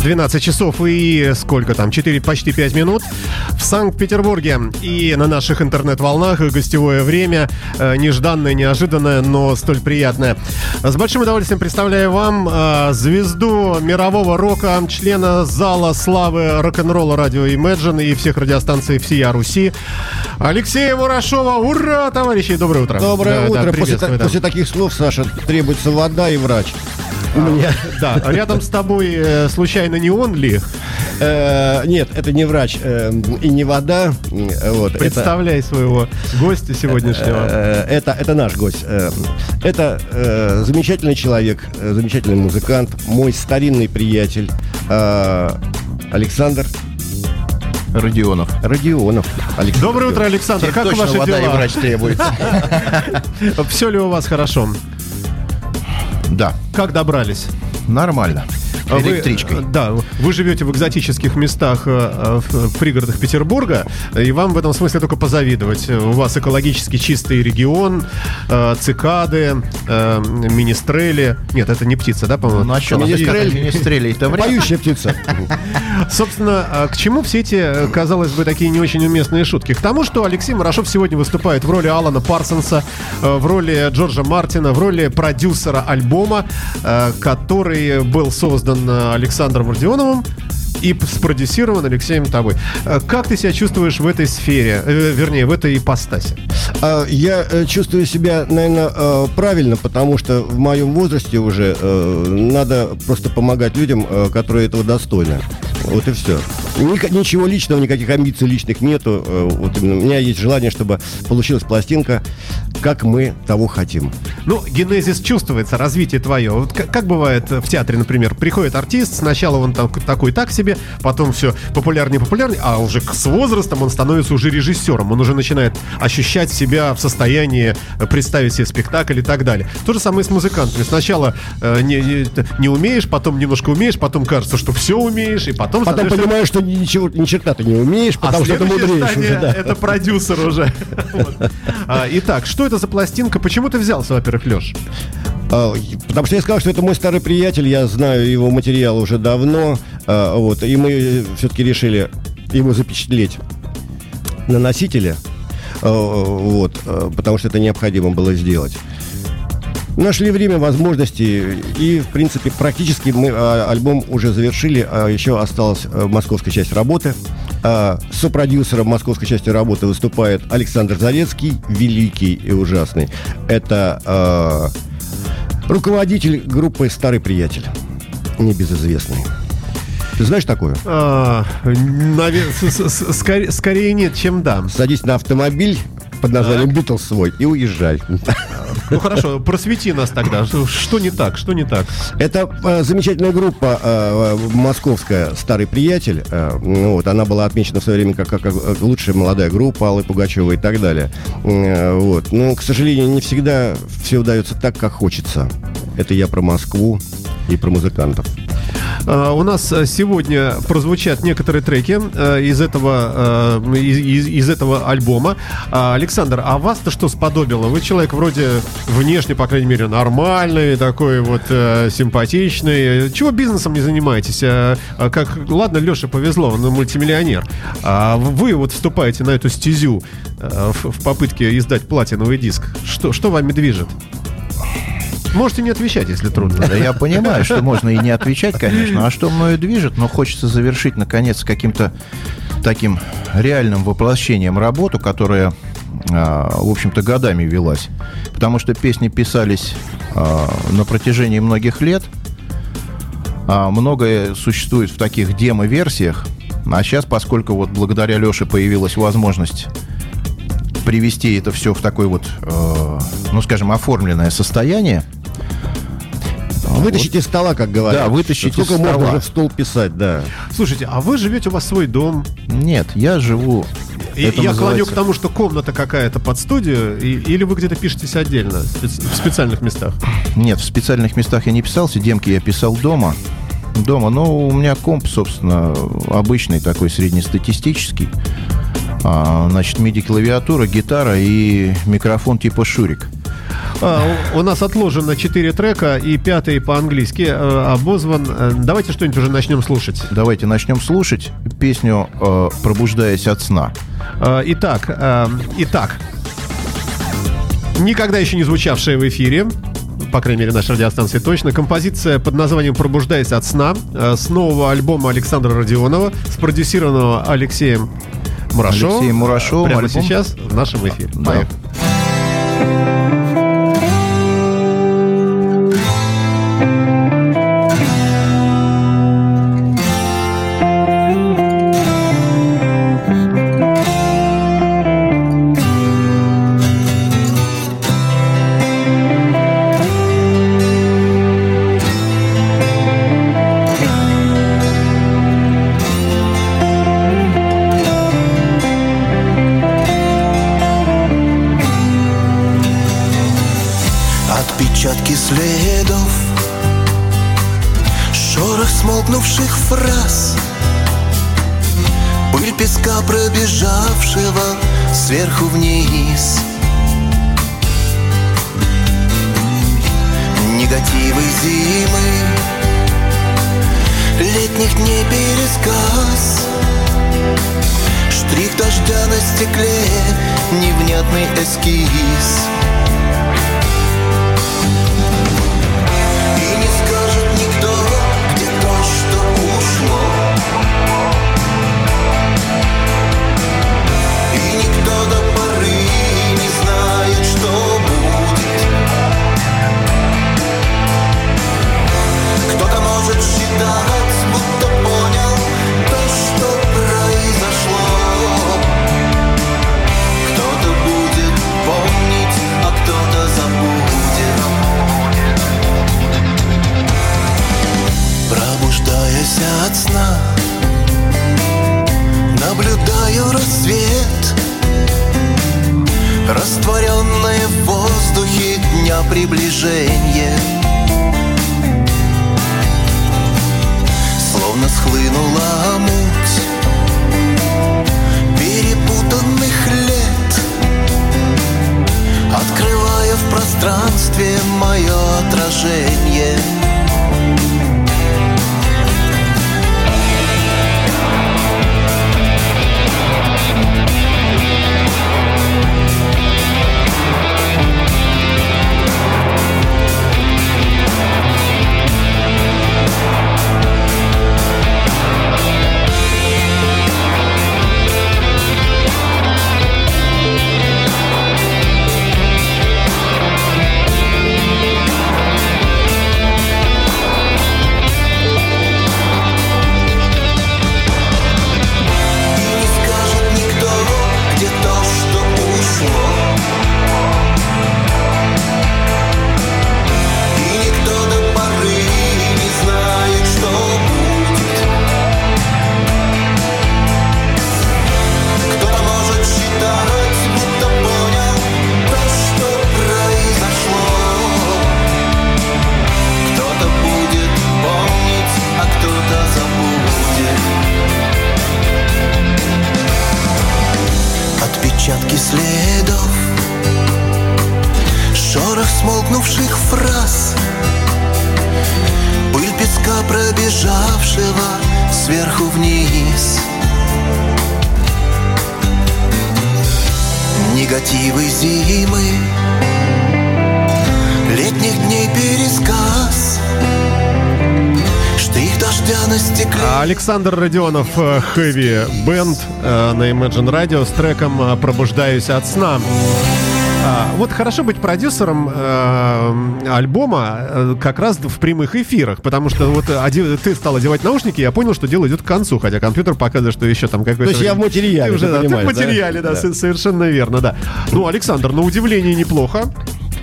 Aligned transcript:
12 0.00 0.42
часов 0.42 0.76
и 0.80 1.32
сколько 1.34 1.74
там, 1.74 1.90
4, 1.90 2.20
почти 2.22 2.52
5 2.52 2.74
минут 2.74 3.02
в 3.52 3.62
Санкт-Петербурге. 3.62 4.58
И 4.80 5.14
на 5.16 5.26
наших 5.26 5.60
интернет-волнах 5.60 6.40
гостевое 6.40 7.02
время, 7.02 7.48
э, 7.78 7.96
нежданное, 7.96 8.54
неожиданное, 8.54 9.20
но 9.20 9.54
столь 9.56 9.80
приятное. 9.80 10.36
С 10.82 10.96
большим 10.96 11.22
удовольствием 11.22 11.58
представляю 11.60 12.10
вам 12.12 12.48
э, 12.50 12.92
звезду 12.92 13.78
мирового 13.80 14.38
рока, 14.38 14.80
члена 14.88 15.44
зала 15.44 15.92
славы 15.92 16.62
рок-н-ролла 16.62 17.16
радио 17.16 17.46
Imagine 17.46 18.02
и 18.02 18.14
всех 18.14 18.38
радиостанций 18.38 18.98
всея 18.98 19.32
Руси, 19.32 19.72
Алексея 20.38 20.96
Мурашова. 20.96 21.56
Ура, 21.56 22.10
товарищи, 22.10 22.56
доброе 22.56 22.84
утро. 22.84 22.98
Доброе 22.98 23.40
Да, 23.42 23.50
утро. 23.50 23.62
да, 23.64 23.72
после, 23.78 23.96
да. 23.98 24.18
после 24.18 24.40
таких 24.40 24.66
слов, 24.66 24.94
Саша, 24.94 25.24
требуется 25.46 25.90
вода 25.90 26.30
и 26.30 26.38
врач. 26.38 26.68
У 27.34 27.40
меня... 27.40 27.70
Да, 28.00 28.20
рядом 28.26 28.60
с 28.60 28.68
тобой 28.68 29.14
э, 29.14 29.48
случайно 29.48 29.96
не 29.96 30.10
он 30.10 30.34
ли? 30.34 30.60
Э, 31.20 31.82
Нет, 31.86 32.08
это 32.14 32.32
не 32.32 32.44
врач 32.44 32.78
э, 32.82 33.12
и 33.40 33.48
не 33.48 33.62
вода. 33.64 34.12
э, 34.32 34.70
Вот, 34.72 34.90
это, 34.92 34.98
Представляй 34.98 35.62
своего 35.62 36.08
гостя 36.40 36.74
сегодняшнего. 36.74 37.46
э, 37.48 37.86
это, 37.88 38.16
это 38.18 38.34
наш 38.34 38.56
гость. 38.56 38.84
Э, 38.84 39.10
Это 39.62 40.00
э, 40.10 40.64
замечательный 40.66 41.14
человек, 41.14 41.62
э, 41.78 41.92
замечательный 41.92 42.36
музыкант, 42.36 42.90
мой 43.06 43.32
старинный 43.32 43.88
приятель 43.88 44.50
э, 44.88 45.50
Александр 46.12 46.66
Родионов. 47.94 48.48
Родионов. 48.64 49.26
Александр 49.56 49.86
Доброе 49.86 50.10
утро, 50.10 50.24
Александр. 50.24 50.62
Теперь 50.66 50.74
Как 50.74 50.84
точно 50.84 51.02
ваши 51.06 51.18
вода 51.18 51.38
и 51.38 51.42
дела? 51.42 51.54
врач 51.54 51.72
требуется. 51.72 52.24
Все 53.68 53.88
ли 53.90 53.98
у 53.98 54.08
вас 54.08 54.26
хорошо? 54.26 54.68
Да, 56.40 56.54
Как 56.72 56.94
добрались? 56.94 57.48
нормально. 57.86 58.46
А 58.90 58.96
вы, 58.96 59.12
Электричкой. 59.12 59.58
э, 59.58 59.62
да, 59.62 59.92
вы 59.92 60.32
живете 60.32 60.64
в 60.64 60.70
экзотических 60.72 61.36
местах 61.36 61.82
э, 61.86 61.90
э, 61.90 62.40
в 62.42 62.78
пригородах 62.78 63.18
Петербурга, 63.18 63.86
и 64.16 64.32
вам 64.32 64.52
в 64.52 64.58
этом 64.58 64.72
смысле 64.72 65.00
только 65.00 65.16
позавидовать. 65.16 65.88
У 65.88 66.12
вас 66.12 66.36
экологически 66.36 66.96
чистый 66.96 67.42
регион, 67.42 68.04
цикады, 68.80 69.62
министрели. 69.86 71.36
Нет, 71.52 71.68
это 71.68 71.84
не 71.86 71.96
птица, 71.96 72.26
да, 72.26 72.36
по-моему? 72.38 72.64
Ну 72.64 72.74
а 72.74 72.80
что, 72.80 72.96
Министрель. 72.96 73.54
министрелей-то 73.54 74.28
вряд 74.28 74.48
ли. 74.48 74.56
Поющая 74.56 74.78
птица. 74.78 75.14
Собственно, 76.10 76.66
а 76.70 76.88
к 76.88 76.96
чему 76.96 77.22
все 77.22 77.40
эти, 77.40 77.90
казалось 77.92 78.32
бы, 78.32 78.44
такие 78.44 78.70
не 78.70 78.80
очень 78.80 79.04
уместные 79.06 79.44
шутки? 79.44 79.74
К 79.74 79.80
тому, 79.80 80.04
что 80.04 80.24
Алексей 80.24 80.54
Марашов 80.54 80.88
сегодня 80.88 81.16
выступает 81.16 81.64
в 81.64 81.70
роли 81.70 81.86
Алана 81.86 82.20
Парсонса, 82.20 82.82
в 83.20 83.46
роли 83.46 83.88
Джорджа 83.90 84.24
Мартина, 84.24 84.72
в 84.72 84.78
роли 84.78 85.08
продюсера 85.08 85.84
альбома, 85.86 86.46
который 87.20 88.02
был 88.02 88.30
создан 88.30 88.79
э, 88.88 89.12
Александром 89.14 89.70
Родионовым 89.70 90.24
и 90.82 90.98
спродюсирован 91.12 91.84
Алексеем 91.84 92.24
тобой. 92.24 92.54
Э, 92.84 93.00
Как 93.06 93.28
ты 93.28 93.36
себя 93.36 93.52
чувствуешь 93.52 94.00
в 94.00 94.06
этой 94.06 94.26
сфере, 94.26 94.82
э, 94.84 95.12
вернее, 95.14 95.46
в 95.46 95.50
этой 95.52 95.76
ипостаси? 95.76 96.36
Я 97.08 97.44
чувствую 97.66 98.06
себя, 98.06 98.46
наверное, 98.48 99.26
правильно, 99.36 99.76
потому 99.76 100.16
что 100.16 100.42
в 100.42 100.58
моем 100.58 100.94
возрасте 100.94 101.38
уже 101.38 101.76
надо 101.82 102.90
просто 103.06 103.28
помогать 103.28 103.76
людям, 103.76 104.06
которые 104.32 104.66
этого 104.66 104.82
достойны. 104.84 105.40
Вот 105.84 106.08
и 106.08 106.12
все. 106.12 106.38
Ничего 106.80 107.46
личного, 107.46 107.80
никаких 107.80 108.08
амбиций 108.08 108.48
личных 108.48 108.80
нету. 108.80 109.22
Э, 109.26 109.48
Вот 109.52 109.78
именно 109.78 109.98
у 109.98 110.02
меня 110.04 110.18
есть 110.18 110.38
желание, 110.38 110.70
чтобы 110.70 110.98
получилась 111.28 111.62
пластинка, 111.62 112.22
как 112.80 113.02
мы 113.02 113.34
того 113.46 113.66
хотим. 113.66 114.10
Ну, 114.46 114.64
генезис 114.66 115.20
чувствуется, 115.20 115.76
развитие 115.76 116.20
твое. 116.20 116.50
Вот 116.52 116.72
как, 116.72 116.90
как 116.90 117.06
бывает 117.06 117.50
в 117.50 117.62
театре, 117.68 117.98
например, 117.98 118.34
приходит 118.34 118.74
артист, 118.74 119.14
сначала 119.16 119.58
он 119.58 119.74
там 119.74 119.90
такой 120.06 120.32
так 120.32 120.50
себе, 120.50 120.76
потом 121.02 121.32
все 121.32 121.54
популярнее, 121.74 122.18
популярнее, 122.20 122.60
а 122.62 122.78
уже 122.78 123.00
с 123.00 123.26
возрастом 123.26 123.82
он 123.82 123.90
становится 123.90 124.32
уже 124.32 124.48
режиссером, 124.50 125.12
он 125.12 125.20
уже 125.20 125.34
начинает 125.34 125.74
ощущать 126.00 126.50
себя 126.50 126.94
в 126.94 127.00
состоянии 127.00 127.74
э, 128.00 128.06
представить 128.06 128.54
себе 128.54 128.66
спектакль 128.66 129.18
и 129.18 129.22
так 129.22 129.44
далее. 129.44 129.68
То 129.84 129.92
же 129.92 130.00
самое 130.00 130.24
с 130.24 130.30
музыкантами. 130.30 130.82
Сначала 130.82 131.34
э, 131.60 131.82
не, 131.82 131.96
не- 132.00 132.26
не 132.58 132.68
умеешь, 132.68 133.08
потом 133.08 133.38
немножко 133.38 133.70
умеешь, 133.70 133.98
потом 133.98 134.24
кажется, 134.24 134.56
что 134.56 134.72
все 134.72 134.96
умеешь, 134.98 135.46
и 135.48 135.52
потом... 135.52 135.84
Потом 135.84 136.08
понимаешь, 136.08 136.48
что 136.48 136.60
ничего, 136.76 137.08
ни 137.08 137.24
черта 137.24 137.54
ты 137.54 137.64
не 137.64 137.74
умеешь, 137.74 138.16
а 138.20 138.26
потому 138.26 138.44
что 138.44 138.56
ты 138.56 138.64
мудреешь 138.64 139.16
уже, 139.16 139.38
да. 139.40 139.52
это 139.52 139.74
продюсер 139.74 140.38
уже. 140.46 140.72
А, 141.86 142.06
Итак, 142.10 142.46
что 142.46 142.66
это 142.66 142.78
за 142.78 142.86
пластинка? 142.86 143.40
Почему 143.40 143.68
ты 143.68 143.78
взялся, 143.78 144.14
во-первых, 144.14 144.46
Леш? 144.46 144.74
А, 145.50 145.74
Потому 146.08 146.26
что 146.26 146.36
я 146.36 146.42
сказал, 146.42 146.60
что 146.60 146.70
это 146.70 146.82
мой 146.82 146.94
старый 146.94 147.20
приятель, 147.20 147.66
я 147.68 147.86
знаю 147.86 148.28
его 148.28 148.50
материал 148.50 148.98
уже 148.98 149.18
давно, 149.18 149.78
а, 150.06 150.36
вот, 150.36 150.62
и 150.62 150.76
мы 150.76 151.24
все-таки 151.36 151.64
решили 151.64 152.10
его 152.52 152.72
запечатлеть 152.72 153.38
на 154.46 154.58
носителе, 154.58 155.16
а, 155.82 155.90
вот, 155.90 156.78
а, 156.86 157.10
потому 157.10 157.38
что 157.38 157.48
это 157.48 157.58
необходимо 157.58 158.10
было 158.10 158.34
сделать. 158.34 158.76
Нашли 160.00 160.30
время, 160.30 160.56
возможности, 160.58 161.58
и, 161.78 162.00
в 162.00 162.06
принципе, 162.06 162.50
практически 162.50 163.10
мы 163.10 163.28
а, 163.30 163.66
альбом 163.70 164.02
уже 164.08 164.32
завершили, 164.32 164.86
а 164.90 165.08
еще 165.08 165.38
осталась 165.38 165.80
а, 165.92 166.08
московская 166.08 166.50
часть 166.50 166.72
работы. 166.72 167.12
А, 167.62 167.98
сопродюсером 168.10 168.86
московской 168.86 169.28
части 169.28 169.50
работы 169.50 169.86
выступает 169.86 170.40
Александр 170.50 170.96
Зарецкий, 170.98 171.52
великий 171.68 172.32
и 172.32 172.50
ужасный. 172.50 173.10
Это 173.46 174.00
а, 174.06 174.68
руководитель 175.68 176.38
группы 176.46 176.88
«Старый 176.88 177.20
приятель», 177.20 177.66
небезызвестный. 178.38 179.18
Ты 180.16 180.24
знаешь 180.24 180.46
такое? 180.46 180.76
А, 180.86 181.44
наве- 181.64 182.50
с- 182.58 182.70
с- 182.74 182.90
с- 182.90 183.12
скорее, 183.18 183.50
скорее 183.52 183.92
нет, 183.92 184.14
чем 184.14 184.42
да. 184.42 184.64
Садись 184.74 185.02
на 185.02 185.16
автомобиль 185.16 185.78
под 186.20 186.32
названием 186.32 186.70
«Битлз» 186.70 187.02
свой 187.02 187.32
и 187.38 187.44
уезжай. 187.44 188.00
Ну 188.90 188.98
хорошо, 188.98 189.40
просвети 189.40 189.92
нас 189.92 190.10
тогда. 190.10 190.44
Что, 190.44 190.98
не 190.98 191.10
так? 191.10 191.36
Что 191.36 191.52
не 191.52 191.64
так? 191.64 191.86
Это 192.18 192.50
э, 192.64 192.82
замечательная 192.82 193.32
группа 193.32 193.78
э, 193.82 194.38
московская 194.52 195.34
«Старый 195.34 195.66
приятель». 195.66 196.22
Э, 196.30 196.58
ну, 196.60 196.94
вот, 196.94 197.06
она 197.06 197.24
была 197.24 197.44
отмечена 197.44 197.80
в 197.80 197.84
свое 197.84 197.98
время 197.98 198.14
как, 198.14 198.28
как, 198.28 198.42
как 198.42 198.54
лучшая 198.80 199.14
молодая 199.14 199.50
группа 199.50 199.88
Аллы 199.88 200.02
Пугачевой 200.02 200.56
и 200.56 200.58
так 200.58 200.80
далее. 200.80 201.10
Э, 201.44 201.94
вот. 201.94 202.32
Но, 202.32 202.54
к 202.54 202.62
сожалению, 202.62 203.08
не 203.08 203.20
всегда 203.20 203.74
все 204.02 204.18
удается 204.18 204.54
так, 204.54 204.76
как 204.76 204.92
хочется. 204.92 205.48
Это 205.96 206.14
я 206.14 206.26
про 206.26 206.40
Москву 206.40 206.98
и 207.48 207.56
про 207.56 207.70
музыкантов. 207.70 208.26
А, 209.06 209.32
У 209.32 209.42
нас 209.42 209.72
а, 209.72 209.86
сегодня 209.86 210.54
прозвучат 210.68 211.22
некоторые 211.22 211.62
треки 211.62 211.98
а, 212.14 212.38
из 212.38 212.60
этого, 212.60 212.92
а, 213.62 213.74
из, 213.74 214.26
из- 214.26 214.48
этого 214.50 214.88
альбома. 214.88 215.36
А, 215.70 215.94
Александр, 215.94 216.42
а 216.44 216.58
вас-то 216.58 216.90
что 216.90 217.08
сподобило? 217.08 217.68
Вы 217.68 217.80
человек 217.80 218.12
вроде 218.12 218.48
внешне, 218.88 219.34
по 219.34 219.46
крайней 219.46 219.66
мере, 219.66 219.86
нормальный, 219.88 220.76
такой 220.76 221.20
вот 221.20 221.42
э, 221.48 221.88
симпатичный. 221.90 223.10
Чего 223.12 223.30
бизнесом 223.30 223.72
не 223.72 223.80
занимаетесь? 223.80 224.40
Как, 224.98 225.38
ладно, 225.48 225.78
Леше 225.78 226.08
повезло, 226.08 226.50
он 226.50 226.60
мультимиллионер. 226.62 227.44
А 227.82 228.16
вы 228.16 228.54
вот 228.54 228.72
вступаете 228.72 229.24
на 229.24 229.30
эту 229.30 229.48
стезю 229.48 230.02
э, 230.38 230.72
в, 230.72 230.90
в 230.90 231.02
попытке 231.02 231.56
издать 231.56 231.82
платиновый 231.88 232.38
диск. 232.38 232.62
Что, 232.84 233.12
что 233.12 233.30
вами 233.30 233.52
движет? 233.52 233.88
Можете 235.34 235.62
не 235.62 235.70
отвечать, 235.70 236.08
если 236.08 236.28
трудно. 236.28 236.66
Да 236.66 236.74
я 236.74 236.92
понимаю, 236.92 237.44
что 237.44 237.62
можно 237.62 237.88
и 237.88 237.98
не 237.98 238.10
отвечать, 238.10 238.58
конечно. 238.58 239.06
А 239.06 239.10
что 239.10 239.30
мною 239.30 239.58
движет? 239.58 239.96
Но 239.96 240.08
хочется 240.08 240.48
завершить, 240.48 240.96
наконец, 240.96 241.44
каким-то 241.44 241.92
таким 242.62 242.98
реальным 243.34 243.84
воплощением 243.84 244.58
работу, 244.58 244.98
которая, 244.98 245.52
а, 246.10 246.50
в 246.56 246.68
общем-то, 246.68 247.02
годами 247.02 247.44
велась. 247.44 247.88
Потому 248.34 248.58
что 248.58 248.74
песни 248.74 249.08
писались 249.08 249.74
а, 250.14 250.52
на 250.72 250.84
протяжении 250.84 251.38
многих 251.38 251.80
лет. 251.80 252.02
А 253.46 253.70
многое 253.70 254.34
существует 254.34 254.90
в 254.90 254.98
таких 254.98 255.36
демо-версиях. 255.36 256.26
А 256.70 256.82
сейчас, 256.82 257.04
поскольку 257.04 257.54
вот 257.54 257.70
благодаря 257.70 258.18
Леше 258.18 258.46
появилась 258.46 258.96
возможность 258.96 259.68
привести 260.84 261.34
это 261.34 261.52
все 261.52 261.74
в 261.74 261.80
такое 261.80 262.06
вот, 262.06 262.22
э, 262.42 262.98
ну, 263.32 263.42
скажем, 263.42 263.70
оформленное 263.70 264.30
состояние, 264.30 265.04
Вытащить 266.78 267.14
из 267.14 267.24
стола, 267.24 267.54
как 267.54 267.70
говорят. 267.72 268.04
Да, 268.06 268.08
вытащить 268.10 268.52
Сколько 268.54 268.74
из 268.74 268.78
можно 268.78 268.94
стола. 268.94 269.08
уже 269.10 269.20
в 269.20 269.24
стол 269.24 269.50
писать, 269.50 269.96
да. 269.96 270.22
Слушайте, 270.54 270.86
а 270.90 271.00
вы 271.00 271.18
живете, 271.18 271.48
у 271.48 271.52
вас 271.52 271.66
свой 271.66 271.86
дом, 271.86 272.24
Нет, 272.46 272.86
я 272.94 273.20
живу... 273.20 273.64
И 274.16 274.22
я 274.24 274.32
клоню 274.32 274.48
называется- 274.50 274.92
к 274.92 274.94
тому, 274.94 275.12
что 275.14 275.28
комната 275.28 275.72
какая-то 275.72 276.18
под 276.18 276.38
студию, 276.38 276.98
и- 277.00 277.20
или 277.32 277.44
вы 277.44 277.54
где-то 277.54 277.76
пишетесь 277.76 278.16
отдельно, 278.16 278.60
в 278.60 279.16
специальных 279.16 279.62
местах? 279.62 279.94
Нет, 280.36 280.58
в 280.60 280.64
специальных 280.64 281.16
местах 281.16 281.46
я 281.46 281.52
не 281.52 281.62
писался, 281.62 282.00
демки 282.00 282.28
я 282.30 282.40
писал 282.40 282.76
дома. 282.76 283.14
Дома, 283.86 284.10
но 284.10 284.36
у 284.48 284.52
меня 284.52 284.74
комп, 284.74 285.06
собственно, 285.06 285.74
обычный 286.08 286.60
такой 286.60 286.90
среднестатистический. 286.90 288.08
А, 289.04 289.48
значит, 289.50 289.78
MIDI-клавиатура, 289.78 290.66
гитара 290.66 291.14
и 291.16 291.72
микрофон 291.86 292.38
типа 292.38 292.64
Шурик. 292.64 293.08
А, 293.82 294.16
у, 294.34 294.42
нас 294.42 294.62
отложено 294.62 295.16
4 295.16 295.52
трека 295.52 295.96
и 295.96 296.18
пятый 296.18 296.60
по-английски 296.60 297.26
э, 297.28 297.72
обозван. 297.72 298.26
Э, 298.28 298.52
Давайте 298.54 298.92
что-нибудь 298.92 299.18
уже 299.18 299.30
начнем 299.30 299.62
слушать. 299.62 300.02
Давайте 300.10 300.46
начнем 300.46 300.80
слушать 300.80 301.30
песню 301.58 302.08
э, 302.20 302.48
«Пробуждаясь 302.62 303.26
от 303.26 303.40
сна». 303.40 303.72
Итак, 304.44 304.98
итак, 305.58 305.96
никогда 307.78 308.18
еще 308.18 308.36
не 308.36 308.44
звучавшая 308.44 308.98
в 308.98 309.08
эфире, 309.08 309.46
по 310.12 310.20
крайней 310.20 310.40
мере, 310.40 310.52
нашей 310.52 310.72
радиостанции 310.72 311.18
точно, 311.18 311.52
композиция 311.52 312.18
под 312.18 312.34
названием 312.34 312.74
«Пробуждаясь 312.74 313.32
от 313.32 313.44
сна» 313.44 313.74
с 313.94 314.28
нового 314.28 314.70
альбома 314.70 315.10
Александра 315.10 315.54
Родионова, 315.54 316.12
спродюсированного 316.28 317.22
Алексеем 317.24 317.90
Мурашовым. 318.52 318.94
Алексеем 318.96 319.16
Мурашовым, 319.16 319.64
Прямо 319.66 319.82
альбом. 319.82 320.02
сейчас 320.02 320.34
в 320.34 320.54
нашем 320.54 320.86
эфире. 320.88 321.10
Да. 321.14 321.24
Поехали. 321.24 321.59
Шорох 359.10 359.24
смолкнувших 359.26 359.56
фраз. 359.68 360.36
Пыль 362.32 362.52
песка 362.52 363.00
пробежавшего 363.02 364.56
Сверху 364.94 365.46
вниз. 365.46 366.38
Негативы 370.56 371.22
зимы 371.42 372.08
Летних 374.20 374.76
дней 374.76 375.04
пересказ. 375.04 376.46
Штрих 378.10 378.56
дождя 378.56 379.06
на 379.06 379.20
стекле 379.20 379.82
Невнятный 380.52 381.26
эскиз 381.42 382.59
Негативы 530.70 531.24
зимы 531.24 532.00
Летних 534.36 534.86
дней 534.86 535.08
пересказ 535.08 536.38
Александр 539.80 540.38
Родионов, 540.38 540.86
э, 540.96 541.20
Хэви 541.20 541.86
Бенд 542.06 542.38
э, 542.62 542.92
на 542.92 543.10
Imagine 543.10 543.50
Radio 543.50 543.84
с 543.84 543.88
треком 543.88 544.40
э, 544.40 544.56
«Пробуждаюсь 544.58 545.28
от 545.28 545.44
сна». 545.44 545.80
А, 546.82 547.10
вот 547.16 547.30
хорошо 547.30 547.62
быть 547.62 547.76
продюсером 547.76 548.50
э, 548.54 549.68
альбома 549.70 550.38
э, 550.40 550.76
как 550.80 550.98
раз 550.98 551.18
в 551.18 551.38
прямых 551.38 551.76
эфирах, 551.76 552.22
потому 552.22 552.48
что 552.48 552.70
вот 552.70 552.86
оде- 552.88 553.36
ты 553.36 553.54
стал 553.54 553.76
одевать 553.76 554.02
наушники, 554.02 554.40
я 554.40 554.50
понял, 554.50 554.72
что 554.72 554.88
дело 554.88 555.06
идет 555.06 555.20
к 555.22 555.24
концу, 555.26 555.58
хотя 555.58 555.78
компьютер 555.78 556.14
показывает, 556.14 556.54
что 556.54 556.64
еще 556.66 556.88
там 556.88 557.00
какой-то... 557.04 557.24
То 557.24 557.30
есть 557.30 557.42
я 557.42 557.54
в 557.54 557.58
материале, 557.58 558.10
Ты 558.10 558.16
уже, 558.16 558.26
ты 558.26 558.32
да, 558.32 558.40
ты 558.40 558.48
в 558.48 558.50
да? 558.52 558.62
материале, 558.64 559.20
да, 559.20 559.30
Да. 559.30 559.36
со- 559.36 559.52
совершенно 559.54 560.04
верно, 560.04 560.40
да. 560.40 560.56
Ну, 560.92 561.06
Александр, 561.06 561.52
на 561.52 561.60
удивление 561.62 562.14
неплохо. 562.14 562.72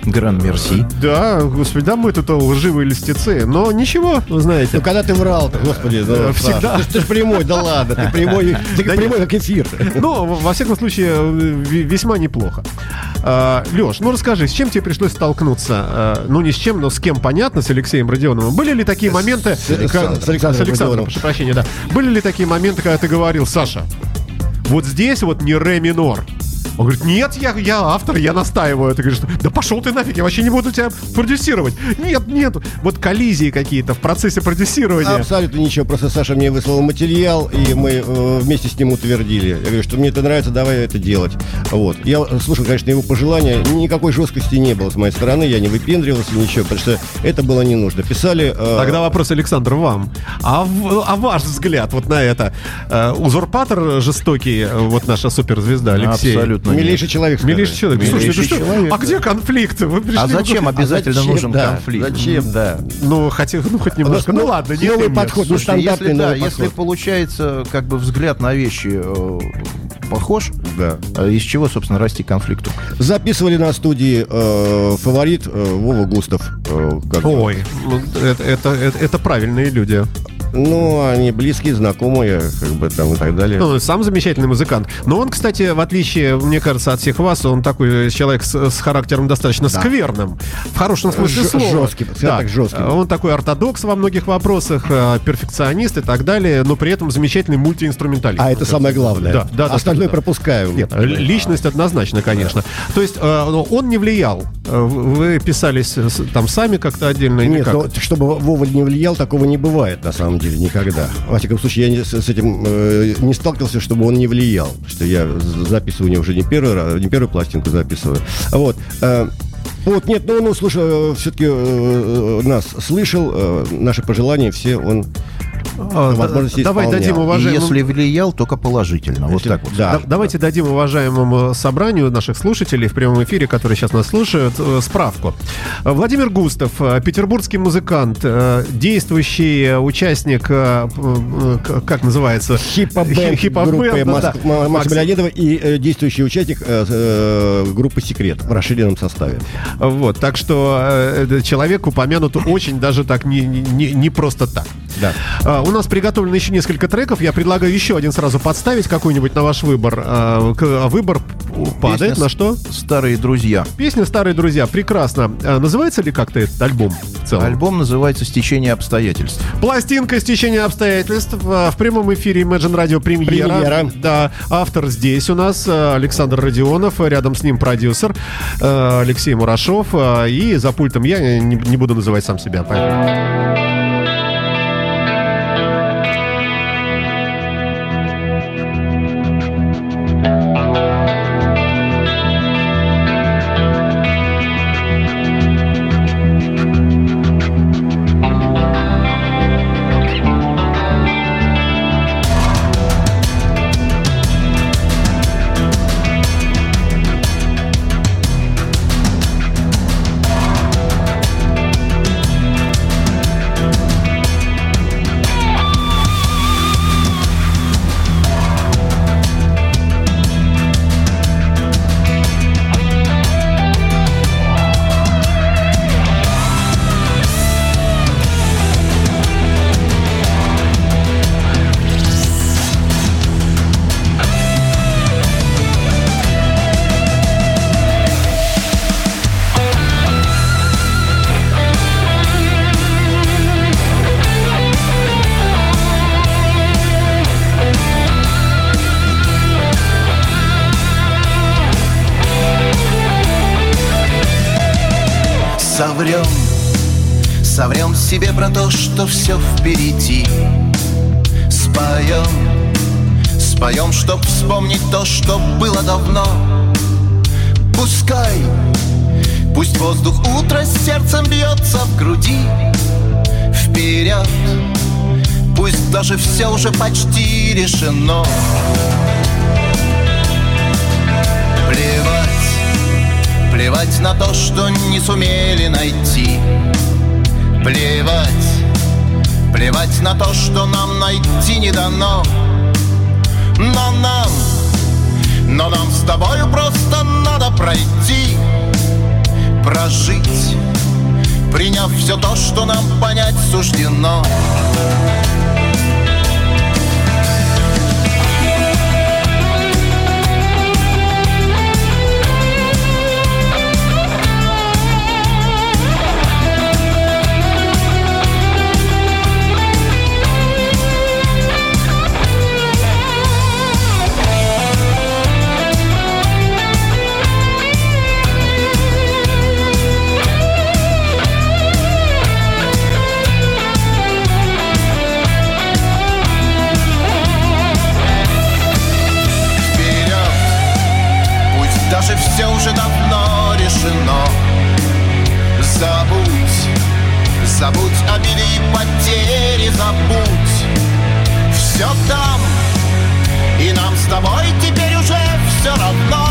Гран 0.04 0.38
Мерси. 0.42 0.84
Да, 1.02 1.40
господи, 1.42 1.84
да, 1.84 1.96
мы 1.96 2.12
тут 2.12 2.30
лживые 2.30 2.86
льстецы, 2.88 3.44
но 3.46 3.70
ничего, 3.72 4.22
вы 4.28 4.40
знаете. 4.40 4.70
Ну 4.74 4.80
когда 4.80 5.02
ты 5.02 5.14
врал-то, 5.14 5.58
господи, 5.58 6.02
Саша, 6.06 6.32
всегда. 6.32 6.78
Ты, 6.78 6.84
ты 6.84 7.00
ж 7.00 7.04
прямой, 7.04 7.44
да 7.44 7.62
ладно, 7.62 7.94
ты 7.94 8.08
прямой, 8.10 8.56
ты 8.76 8.84
Да 8.84 8.94
прямой 8.94 9.18
как 9.18 9.34
эфир. 9.34 9.66
Ну, 9.96 10.24
во 10.26 10.52
всяком 10.52 10.76
случае, 10.76 11.14
весьма 11.32 12.16
неплохо. 12.18 12.62
Леш, 13.72 14.00
ну 14.00 14.12
расскажи, 14.12 14.46
с 14.48 14.52
чем 14.52 14.70
тебе 14.70 14.82
пришлось 14.82 15.12
столкнуться? 15.12 15.74
А, 15.78 16.26
Ну, 16.28 16.40
не 16.40 16.52
с 16.52 16.56
чем, 16.56 16.80
но 16.80 16.88
с 16.90 16.98
кем, 17.00 17.16
понятно, 17.16 17.60
с 17.62 17.70
Алексеем 17.70 18.08
Родионовым. 18.08 18.54
Были 18.54 18.72
ли 18.72 18.84
такие 18.84 19.10
моменты... 19.12 19.56
с- 19.56 19.90
как- 19.90 20.22
с 20.22 20.28
Александром 20.28 20.66
Родионовым. 20.68 21.04
прошу 21.04 21.20
прощения, 21.20 21.52
да. 21.54 21.64
Были 21.92 22.08
ли 22.10 22.20
такие 22.20 22.46
моменты, 22.48 22.82
когда 22.82 22.96
ты 22.98 23.08
говорил, 23.08 23.46
Саша, 23.46 23.82
вот 24.66 24.84
здесь 24.84 25.22
вот 25.22 25.42
не 25.42 25.54
ре 25.54 25.80
минор, 25.80 26.24
Он 26.78 26.86
говорит, 26.86 27.04
нет, 27.04 27.34
я, 27.40 27.52
я 27.58 27.80
автор, 27.80 28.16
я 28.16 28.32
настаиваю. 28.32 28.94
Ты 28.94 29.02
говоришь, 29.02 29.20
да 29.42 29.50
пошел 29.50 29.82
ты 29.82 29.92
нафиг, 29.92 30.16
я 30.16 30.22
вообще 30.22 30.42
не 30.42 30.50
буду 30.50 30.70
тебя 30.72 30.88
продюсировать. 31.14 31.74
Нет, 31.98 32.26
нет. 32.28 32.54
Вот 32.82 32.98
коллизии 32.98 33.50
какие-то 33.50 33.94
в 33.94 33.98
процессе 33.98 34.40
продюсирования. 34.40 35.10
Абсолютно 35.16 35.58
ничего, 35.58 35.84
просто 35.84 36.08
Саша 36.08 36.34
мне 36.36 36.50
выслал 36.52 36.80
материал, 36.80 37.50
и 37.52 37.74
мы 37.74 37.90
э, 38.04 38.38
вместе 38.40 38.68
с 38.68 38.78
ним 38.78 38.92
утвердили. 38.92 39.48
Я 39.48 39.56
говорю, 39.56 39.82
что 39.82 39.96
мне 39.96 40.08
это 40.10 40.22
нравится, 40.22 40.50
давай 40.50 40.76
это 40.84 40.98
делать. 40.98 41.32
Вот. 41.72 41.96
Я 42.04 42.24
слушал, 42.40 42.64
конечно, 42.64 42.90
его 42.90 43.02
пожелания. 43.02 43.58
Никакой 43.72 44.12
жесткости 44.12 44.54
не 44.54 44.74
было 44.74 44.90
с 44.90 44.94
моей 44.96 45.12
стороны, 45.12 45.42
я 45.44 45.58
не 45.60 45.68
выпендривался, 45.68 46.32
ничего, 46.34 46.62
потому 46.62 46.80
что 46.80 46.98
это 47.24 47.42
было 47.42 47.62
не 47.62 47.74
нужно. 47.74 48.02
Писали... 48.04 48.54
э, 48.56 48.76
Тогда 48.78 49.00
вопрос, 49.00 49.30
Александр, 49.32 49.74
вам. 49.74 50.10
А, 50.42 50.64
в- 50.64 51.04
а 51.06 51.16
ваш 51.16 51.42
взгляд 51.42 51.92
вот 51.92 52.08
на 52.08 52.22
это? 52.22 52.54
Э, 52.88 53.12
узурпатор 53.12 54.00
жестокий, 54.00 54.60
э, 54.60 54.78
вот 54.78 55.08
наша 55.08 55.28
суперзвезда 55.28 55.94
Алексей. 55.94 56.36
Абсолютно 56.36 56.67
нет. 56.72 56.84
Милейший 56.84 57.08
человек. 57.08 57.38
скажи. 57.40 57.54
Милейший 57.54 57.76
человек. 57.76 58.08
Слушайте, 58.08 58.28
Милейший 58.40 58.58
ну 58.58 58.64
человек, 58.66 58.92
а 58.94 58.98
где 58.98 59.20
конфликт? 59.20 59.80
Вы 59.80 60.00
пришли 60.00 60.18
А 60.18 60.26
в- 60.26 60.30
зачем 60.30 60.66
А 60.66 60.70
обязательно 60.70 61.14
зачем, 61.14 61.30
нужен 61.30 61.52
да, 61.52 61.66
конфликт? 61.74 62.08
Зачем, 62.08 62.52
да. 62.52 62.78
Ну, 63.02 63.30
хотя, 63.30 63.60
ну, 63.70 63.78
хоть 63.78 63.96
немножко. 63.98 64.32
Ну, 64.32 64.46
ладно, 64.46 64.74
не 64.74 64.88
новый 64.88 65.10
подход, 65.10 65.46
ну, 65.48 65.56
Слушайте, 65.58 65.62
стандартный 65.82 66.08
если, 66.08 66.18
да, 66.18 66.24
новый 66.26 66.40
если 66.40 66.56
подход. 66.62 66.74
получается 66.74 67.64
как 67.70 67.84
бы 67.84 67.98
взгляд 67.98 68.40
на 68.40 68.54
вещи 68.54 68.90
э, 68.92 69.38
похож, 70.10 70.50
Да. 70.78 70.98
э, 71.16 71.30
из 71.30 71.42
чего, 71.42 71.68
собственно, 71.68 71.98
расти 71.98 72.22
конфликту? 72.22 72.70
Записывали 72.98 73.56
на 73.56 73.72
студии 73.72 74.26
э, 74.28 74.96
фаворит 74.98 75.46
э, 75.46 75.50
Вова 75.74 76.04
Густав. 76.04 76.42
э. 76.70 77.00
Ой, 77.24 77.58
ну, 77.84 78.00
это, 78.24 78.42
это, 78.42 78.68
это, 78.70 78.98
это 78.98 79.18
правильные 79.18 79.70
люди. 79.70 80.04
Ну, 80.52 81.06
они 81.08 81.30
близкие, 81.30 81.74
знакомые, 81.74 82.40
как 82.60 82.70
бы 82.70 82.88
там 82.88 83.12
и 83.12 83.16
так 83.16 83.36
далее. 83.36 83.58
Ну, 83.58 83.78
сам 83.78 84.02
замечательный 84.02 84.48
музыкант. 84.48 84.88
Но 85.06 85.18
он, 85.18 85.28
кстати, 85.28 85.70
в 85.70 85.80
отличие, 85.80 86.36
мне 86.36 86.60
кажется, 86.60 86.92
от 86.92 87.00
всех 87.00 87.18
вас, 87.18 87.44
он 87.44 87.62
такой 87.62 88.10
человек 88.10 88.42
с, 88.42 88.70
с 88.70 88.80
характером 88.80 89.28
достаточно 89.28 89.68
скверным. 89.68 90.38
В 90.72 90.76
хорошем 90.78 91.12
смысле 91.12 91.42
Ж- 91.42 91.46
слова. 91.48 91.70
жесткий, 91.70 92.04
скажем 92.04 92.38
так, 92.38 92.48
жесткий. 92.48 92.82
Он 92.82 93.06
такой 93.08 93.34
ортодокс 93.34 93.84
во 93.84 93.94
многих 93.96 94.26
вопросах, 94.26 94.86
э, 94.88 95.18
перфекционист 95.24 95.98
и 95.98 96.00
так 96.00 96.24
далее, 96.24 96.62
но 96.64 96.76
при 96.76 96.92
этом 96.92 97.10
замечательный 97.10 97.56
мультиинструменталист. 97.58 98.40
а 98.42 98.50
это 98.50 98.64
самое 98.64 98.94
главное. 98.94 99.32
Да, 99.32 99.48
да, 99.52 99.68
да, 99.68 99.74
Остальное 99.74 100.06
да, 100.06 100.10
да. 100.12 100.16
пропускаю. 100.16 100.72
Нет, 100.72 100.92
личность 100.96 101.66
однозначно, 101.66 102.22
конечно. 102.22 102.64
То 102.94 103.02
есть 103.02 103.16
э, 103.20 103.64
он 103.70 103.88
не 103.88 103.98
влиял. 103.98 104.44
Э, 104.66 104.80
Вы 104.80 105.38
писались 105.40 105.96
там 106.32 106.48
сами 106.48 106.76
как-то 106.78 107.08
отдельно 107.08 107.40
или 107.42 107.48
Нет, 107.48 107.64
как? 107.64 107.74
но 107.74 107.86
чтобы 108.00 108.38
Вова 108.38 108.64
не 108.64 108.82
влиял, 108.82 109.14
такого 109.16 109.44
не 109.44 109.56
бывает 109.56 110.04
на 110.04 110.12
самом 110.12 110.37
деле 110.38 110.58
никогда. 110.58 111.08
Во 111.28 111.38
всяком 111.38 111.58
случае, 111.58 111.86
я 111.86 111.92
не- 111.92 112.04
с, 112.04 112.28
этим 112.28 112.62
э, 112.66 113.14
не 113.18 113.34
сталкивался, 113.34 113.80
чтобы 113.80 114.06
он 114.06 114.14
не 114.14 114.26
влиял. 114.26 114.70
Что 114.86 115.04
я 115.04 115.28
записываю 115.68 116.08
у 116.08 116.12
него 116.12 116.22
уже 116.22 116.34
не 116.34 116.42
первый 116.42 116.74
раз, 116.74 117.00
не 117.00 117.08
первую 117.08 117.28
пластинку 117.28 117.70
записываю. 117.70 118.20
Вот. 118.52 118.76
э, 119.00 119.28
вот, 119.84 120.04
нет, 120.06 120.24
ну 120.26 120.34
он 120.34 120.48
услышал, 120.48 121.14
все-таки 121.14 121.46
нас 121.46 122.66
слышал, 122.84 123.30
э, 123.32 123.66
наши 123.70 124.02
пожелания 124.02 124.50
все 124.50 124.76
он 124.76 125.06
А, 125.78 126.14
возможности 126.14 126.62
Давай 126.62 126.90
дадим 126.90 127.16
И 127.16 127.18
уважаемым... 127.20 127.60
если 127.62 127.82
влиял, 127.82 128.32
только 128.32 128.56
положительно. 128.56 129.28
Вот 129.28 129.42
так 129.42 129.62
вот. 129.64 129.72
Да. 129.76 129.92
Да- 129.94 130.00
Давайте 130.06 130.38
дадим 130.38 130.66
уважаемому 130.68 131.54
собранию 131.54 132.10
наших 132.10 132.36
слушателей 132.36 132.88
в 132.88 132.94
прямом 132.94 133.22
эфире, 133.24 133.46
которые 133.46 133.76
сейчас 133.76 133.92
нас 133.92 134.08
слушают, 134.08 134.54
э, 134.58 134.80
справку. 134.82 135.34
Владимир 135.84 136.30
Густав, 136.30 136.72
э, 136.80 137.00
петербургский 137.04 137.58
музыкант, 137.58 138.18
э, 138.22 138.64
действующий 138.70 139.76
участник, 139.76 140.42
как 140.48 142.02
называется? 142.02 142.56
Хипа-бенд 142.58 143.38
Хипа-бенд, 143.38 143.70
группы 143.76 144.04
да, 144.04 144.10
Мас- 144.10 144.22
да. 144.22 144.34
Ма- 144.44 144.58
Макс- 144.60 144.70
Максима 144.70 144.94
Леонидова 144.96 145.26
и 145.28 145.78
действующий 145.78 146.24
участник 146.24 146.58
группы 147.74 148.00
«Секрет» 148.00 148.42
в 148.42 148.52
расширенном 148.52 148.96
составе. 148.96 149.38
Вот, 149.78 150.18
так 150.18 150.36
что 150.36 151.26
человек 151.44 151.86
упомянут 151.86 152.36
очень 152.36 152.80
даже 152.80 153.04
так 153.04 153.24
не, 153.24 153.40
не, 153.40 153.92
не 153.92 154.10
просто 154.10 154.46
так. 154.52 154.66
Да. 155.00 155.12
У 155.68 155.70
нас 155.70 155.86
приготовлено 155.86 156.34
еще 156.34 156.50
несколько 156.50 156.88
треков. 156.88 157.20
Я 157.20 157.30
предлагаю 157.34 157.70
еще 157.70 157.94
один 157.98 158.10
сразу 158.10 158.38
подставить 158.40 158.88
какой-нибудь 158.88 159.34
на 159.34 159.42
ваш 159.42 159.62
выбор. 159.62 160.02
А, 160.02 160.54
к- 160.54 160.62
а 160.62 160.88
Выбор 160.88 161.20
падает 161.82 162.12
Песня 162.12 162.22
на 162.24 162.28
что? 162.30 162.56
Старые 162.70 163.18
друзья. 163.18 163.66
Песня 163.76 164.06
«Старые 164.06 164.32
друзья». 164.32 164.66
Прекрасно. 164.66 165.30
А, 165.44 165.58
Называется 165.58 166.00
ли 166.00 166.10
как-то 166.10 166.40
этот 166.40 166.60
альбом 166.62 166.88
в 166.90 167.28
целом? 167.28 167.44
Альбом 167.44 167.76
называется 167.78 168.24
«Стечение 168.24 168.72
обстоятельств». 168.72 169.42
Пластинка 169.60 170.18
«Стечение 170.20 170.62
обстоятельств» 170.62 171.34
а, 171.44 171.70
в 171.70 171.76
прямом 171.76 172.14
эфире 172.14 172.42
Imagine 172.42 172.74
Radio 172.74 173.00
премьера. 173.00 173.26
Премьера. 173.48 173.90
Да, 173.96 174.32
автор 174.48 174.86
здесь 174.86 175.28
у 175.28 175.34
нас 175.34 175.66
а, 175.68 175.96
Александр 175.96 176.40
Родионов, 176.40 176.98
а 177.02 177.08
рядом 177.10 177.34
с 177.34 177.42
ним 177.42 177.58
продюсер 177.58 178.16
Алексей 178.60 179.34
Мурашов, 179.34 179.88
и 179.94 180.54
за 180.56 180.72
пультом 180.72 181.02
я 181.02 181.38
не, 181.40 181.56
не 181.56 181.76
буду 181.76 181.94
называть 181.94 182.24
сам 182.24 182.38
себя. 182.38 182.62
Поэтому- 182.62 183.77
Соврем, 255.78 256.26
соврем 257.44 257.94
себе 257.94 258.32
про 258.32 258.48
то, 258.48 258.68
что 258.68 259.06
все 259.06 259.38
впереди. 259.38 260.26
Споем, 261.48 262.26
споем, 263.38 263.92
чтоб 263.92 264.20
вспомнить 264.26 264.82
то, 264.90 265.04
что 265.04 265.38
было 265.60 265.80
давно. 265.82 266.26
Пускай, 267.74 268.38
пусть 269.54 269.78
воздух 269.78 270.20
утра 270.36 270.64
с 270.64 270.84
сердцем 270.84 271.24
бьется 271.26 271.78
в 271.84 271.96
груди. 271.96 272.40
Вперед, 273.54 274.28
пусть 275.56 275.92
даже 275.92 276.16
все 276.16 276.48
уже 276.48 276.72
почти 276.72 277.54
решено. 277.54 278.24
Плевать 281.68 282.57
Плевать 283.58 283.98
на 283.98 284.14
то, 284.14 284.32
что 284.34 284.68
не 284.68 285.00
сумели 285.00 285.66
найти. 285.66 286.38
Плевать. 287.64 288.30
Плевать 289.52 290.00
на 290.00 290.14
то, 290.14 290.32
что 290.32 290.64
нам 290.64 291.00
найти 291.00 291.58
не 291.58 291.72
дано. 291.72 292.22
Но 293.58 293.90
нам 294.00 294.30
Но 295.48 295.68
нам 295.70 295.90
с 295.90 296.02
тобою 296.02 296.46
просто 296.46 297.02
надо 297.02 297.50
пройти. 297.50 298.38
Прожить 299.64 300.56
Приняв 301.52 301.92
все 301.92 302.16
то, 302.16 302.36
что 302.36 302.64
нам 302.64 302.84
понять 303.00 303.34
суждено. 303.50 304.22
проживем 304.22 305.67
же 342.08 342.16
все 342.16 342.46
уже 342.46 342.72
давно 342.72 343.54
решено 343.58 344.24
Забудь, 345.60 346.68
забудь 347.44 347.82
о 348.10 348.18
и 348.18 348.60
потери, 348.74 349.68
забудь. 349.68 350.64
Все 351.54 351.86
там, 352.08 352.40
и 353.60 353.72
нам 353.72 353.94
с 353.96 354.06
тобой 354.10 354.46
теперь 354.60 354.96
уже 354.96 355.18
все 355.60 355.70
равно. 355.70 356.27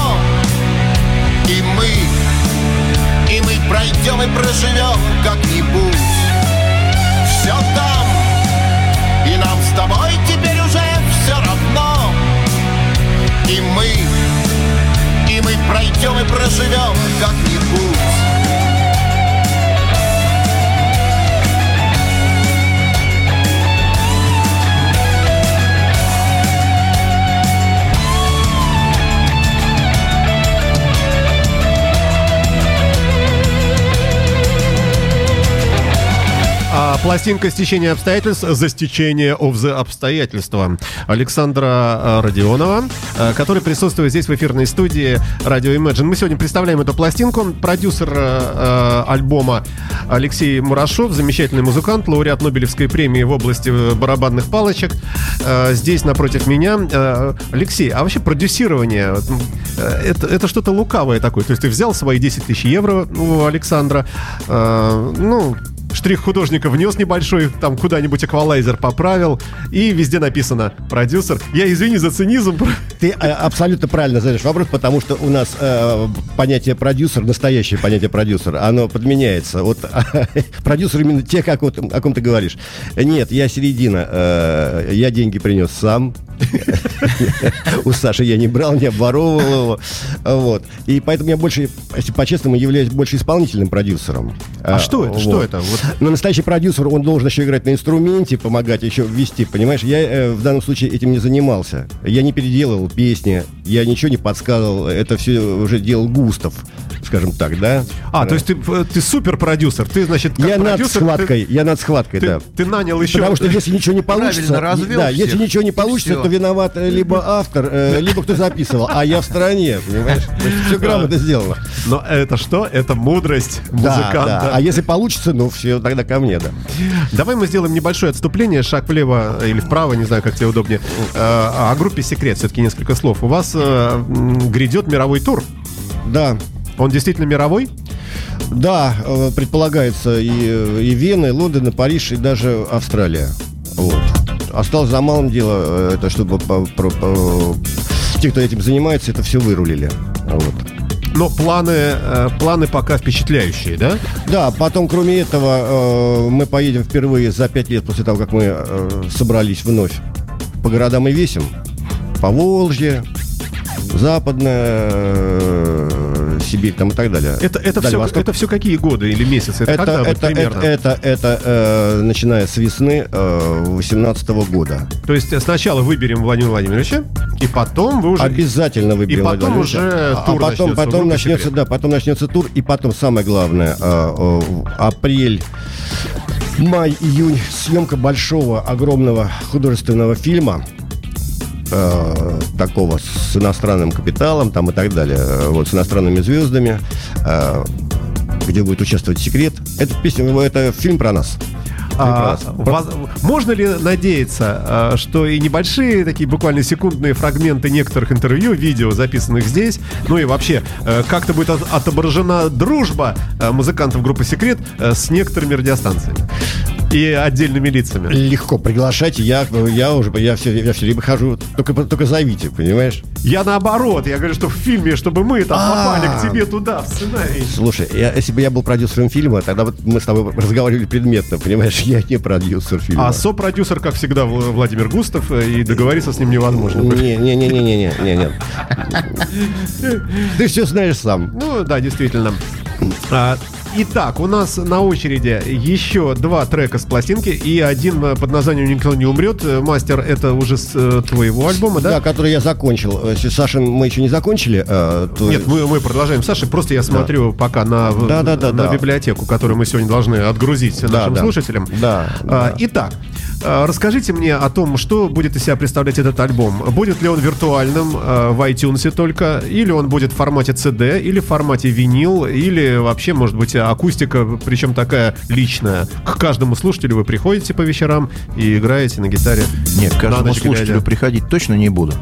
Пластинка 37.17 37.49
«Стечение 37.49 37.93
обстоятельств» 37.93 38.45
за 38.47 38.69
стечение 38.69 39.35
of 39.35 39.53
the 39.53 39.71
обстоятельства 39.71 40.77
Александра 41.07 41.65
э, 41.65 42.21
Родионова, 42.21 42.83
э, 43.17 43.33
который 43.33 43.63
присутствует 43.63 44.11
здесь 44.11 44.27
в 44.27 44.35
эфирной 44.35 44.67
студии 44.67 45.19
радио 45.43 45.71
Imagine. 45.71 46.03
Мы 46.03 46.15
сегодня 46.15 46.37
представляем 46.37 46.79
эту 46.79 46.93
пластинку. 46.93 47.53
Продюсер 47.59 48.13
э, 48.13 49.03
э, 49.03 49.03
альбома 49.07 49.63
Алексей 50.07 50.59
Мурашов, 50.61 51.11
замечательный 51.11 51.63
музыкант, 51.63 52.07
лауреат 52.07 52.43
Нобелевской 52.43 52.87
премии 52.87 53.23
в 53.23 53.31
области 53.31 53.71
барабанных 53.95 54.45
палочек. 54.45 54.91
Э, 55.43 55.73
здесь 55.73 56.05
напротив 56.05 56.45
меня. 56.45 56.77
Э, 56.91 57.33
Алексей, 57.51 57.89
а 57.89 58.03
вообще 58.03 58.19
продюсирование, 58.19 59.15
это, 60.05 60.27
это 60.27 60.47
что-то 60.47 60.69
лукавое 60.69 61.19
такое? 61.19 61.43
То 61.43 61.51
есть 61.53 61.63
ты 61.63 61.69
взял 61.69 61.95
свои 61.95 62.19
10 62.19 62.43
тысяч 62.43 62.63
евро 62.65 63.07
у 63.17 63.45
Александра, 63.45 64.05
ну, 64.47 65.57
штрих 65.97 66.21
художника 66.21 66.69
внес 66.69 66.97
небольшой, 66.97 67.49
там 67.49 67.75
куда-нибудь 67.75 68.23
эквалайзер 68.23 68.77
поправил, 68.77 69.41
и 69.71 69.91
везде 69.91 70.19
написано 70.19 70.73
«продюсер». 70.89 71.41
Я 71.53 71.71
извини 71.71 71.97
за 71.97 72.11
цинизм. 72.11 72.57
Ты 72.99 73.09
э, 73.09 73.13
абсолютно 73.13 73.87
правильно 73.87 74.21
задаешь 74.21 74.43
вопрос, 74.43 74.67
потому 74.69 75.01
что 75.01 75.15
у 75.15 75.29
нас 75.29 75.57
э, 75.59 76.07
понятие 76.35 76.75
продюсер, 76.75 77.23
настоящее 77.23 77.79
понятие 77.79 78.09
продюсер, 78.09 78.55
оно 78.57 78.87
подменяется. 78.87 79.63
Вот 79.63 79.79
продюсер 80.63 81.01
именно 81.01 81.23
те, 81.23 81.41
как 81.41 81.63
вот, 81.63 81.77
о 81.79 82.01
ком 82.01 82.13
ты 82.13 82.21
говоришь. 82.21 82.57
Нет, 82.95 83.31
я 83.31 83.47
середина. 83.47 84.07
Э, 84.07 84.89
я 84.93 85.09
деньги 85.09 85.39
принес 85.39 85.71
сам. 85.71 86.13
У 87.85 87.91
Саши 87.91 88.23
я 88.23 88.37
не 88.37 88.47
брал, 88.47 88.75
не 88.75 88.87
обворовывал 88.87 89.39
его. 89.39 89.79
Вот. 90.23 90.63
И 90.85 90.99
поэтому 90.99 91.29
я 91.29 91.37
больше, 91.37 91.69
если 91.95 92.11
по-честному, 92.11 92.55
являюсь 92.55 92.89
больше 92.89 93.15
исполнительным 93.15 93.69
продюсером. 93.69 94.33
А 94.63 94.79
что 94.79 95.05
это? 95.05 95.19
Что 95.19 95.43
это? 95.43 95.61
Но 95.99 96.09
настоящий 96.09 96.41
продюсер, 96.41 96.87
он 96.87 97.01
должен 97.01 97.27
еще 97.27 97.43
играть 97.43 97.65
на 97.65 97.71
инструменте, 97.71 98.37
помогать 98.37 98.83
еще 98.83 99.03
ввести, 99.03 99.45
понимаешь? 99.45 99.83
Я 99.83 99.99
э, 99.99 100.31
в 100.31 100.41
данном 100.41 100.61
случае 100.61 100.91
этим 100.91 101.11
не 101.11 101.19
занимался. 101.19 101.87
Я 102.05 102.21
не 102.21 102.33
переделывал 102.33 102.89
песни, 102.89 103.43
я 103.65 103.85
ничего 103.85 104.09
не 104.09 104.17
подсказывал. 104.17 104.87
Это 104.87 105.17
все 105.17 105.39
уже 105.39 105.79
делал 105.79 106.07
Густав, 106.07 106.53
скажем 107.03 107.31
так, 107.31 107.59
да? 107.59 107.83
А, 108.11 108.25
то 108.25 108.35
есть 108.35 108.47
ты, 108.47 108.55
ты 108.55 109.01
супер 109.01 109.37
продюсер. 109.37 109.87
Ты, 109.87 110.05
значит, 110.05 110.35
как 110.37 110.45
я 110.47 110.57
над 110.57 110.85
схваткой, 110.87 111.45
я 111.49 111.63
над 111.63 111.79
схваткой, 111.79 112.19
Ты, 112.19 112.27
да. 112.27 112.39
ты, 112.39 112.45
ты 112.57 112.65
нанял 112.65 113.01
еще... 113.01 113.19
Потому 113.19 113.35
что 113.35 113.47
если 113.47 113.71
ничего 113.71 113.95
не 113.95 114.01
получится, 114.01 114.59
развел 114.59 114.99
да, 114.99 115.07
всех, 115.07 115.17
если 115.25 115.37
ничего 115.37 115.63
не 115.63 115.71
получится, 115.71 116.13
всё. 116.13 116.23
то 116.23 116.29
виноват 116.29 116.73
э, 116.75 116.89
либо 116.89 117.23
автор, 117.25 117.69
э, 117.71 117.99
либо 118.01 118.23
кто 118.23 118.35
записывал, 118.35 118.89
а 118.91 119.03
я 119.05 119.21
в 119.21 119.25
стороне, 119.25 119.79
понимаешь? 119.85 120.23
Все 120.67 120.77
грамотно 120.77 121.17
сделано. 121.17 121.57
Но 121.85 122.03
это 122.07 122.37
что? 122.37 122.67
Это 122.71 122.95
мудрость 122.95 123.61
музыканта. 123.71 124.25
да. 124.25 124.51
А 124.53 124.61
если 124.61 124.81
получится, 124.81 125.33
ну 125.33 125.49
все, 125.49 125.79
тогда 125.79 126.03
ко 126.03 126.19
мне, 126.19 126.39
да. 126.39 126.49
Давай 127.11 127.35
мы 127.35 127.47
сделаем 127.47 127.73
небольшое 127.73 128.09
отступление, 128.11 128.63
шаг 128.63 128.87
влево 128.87 129.39
или 129.45 129.59
вправо, 129.59 129.93
не 129.93 130.05
знаю, 130.05 130.21
как 130.23 130.35
тебе 130.35 130.47
удобнее. 130.47 130.79
Э, 131.13 131.71
О 131.71 131.75
группе 131.75 132.01
«Секрет» 132.01 132.37
все-таки 132.37 132.61
несколько 132.61 132.95
слов. 132.95 133.23
У 133.23 133.27
вас 133.27 133.51
э, 133.55 134.03
грядет 134.49 134.87
мировой 134.87 135.19
тур. 135.19 135.43
Да, 136.07 136.37
Он 136.77 136.89
действительно 136.89 137.25
мировой? 137.25 137.69
Да, 138.51 138.95
э, 139.05 139.31
предполагается 139.35 140.19
и, 140.19 140.29
э, 140.31 140.79
и 140.81 140.93
Вена, 140.93 141.27
и 141.27 141.31
Лондон, 141.31 141.67
и 141.67 141.71
Париж, 141.71 142.11
и 142.11 142.15
даже 142.15 142.65
Австралия. 142.71 143.29
Вот. 143.75 143.95
Осталось 144.53 144.89
за 144.89 145.01
малым 145.01 145.29
дело, 145.29 145.89
э, 145.91 145.91
это 145.95 146.09
чтобы 146.09 146.39
по- 146.39 146.65
про- 146.65 146.89
по- 146.91 147.55
те, 148.21 148.31
кто 148.31 148.39
этим 148.41 148.61
занимается, 148.61 149.11
это 149.11 149.21
все 149.23 149.39
вырулили. 149.39 149.89
Вот. 150.29 150.53
Но 151.15 151.29
планы, 151.29 151.71
э, 151.71 152.29
планы 152.39 152.67
пока 152.67 152.97
впечатляющие, 152.97 153.75
да? 153.77 153.93
Да, 154.27 154.51
потом, 154.51 154.87
кроме 154.87 155.19
этого, 155.19 156.25
э, 156.27 156.29
мы 156.29 156.45
поедем 156.45 156.83
впервые 156.83 157.31
за 157.31 157.49
пять 157.49 157.69
лет 157.69 157.83
после 157.83 158.03
того, 158.03 158.17
как 158.17 158.31
мы 158.31 158.43
э, 158.45 159.03
собрались 159.15 159.65
вновь 159.65 159.93
по 160.63 160.69
городам 160.69 161.07
и 161.07 161.11
весим. 161.11 161.43
По 162.21 162.29
Волжье, 162.29 163.03
Западная 163.93 164.89
э, 164.91 165.76
Сибирь 166.47 166.73
там 166.73 166.89
и 166.89 166.93
так 166.93 167.11
далее. 167.11 167.35
Это, 167.41 167.59
это, 167.59 167.81
все, 167.81 167.97
Восток. 167.97 168.21
это 168.21 168.33
все 168.33 168.47
какие 168.47 168.77
годы 168.77 169.11
или 169.11 169.23
месяцы? 169.23 169.63
Это, 169.63 169.71
Это, 169.73 169.85
когда 169.85 170.09
это, 170.09 170.27
примерно? 170.27 170.59
это, 170.59 170.89
это, 170.89 171.07
это, 171.07 171.41
э, 171.43 172.01
начиная 172.01 172.47
с 172.47 172.57
весны 172.57 173.07
э, 173.11 173.63
18 173.67 174.29
года. 174.49 174.87
То 175.05 175.13
есть 175.13 175.31
э, 175.33 175.39
сначала 175.39 175.81
выберем 175.81 176.21
Владимира 176.23 176.51
Владимировича, 176.51 177.03
и 177.41 177.47
потом 177.47 178.01
вы 178.01 178.11
уже... 178.11 178.23
Обязательно 178.23 178.95
выберем. 178.95 179.21
И 179.21 179.23
потом 179.23 179.57
уже 179.57 180.17
тур 180.25 180.43
а 180.43 180.49
потом, 180.49 180.69
начнется, 180.69 180.75
потом 180.75 181.07
начнется, 181.07 181.45
«Секрет». 181.45 181.53
да, 181.53 181.65
потом 181.65 181.91
начнется 181.91 182.27
тур, 182.27 182.47
и 182.53 182.61
потом 182.61 182.93
самое 182.93 183.25
главное, 183.25 183.75
э, 183.79 184.15
э, 184.17 184.41
апрель, 184.77 185.43
май, 186.57 186.95
июнь, 186.99 187.39
съемка 187.49 187.97
большого, 187.97 188.61
огромного 188.61 189.29
художественного 189.51 190.15
фильма 190.15 190.65
э, 191.71 192.39
такого 192.57 192.97
с 192.99 193.35
иностранным 193.35 193.91
капиталом 193.91 194.51
там 194.51 194.69
и 194.69 194.73
так 194.73 194.93
далее, 194.93 195.17
э, 195.19 195.47
вот 195.49 195.67
с 195.67 195.73
иностранными 195.73 196.19
звездами, 196.21 196.79
э, 197.25 197.63
где 198.47 198.63
будет 198.63 198.81
участвовать 198.81 199.19
секрет. 199.19 199.53
Это 199.79 199.93
песня, 200.01 200.25
это 200.41 200.71
фильм 200.71 200.97
про 200.97 201.11
нас. 201.11 201.37
А, 201.99 202.37
воз- 202.57 202.85
можно 203.23 203.53
ли 203.53 203.67
надеяться, 203.67 204.61
а, 204.63 204.93
что 204.97 205.25
и 205.25 205.39
небольшие 205.39 206.05
такие 206.05 206.29
буквально 206.29 206.61
секундные 206.61 207.13
фрагменты 207.13 207.71
некоторых 207.71 208.11
интервью, 208.11 208.53
видео, 208.53 208.91
записанных 208.91 209.47
здесь, 209.47 209.79
ну 210.07 210.19
и 210.19 210.25
вообще, 210.25 210.61
э, 210.85 211.01
как-то 211.07 211.33
будет 211.33 211.49
от- 211.49 211.67
отображена 211.73 212.49
дружба 212.49 213.15
э, 213.39 213.49
музыкантов 213.51 214.03
группы 214.03 214.23
«Секрет» 214.23 214.59
э, 214.77 214.93
с 214.93 215.09
некоторыми 215.09 215.55
радиостанциями 215.55 216.19
и 216.91 217.05
отдельными 217.11 217.69
лицами? 217.69 218.13
Легко 218.13 218.57
приглашайте, 218.57 219.23
я, 219.23 219.45
я 219.69 219.93
уже, 219.93 220.11
я 220.17 220.35
все, 220.35 220.57
я 220.57 220.73
все 220.73 220.85
время 220.85 221.01
хожу, 221.01 221.37
только, 221.55 221.73
только 221.73 222.05
зовите, 222.05 222.49
понимаешь? 222.49 223.03
Я 223.23 223.43
наоборот, 223.43 224.07
я 224.07 224.17
говорю, 224.17 224.33
что 224.33 224.47
в 224.49 224.53
фильме, 224.53 224.95
чтобы 224.95 225.23
мы 225.23 225.43
там 225.43 225.57
А. 225.59 225.95
попали 225.99 226.17
к 226.17 226.21
тебе 226.31 226.45
туда, 226.45 226.81
в 226.81 226.87
сценарий. 226.87 227.43
Слушай, 227.53 227.87
я- 227.93 228.13
если 228.13 228.31
бы 228.31 228.41
я 228.41 228.49
был 228.49 228.63
продюсером 228.63 229.09
фильма, 229.09 229.41
тогда 229.41 229.65
вот 229.65 229.75
мы 229.83 229.99
с 229.99 230.05
тобой 230.05 230.31
разговаривали 230.33 230.85
предметно, 230.85 231.37
понимаешь? 231.39 231.79
Я 231.81 232.01
не 232.09 232.17
продюсер 232.17 232.79
фильма. 232.79 233.07
А 233.09 233.13
сопродюсер, 233.13 233.79
как 233.79 233.95
всегда, 233.95 234.21
Вла- 234.21 234.51
Владимир 234.51 234.87
Густав, 234.89 235.31
э, 235.31 235.49
и 235.49 235.63
договориться 235.63 236.13
с 236.13 236.19
ним 236.19 236.29
невозможно. 236.29 236.81
Не-не-не-не-не-не-не. 236.81 238.31
Ты 240.37 240.47
все 240.47 240.65
знаешь 240.65 240.97
сам. 240.97 241.31
Ну 241.39 241.63
да, 241.63 241.79
действительно. 241.79 242.33
А, 243.11 243.37
Итак, 243.75 244.19
у 244.19 244.27
нас 244.27 244.57
на 244.57 244.81
очереди 244.81 245.41
еще 245.45 246.15
два 246.15 246.45
трека 246.45 246.79
с 246.79 246.85
пластинки 246.85 247.29
и 247.29 247.59
один 247.59 248.03
э, 248.03 248.15
под 248.15 248.31
названием 248.31 248.67
«Никто 248.67 248.95
не 248.95 249.05
умрет». 249.05 249.43
Э, 249.43 249.59
Мастер, 249.61 249.99
это 249.99 250.33
уже 250.33 250.57
с 250.57 250.71
э, 250.73 251.01
твоего 251.07 251.47
альбома, 251.47 251.79
да? 251.81 251.91
Да, 251.91 252.01
который 252.01 252.31
я 252.31 252.39
закончил. 252.39 253.07
Если 253.07 253.29
Сашин 253.29 253.65
мы 253.65 253.85
еще 253.85 254.01
не 254.01 254.09
закончили, 254.09 254.63
э, 254.67 255.07
то... 255.15 255.29
Нет, 255.29 255.45
мы, 255.45 255.67
мы 255.67 255.79
продолжаем. 255.79 256.23
Саша, 256.23 256.47
просто 256.47 256.73
я 256.73 256.81
смотрю 256.81 257.33
пока 257.33 257.65
на, 257.65 257.91
Да, 257.91 258.23
да, 258.23 258.35
да, 258.35 258.51
на 258.51 258.63
да. 258.63 258.73
библиотеку, 258.73 259.25
которую 259.25 259.57
мы 259.57 259.65
сегодня 259.65 259.87
должны 259.87 260.15
отгрузить 260.15 260.81
Да, 260.81 260.87
нашим 260.87 261.13
да. 261.13 261.21
слушателям. 261.21 261.67
Да, 261.79 262.07
А, 262.21 262.25
да. 262.25 262.55
Итак, 262.57 262.93
расскажите 263.43 264.13
мне 264.13 264.35
о 264.35 264.49
том, 264.49 264.77
что 264.77 265.07
будет 265.07 265.35
из 265.35 265.43
себя 265.43 265.55
представлять 265.55 265.99
этот 265.99 266.19
альбом. 266.19 266.63
Будет 266.69 267.01
ли 267.01 267.09
он 267.09 267.19
виртуальным 267.19 267.91
в 267.91 268.49
iTunes 268.49 268.89
только, 268.91 269.43
или 269.47 269.71
он 269.71 269.89
будет 269.89 270.13
в 270.13 270.15
формате 270.15 270.53
CD, 270.53 270.99
или 270.99 271.19
в 271.19 271.25
формате 271.25 271.69
винил, 271.69 272.25
или 272.25 272.77
вообще, 272.77 273.13
может 273.13 273.35
быть, 273.35 273.55
акустика, 273.69 274.25
причем 274.43 274.73
такая 274.73 275.15
личная. 275.29 275.87
К 276.05 276.17
каждому 276.17 276.55
слушателю 276.55 276.97
вы 276.97 277.05
приходите 277.05 277.53
по 277.53 277.61
вечерам 277.61 278.09
и 278.35 278.57
играете 278.57 279.01
на 279.01 279.07
гитаре. 279.07 279.43
Нет, 279.77 279.93
к 279.93 279.99
каждому 279.99 280.33
слушателю 280.33 280.73
глядя. 280.73 280.85
приходить 280.85 281.29
точно 281.29 281.53
не 281.53 281.69
буду. 281.69 281.93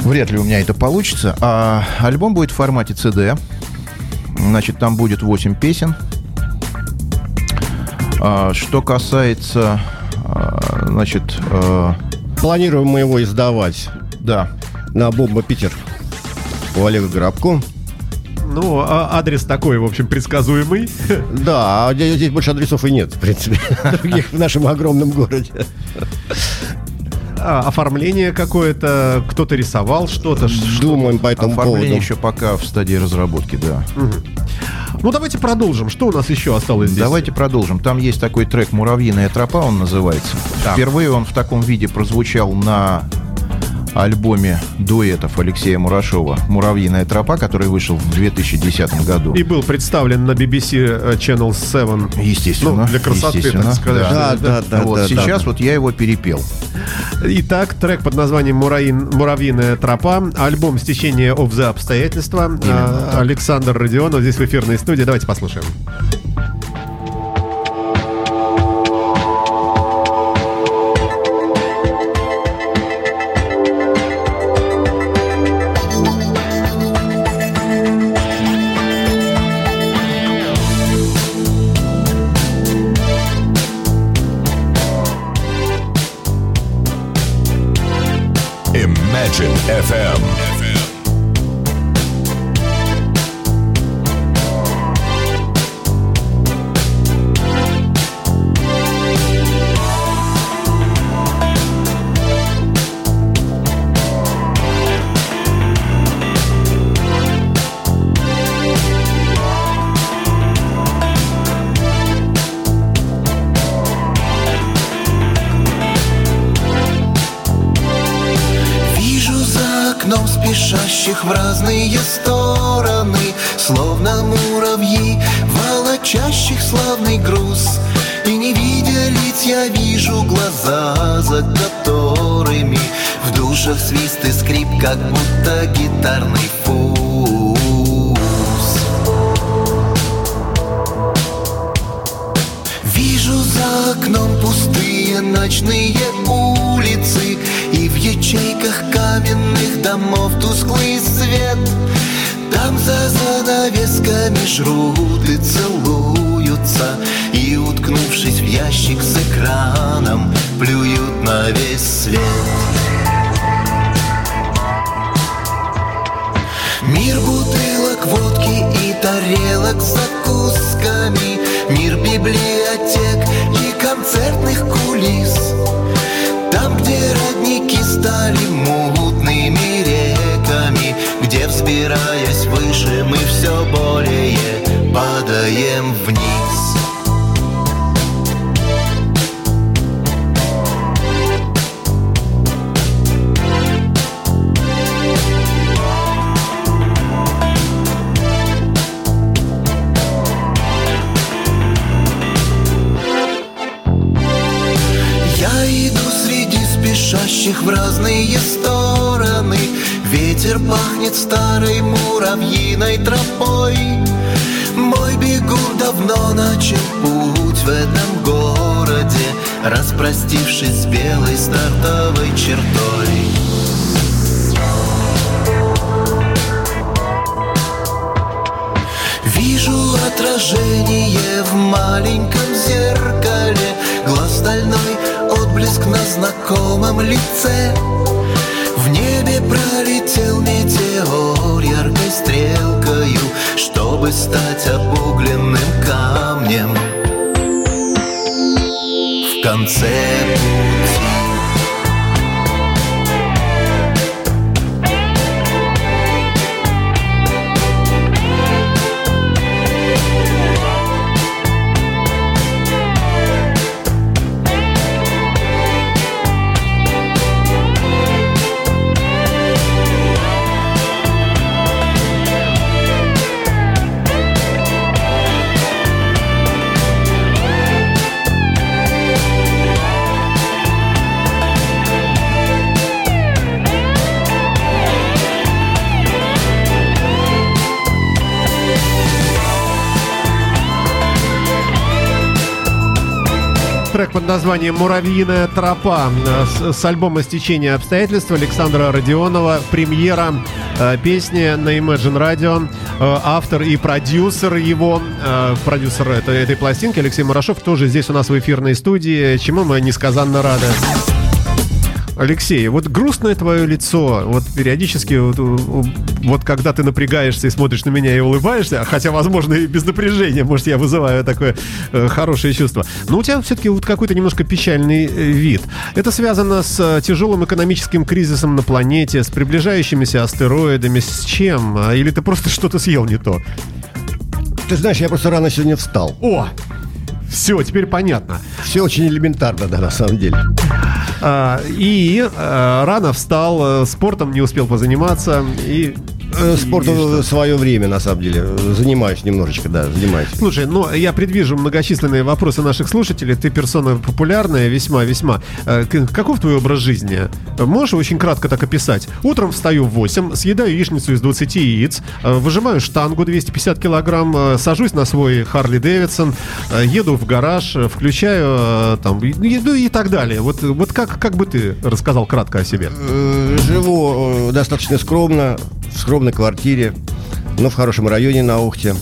Вряд 0.00 0.30
ли 0.30 0.38
у 0.38 0.44
меня 0.44 0.60
это 0.60 0.74
получится. 0.74 1.36
А 1.40 1.84
альбом 2.00 2.34
будет 2.34 2.50
в 2.50 2.54
формате 2.54 2.94
CD. 2.94 3.38
Значит, 4.36 4.78
там 4.78 4.96
будет 4.96 5.22
8 5.22 5.54
песен. 5.54 5.94
А, 8.20 8.52
что 8.54 8.82
касается, 8.82 9.80
а, 10.24 10.86
значит, 10.88 11.22
э, 11.50 11.92
Планируем 12.40 12.86
мы 12.86 13.00
его 13.00 13.20
издавать 13.20 13.90
да, 14.20 14.52
на 14.94 15.10
Бомба 15.10 15.42
Питер 15.42 15.72
у 16.76 16.86
Олега 16.86 17.08
Грабко. 17.08 17.60
Ну, 18.48 18.80
а- 18.80 19.10
адрес 19.18 19.44
такой, 19.44 19.78
в 19.78 19.84
общем, 19.84 20.06
предсказуемый. 20.06 20.88
Да, 21.44 21.88
а 21.88 21.94
здесь 21.94 22.30
больше 22.30 22.50
адресов 22.50 22.84
и 22.84 22.90
нет, 22.90 23.14
в 23.14 23.18
принципе, 23.18 23.58
других 24.02 24.32
в 24.32 24.38
нашем 24.38 24.66
огромном 24.66 25.10
городе. 25.10 25.50
А, 27.40 27.60
Оформление 27.60 28.32
какое-то, 28.32 29.22
кто-то 29.28 29.54
рисовал 29.54 30.08
что-то. 30.08 30.48
Думаем 30.80 31.18
по 31.18 31.28
этому 31.28 31.52
Оформление 31.52 31.88
поводу. 31.90 32.02
еще 32.02 32.16
пока 32.16 32.56
в 32.56 32.64
стадии 32.64 32.94
разработки, 32.96 33.56
да. 33.56 33.84
Ну, 35.02 35.12
давайте 35.12 35.38
продолжим. 35.38 35.88
Что 35.88 36.08
у 36.08 36.12
нас 36.12 36.28
еще 36.28 36.56
осталось 36.56 36.90
здесь? 36.90 37.02
Давайте 37.04 37.30
продолжим. 37.30 37.78
Там 37.78 37.98
есть 37.98 38.20
такой 38.20 38.44
трек 38.46 38.72
«Муравьиная 38.72 39.28
тропа», 39.28 39.58
он 39.58 39.78
называется. 39.78 40.36
Впервые 40.72 41.12
он 41.12 41.24
в 41.24 41.32
таком 41.32 41.60
виде 41.60 41.86
прозвучал 41.86 42.52
на 42.52 43.04
альбоме 43.98 44.60
дуэтов 44.78 45.38
Алексея 45.40 45.78
Мурашова 45.78 46.38
«Муравьиная 46.48 47.04
тропа», 47.04 47.36
который 47.36 47.66
вышел 47.66 47.96
в 47.96 48.10
2010 48.14 49.04
году. 49.04 49.34
И 49.34 49.42
был 49.42 49.62
представлен 49.64 50.24
на 50.24 50.32
BBC 50.32 51.16
Channel 51.18 51.52
7. 51.52 52.22
Естественно. 52.22 52.82
Ну, 52.82 52.86
для 52.86 53.00
красоты, 53.00 53.38
естественно, 53.38 53.64
так 53.64 53.74
сказать. 53.74 54.02
да. 54.10 54.36
Да, 54.36 54.60
да, 54.60 54.64
да. 54.70 54.82
вот 54.82 55.00
да, 55.00 55.08
сейчас 55.08 55.42
да. 55.42 55.50
вот 55.50 55.60
я 55.60 55.74
его 55.74 55.90
перепел. 55.90 56.40
Итак, 57.24 57.74
трек 57.74 58.02
под 58.02 58.14
названием 58.14 58.56
«Муравьин- 58.56 59.14
«Муравьиная 59.16 59.76
тропа», 59.76 60.30
альбом 60.36 60.78
«Стечение 60.78 61.34
of 61.34 61.50
the 61.50 61.64
обстоятельства». 61.64 62.56
А, 62.68 63.18
Александр 63.18 63.76
Родионов 63.76 64.20
здесь 64.20 64.36
в 64.36 64.44
эфирной 64.44 64.78
студии. 64.78 65.02
Давайте 65.02 65.26
послушаем. 65.26 65.64
Imagine 65.88 66.27
я 129.58 129.68
вижу 129.68 130.22
глаза, 130.22 131.20
за 131.22 131.42
которыми 131.42 132.78
В 133.24 133.34
душах 133.34 133.78
свист 133.78 134.24
и 134.24 134.30
скрип, 134.30 134.68
как 134.80 134.98
будто 135.10 135.66
гитарный 135.66 136.50
фуз 136.64 137.58
Вижу 142.84 143.34
за 143.34 143.92
окном 143.92 144.40
пустые 144.40 145.20
ночные 145.20 145.96
улицы 146.26 147.38
И 147.72 147.88
в 147.88 147.96
ячейках 147.96 148.90
каменных 148.92 149.82
домов 149.82 150.32
тусклый 150.40 151.00
свет. 151.00 151.58
Там 152.52 152.78
за 152.78 153.08
занавесками 153.08 154.46
жрут 154.46 155.28
и 155.28 155.36
целуются 155.36 156.96
И, 157.32 157.56
уткнувшись 157.56 158.40
в 158.40 158.44
ящик 158.44 159.02
с 159.02 159.16
экраном, 159.16 160.32
плюют 160.58 161.22
на 161.22 161.50
весь 161.50 162.02
свет. 162.04 162.20
Мир 166.88 167.20
бутылок 167.20 168.06
водки 168.06 168.64
и 168.82 168.94
тарелок 169.02 169.80
с 169.80 169.94
закусками 169.94 171.38
Мир 171.68 171.96
библиотек 171.96 173.28
и 173.52 173.72
концертных 173.78 174.66
кулис. 174.68 175.54
Там, 176.50 176.78
где 176.78 176.98
родники 177.12 177.82
стали 177.82 178.38
мутными 178.46 179.84
реками 179.84 180.94
Где, 181.22 181.46
взбираясь 181.46 182.46
выше, 182.46 183.04
мы 183.04 183.18
все 183.18 183.66
более 183.70 184.38
падаем 184.94 185.92
вниз 186.06 186.87
пахнет 211.08 211.16
старой 211.16 211.80
муравьиной 211.80 212.98
тропой. 212.98 213.76
Мой 214.74 215.16
бегун 215.16 215.78
давно 215.78 216.34
начал 216.34 216.76
путь 217.02 217.58
в 217.58 217.68
этом 217.68 218.22
городе 218.24 219.26
Распростившись 219.64 220.82
с 220.82 220.86
белой 220.86 221.36
стартовой 221.36 222.28
чертой. 222.36 223.08
Вижу 229.24 229.94
отражение 230.06 231.42
в 231.42 231.54
маленьком 231.54 232.54
зеркале 232.54 233.74
Глаз 234.06 234.38
стальной, 234.38 234.96
отблеск 235.30 235.84
на 235.86 235.98
знакомом 235.98 237.00
лице 237.00 237.74
В 238.78 238.88
небе 238.90 239.40
пролетел 239.40 240.40
метеор 240.40 241.60
яркой 241.62 242.10
стрелкою 242.10 243.18
Чтобы 243.56 244.12
стать 244.12 244.68
обугленным 244.68 245.58
камнем. 245.84 246.76
В 249.32 249.42
конце 249.42 249.88
пути 250.36 250.57
Трек 293.98 294.12
под 294.12 294.28
названием 294.28 294.76
«Муравьиная 294.76 295.48
тропа» 295.48 296.12
э, 296.24 296.70
с, 296.70 296.78
с 296.78 296.84
альбома 296.84 297.24
«Стечение 297.24 297.74
обстоятельств» 297.74 298.30
Александра 298.30 298.92
Родионова. 298.92 299.60
Премьера 299.72 300.34
э, 300.78 300.96
песни 301.02 301.56
на 301.56 301.76
Imagine 301.76 302.16
Radio. 302.16 302.68
Э, 303.00 303.18
автор 303.24 303.62
и 303.62 303.76
продюсер 303.76 304.54
его, 304.54 305.02
э, 305.26 305.56
продюсер 305.64 306.08
этой, 306.10 306.36
этой 306.44 306.56
пластинки 306.56 307.00
Алексей 307.00 307.24
Мурашов 307.24 307.58
тоже 307.58 307.88
здесь 307.88 308.08
у 308.08 308.12
нас 308.12 308.28
в 308.30 308.38
эфирной 308.38 308.76
студии, 308.76 309.36
чему 309.36 309.64
мы 309.64 309.80
несказанно 309.80 310.42
рады. 310.42 310.66
Алексей, 312.18 312.66
вот 312.66 312.88
грустное 312.88 313.36
твое 313.36 313.64
лицо, 313.64 314.24
вот 314.26 314.42
периодически, 314.54 315.14
вот, 315.14 315.36
вот 315.38 316.44
когда 316.44 316.72
ты 316.72 316.82
напрягаешься 316.82 317.46
и 317.46 317.50
смотришь 317.50 317.84
на 317.84 317.90
меня 317.90 318.16
и 318.16 318.18
улыбаешься, 318.18 318.84
хотя, 318.84 319.12
возможно, 319.12 319.54
и 319.54 319.66
без 319.66 319.84
напряжения, 319.84 320.42
может, 320.42 320.66
я 320.66 320.78
вызываю 320.78 321.22
такое 321.24 321.56
э, 321.92 322.08
хорошее 322.08 322.54
чувство, 322.54 322.84
но 323.08 323.18
у 323.18 323.22
тебя 323.22 323.40
все-таки 323.40 323.68
вот 323.68 323.86
какой-то 323.86 324.14
немножко 324.14 324.42
печальный 324.42 325.06
э, 325.06 325.08
вид. 325.08 325.62
Это 325.94 326.10
связано 326.10 326.64
с 326.64 326.80
э, 326.80 327.00
тяжелым 327.02 327.44
экономическим 327.44 328.04
кризисом 328.04 328.56
на 328.56 328.62
планете, 328.62 329.22
с 329.22 329.30
приближающимися 329.30 330.24
астероидами, 330.24 330.98
с 330.98 331.24
чем? 331.24 331.78
Или 331.92 332.10
ты 332.10 332.20
просто 332.20 332.48
что-то 332.48 332.80
съел 332.80 333.04
не 333.04 333.18
то? 333.18 333.40
Ты 334.68 334.76
знаешь, 334.76 334.98
я 334.98 335.08
просто 335.08 335.30
рано 335.30 335.50
сегодня 335.50 335.76
встал. 335.76 336.16
О! 336.20 336.48
Все, 337.28 337.62
теперь 337.62 337.86
понятно. 337.86 338.40
Все 338.64 338.82
очень 338.82 339.06
элементарно, 339.06 339.66
да, 339.68 339.78
на 339.78 339.90
самом 339.90 340.18
деле. 340.18 340.36
А, 341.20 341.60
и 341.66 342.28
а, 342.36 342.84
рано 342.84 343.12
встал, 343.12 343.82
э, 343.82 343.86
спортом 343.86 344.32
не 344.32 344.40
успел 344.40 344.66
позаниматься 344.66 345.44
и 345.66 345.94
Э, 346.40 346.56
Спорту 346.56 347.22
свое 347.22 347.56
время, 347.56 347.88
на 347.88 348.00
самом 348.00 348.22
деле. 348.22 348.46
Занимаюсь 348.74 349.24
немножечко, 349.24 349.68
да, 349.68 349.86
занимаюсь. 349.90 350.28
Слушай, 350.36 350.66
ну 350.66 350.92
я 350.92 351.12
предвижу 351.12 351.56
многочисленные 351.56 352.22
вопросы 352.22 352.62
наших 352.62 352.88
слушателей. 352.88 353.34
Ты 353.34 353.50
персона 353.50 353.96
популярная, 353.96 354.68
весьма-весьма. 354.68 355.42
Э, 355.66 355.84
Каков 356.12 356.40
твой 356.40 356.56
образ 356.56 356.78
жизни? 356.80 357.22
Можешь 357.58 357.94
очень 357.94 358.18
кратко 358.18 358.48
так 358.48 358.62
описать? 358.62 359.08
Утром 359.22 359.52
встаю 359.52 359.84
в 359.84 359.90
8, 359.90 360.34
съедаю 360.34 360.72
яичницу 360.72 361.12
из 361.12 361.20
20 361.20 361.56
яиц, 361.56 362.02
э, 362.22 362.32
выжимаю 362.32 362.80
штангу 362.80 363.24
250 363.24 363.78
килограмм, 363.78 364.34
э, 364.36 364.58
сажусь 364.58 364.92
на 364.94 365.04
свой 365.04 365.44
Харли 365.44 365.78
Дэвидсон, 365.78 366.34
э, 366.70 366.84
еду 366.86 367.16
в 367.16 367.26
гараж, 367.26 367.74
э, 367.74 367.88
включаю 367.88 368.56
э, 368.58 368.96
там, 369.02 369.20
ну 369.20 369.74
и 369.74 369.88
так 369.88 370.10
далее. 370.10 370.40
Вот, 370.40 370.62
вот 370.62 370.92
как, 370.92 371.18
как 371.18 371.36
бы 371.36 371.46
ты 371.46 371.74
рассказал 371.82 372.26
кратко 372.26 372.60
о 372.60 372.64
себе? 372.64 372.90
Э, 372.96 373.56
Живу 373.66 374.48
э, 374.48 374.52
достаточно 374.52 374.98
скромно, 374.98 375.56
в 375.92 375.98
скромной 376.28 376.32
квартире, 376.32 376.92
но 377.58 377.70
в 377.70 377.74
хорошем 377.74 378.08
районе 378.08 378.42
на 378.42 378.60
Ухте. 378.60 378.94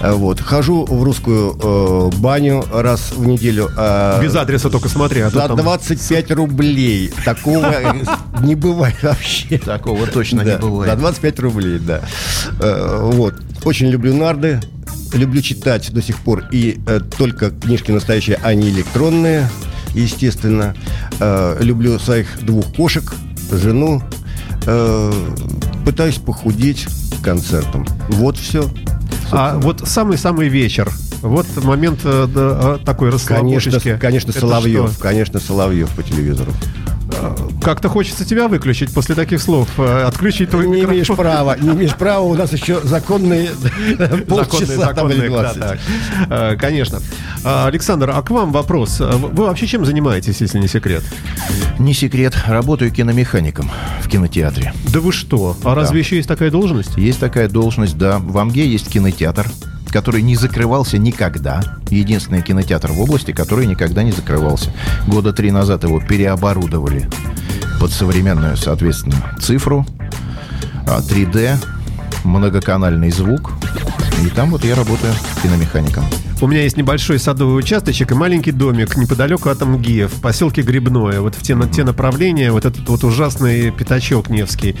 Э, 0.00 0.12
Вот. 0.12 0.40
Хожу 0.40 0.84
в 0.84 1.02
русскую 1.02 1.56
э, 1.62 2.10
баню 2.18 2.64
раз 2.72 3.12
в 3.16 3.26
неделю. 3.26 3.68
а 3.76 4.20
Без 4.22 4.34
адреса 4.34 4.68
только 4.70 4.88
смотри, 4.88 5.20
а 5.22 5.30
то 5.30 5.40
За 5.40 5.48
там- 5.48 5.56
25 5.58 6.30
рублей. 6.32 7.12
Такого 7.24 7.66
э, 7.66 7.94
не 8.42 8.54
бывает 8.54 9.02
вообще. 9.02 9.58
Такого 9.58 10.06
точно 10.06 10.44
Да, 10.44 10.52
не 10.54 10.58
бывает. 10.58 10.90
За 10.92 10.98
25 10.98 11.40
рублей, 11.40 11.78
да. 11.78 12.00
Э, 12.60 12.98
Вот. 13.12 13.34
Очень 13.64 13.88
люблю 13.88 14.14
нарды. 14.14 14.60
Люблю 15.14 15.42
читать 15.42 15.92
до 15.92 16.02
сих 16.02 16.16
пор. 16.18 16.44
И 16.52 16.80
э, 16.86 17.00
только 17.18 17.50
книжки 17.50 17.90
настоящие, 17.92 18.38
а 18.42 18.54
не 18.54 18.68
электронные, 18.70 19.48
естественно. 19.94 20.74
Э, 21.20 21.58
Люблю 21.60 21.98
своих 21.98 22.26
двух 22.44 22.74
кошек, 22.74 23.04
жену. 23.52 24.02
Э, 24.66 25.12
Пытаюсь 25.84 26.16
похудеть 26.18 26.86
к 27.20 27.24
концертам. 27.24 27.84
Вот 28.08 28.36
все. 28.36 28.68
А 29.32 29.58
вот 29.58 29.82
самый-самый 29.88 30.48
вечер. 30.48 30.90
Вот 31.22 31.46
момент 31.64 32.00
э, 32.04 32.26
да, 32.32 32.76
э, 32.80 32.84
такой 32.84 33.10
Конечно, 33.10 33.34
расслабушечки. 33.36 33.98
конечно, 34.00 34.30
Это 34.30 34.40
Соловьев. 34.40 34.90
что? 34.92 35.00
Конечно, 35.02 35.40
Соловьев 35.40 35.90
по 35.90 36.02
телевизору. 36.02 36.52
Как-то 37.62 37.88
хочется 37.88 38.24
тебя 38.24 38.48
выключить 38.48 38.92
после 38.92 39.14
таких 39.14 39.40
слов. 39.40 39.68
э, 39.78 40.04
Отключить 40.04 40.50
твой 40.50 40.66
Не 40.66 40.72
микрофон. 40.82 40.94
имеешь 40.94 41.06
права, 41.08 41.56
не 41.58 41.68
имеешь 41.70 41.94
права. 41.94 42.24
У 42.24 42.34
нас 42.34 42.52
еще 42.52 42.80
законные 42.82 43.50
полчаса 44.28 44.76
законные, 44.76 45.30
да, 45.30 45.52
20. 45.54 45.60
так. 45.60 45.78
Э, 46.30 46.56
Конечно. 46.56 47.00
А, 47.44 47.66
Александр, 47.66 48.10
а 48.14 48.22
к 48.22 48.30
вам 48.30 48.52
вопрос. 48.52 49.00
Вы 49.00 49.28
вы 49.28 49.44
вообще 49.46 49.66
чем 49.66 49.84
занимаетесь, 49.84 50.40
если 50.40 50.58
не 50.58 50.68
секрет? 50.68 51.02
Не 51.78 51.94
секрет, 51.94 52.34
работаю 52.46 52.90
киномехаником 52.90 53.70
в 54.02 54.08
кинотеатре. 54.08 54.72
Да 54.92 55.00
вы 55.00 55.12
что? 55.12 55.56
А 55.64 55.74
разве 55.74 56.00
еще 56.00 56.16
есть 56.16 56.28
такая 56.28 56.50
должность? 56.50 56.96
Есть 56.96 57.20
такая 57.20 57.48
должность, 57.48 57.96
да. 57.98 58.18
В 58.18 58.38
Амге 58.38 58.66
есть 58.66 58.88
кинотеатр, 58.90 59.46
который 59.92 60.22
не 60.22 60.34
закрывался 60.34 60.98
никогда. 60.98 61.62
Единственный 61.90 62.42
кинотеатр 62.42 62.92
в 62.92 63.00
области, 63.00 63.32
который 63.32 63.66
никогда 63.66 64.02
не 64.02 64.10
закрывался. 64.10 64.72
Года 65.06 65.32
три 65.32 65.50
назад 65.50 65.84
его 65.84 66.00
переоборудовали 66.00 67.08
под 67.78 67.92
современную, 67.92 68.56
соответственно, 68.56 69.36
цифру, 69.40 69.86
а, 70.86 71.00
3D, 71.00 71.56
многоканальный 72.24 73.10
звук. 73.10 73.52
И 74.24 74.28
там 74.28 74.50
вот 74.50 74.64
я 74.64 74.74
работаю 74.74 75.12
киномехаником. 75.42 76.04
У 76.42 76.48
меня 76.48 76.64
есть 76.64 76.76
небольшой 76.76 77.20
садовый 77.20 77.56
участочек 77.56 78.10
и 78.10 78.14
маленький 78.14 78.50
домик 78.50 78.96
неподалеку 78.96 79.48
от 79.48 79.62
Амгия, 79.62 80.08
в 80.08 80.20
поселке 80.20 80.62
Грибное. 80.62 81.20
Вот 81.20 81.36
в 81.36 81.42
те, 81.42 81.54
на- 81.54 81.68
те 81.68 81.84
направления, 81.84 82.50
вот 82.50 82.64
этот 82.64 82.88
вот 82.88 83.04
ужасный 83.04 83.70
пятачок 83.70 84.28
Невский, 84.28 84.74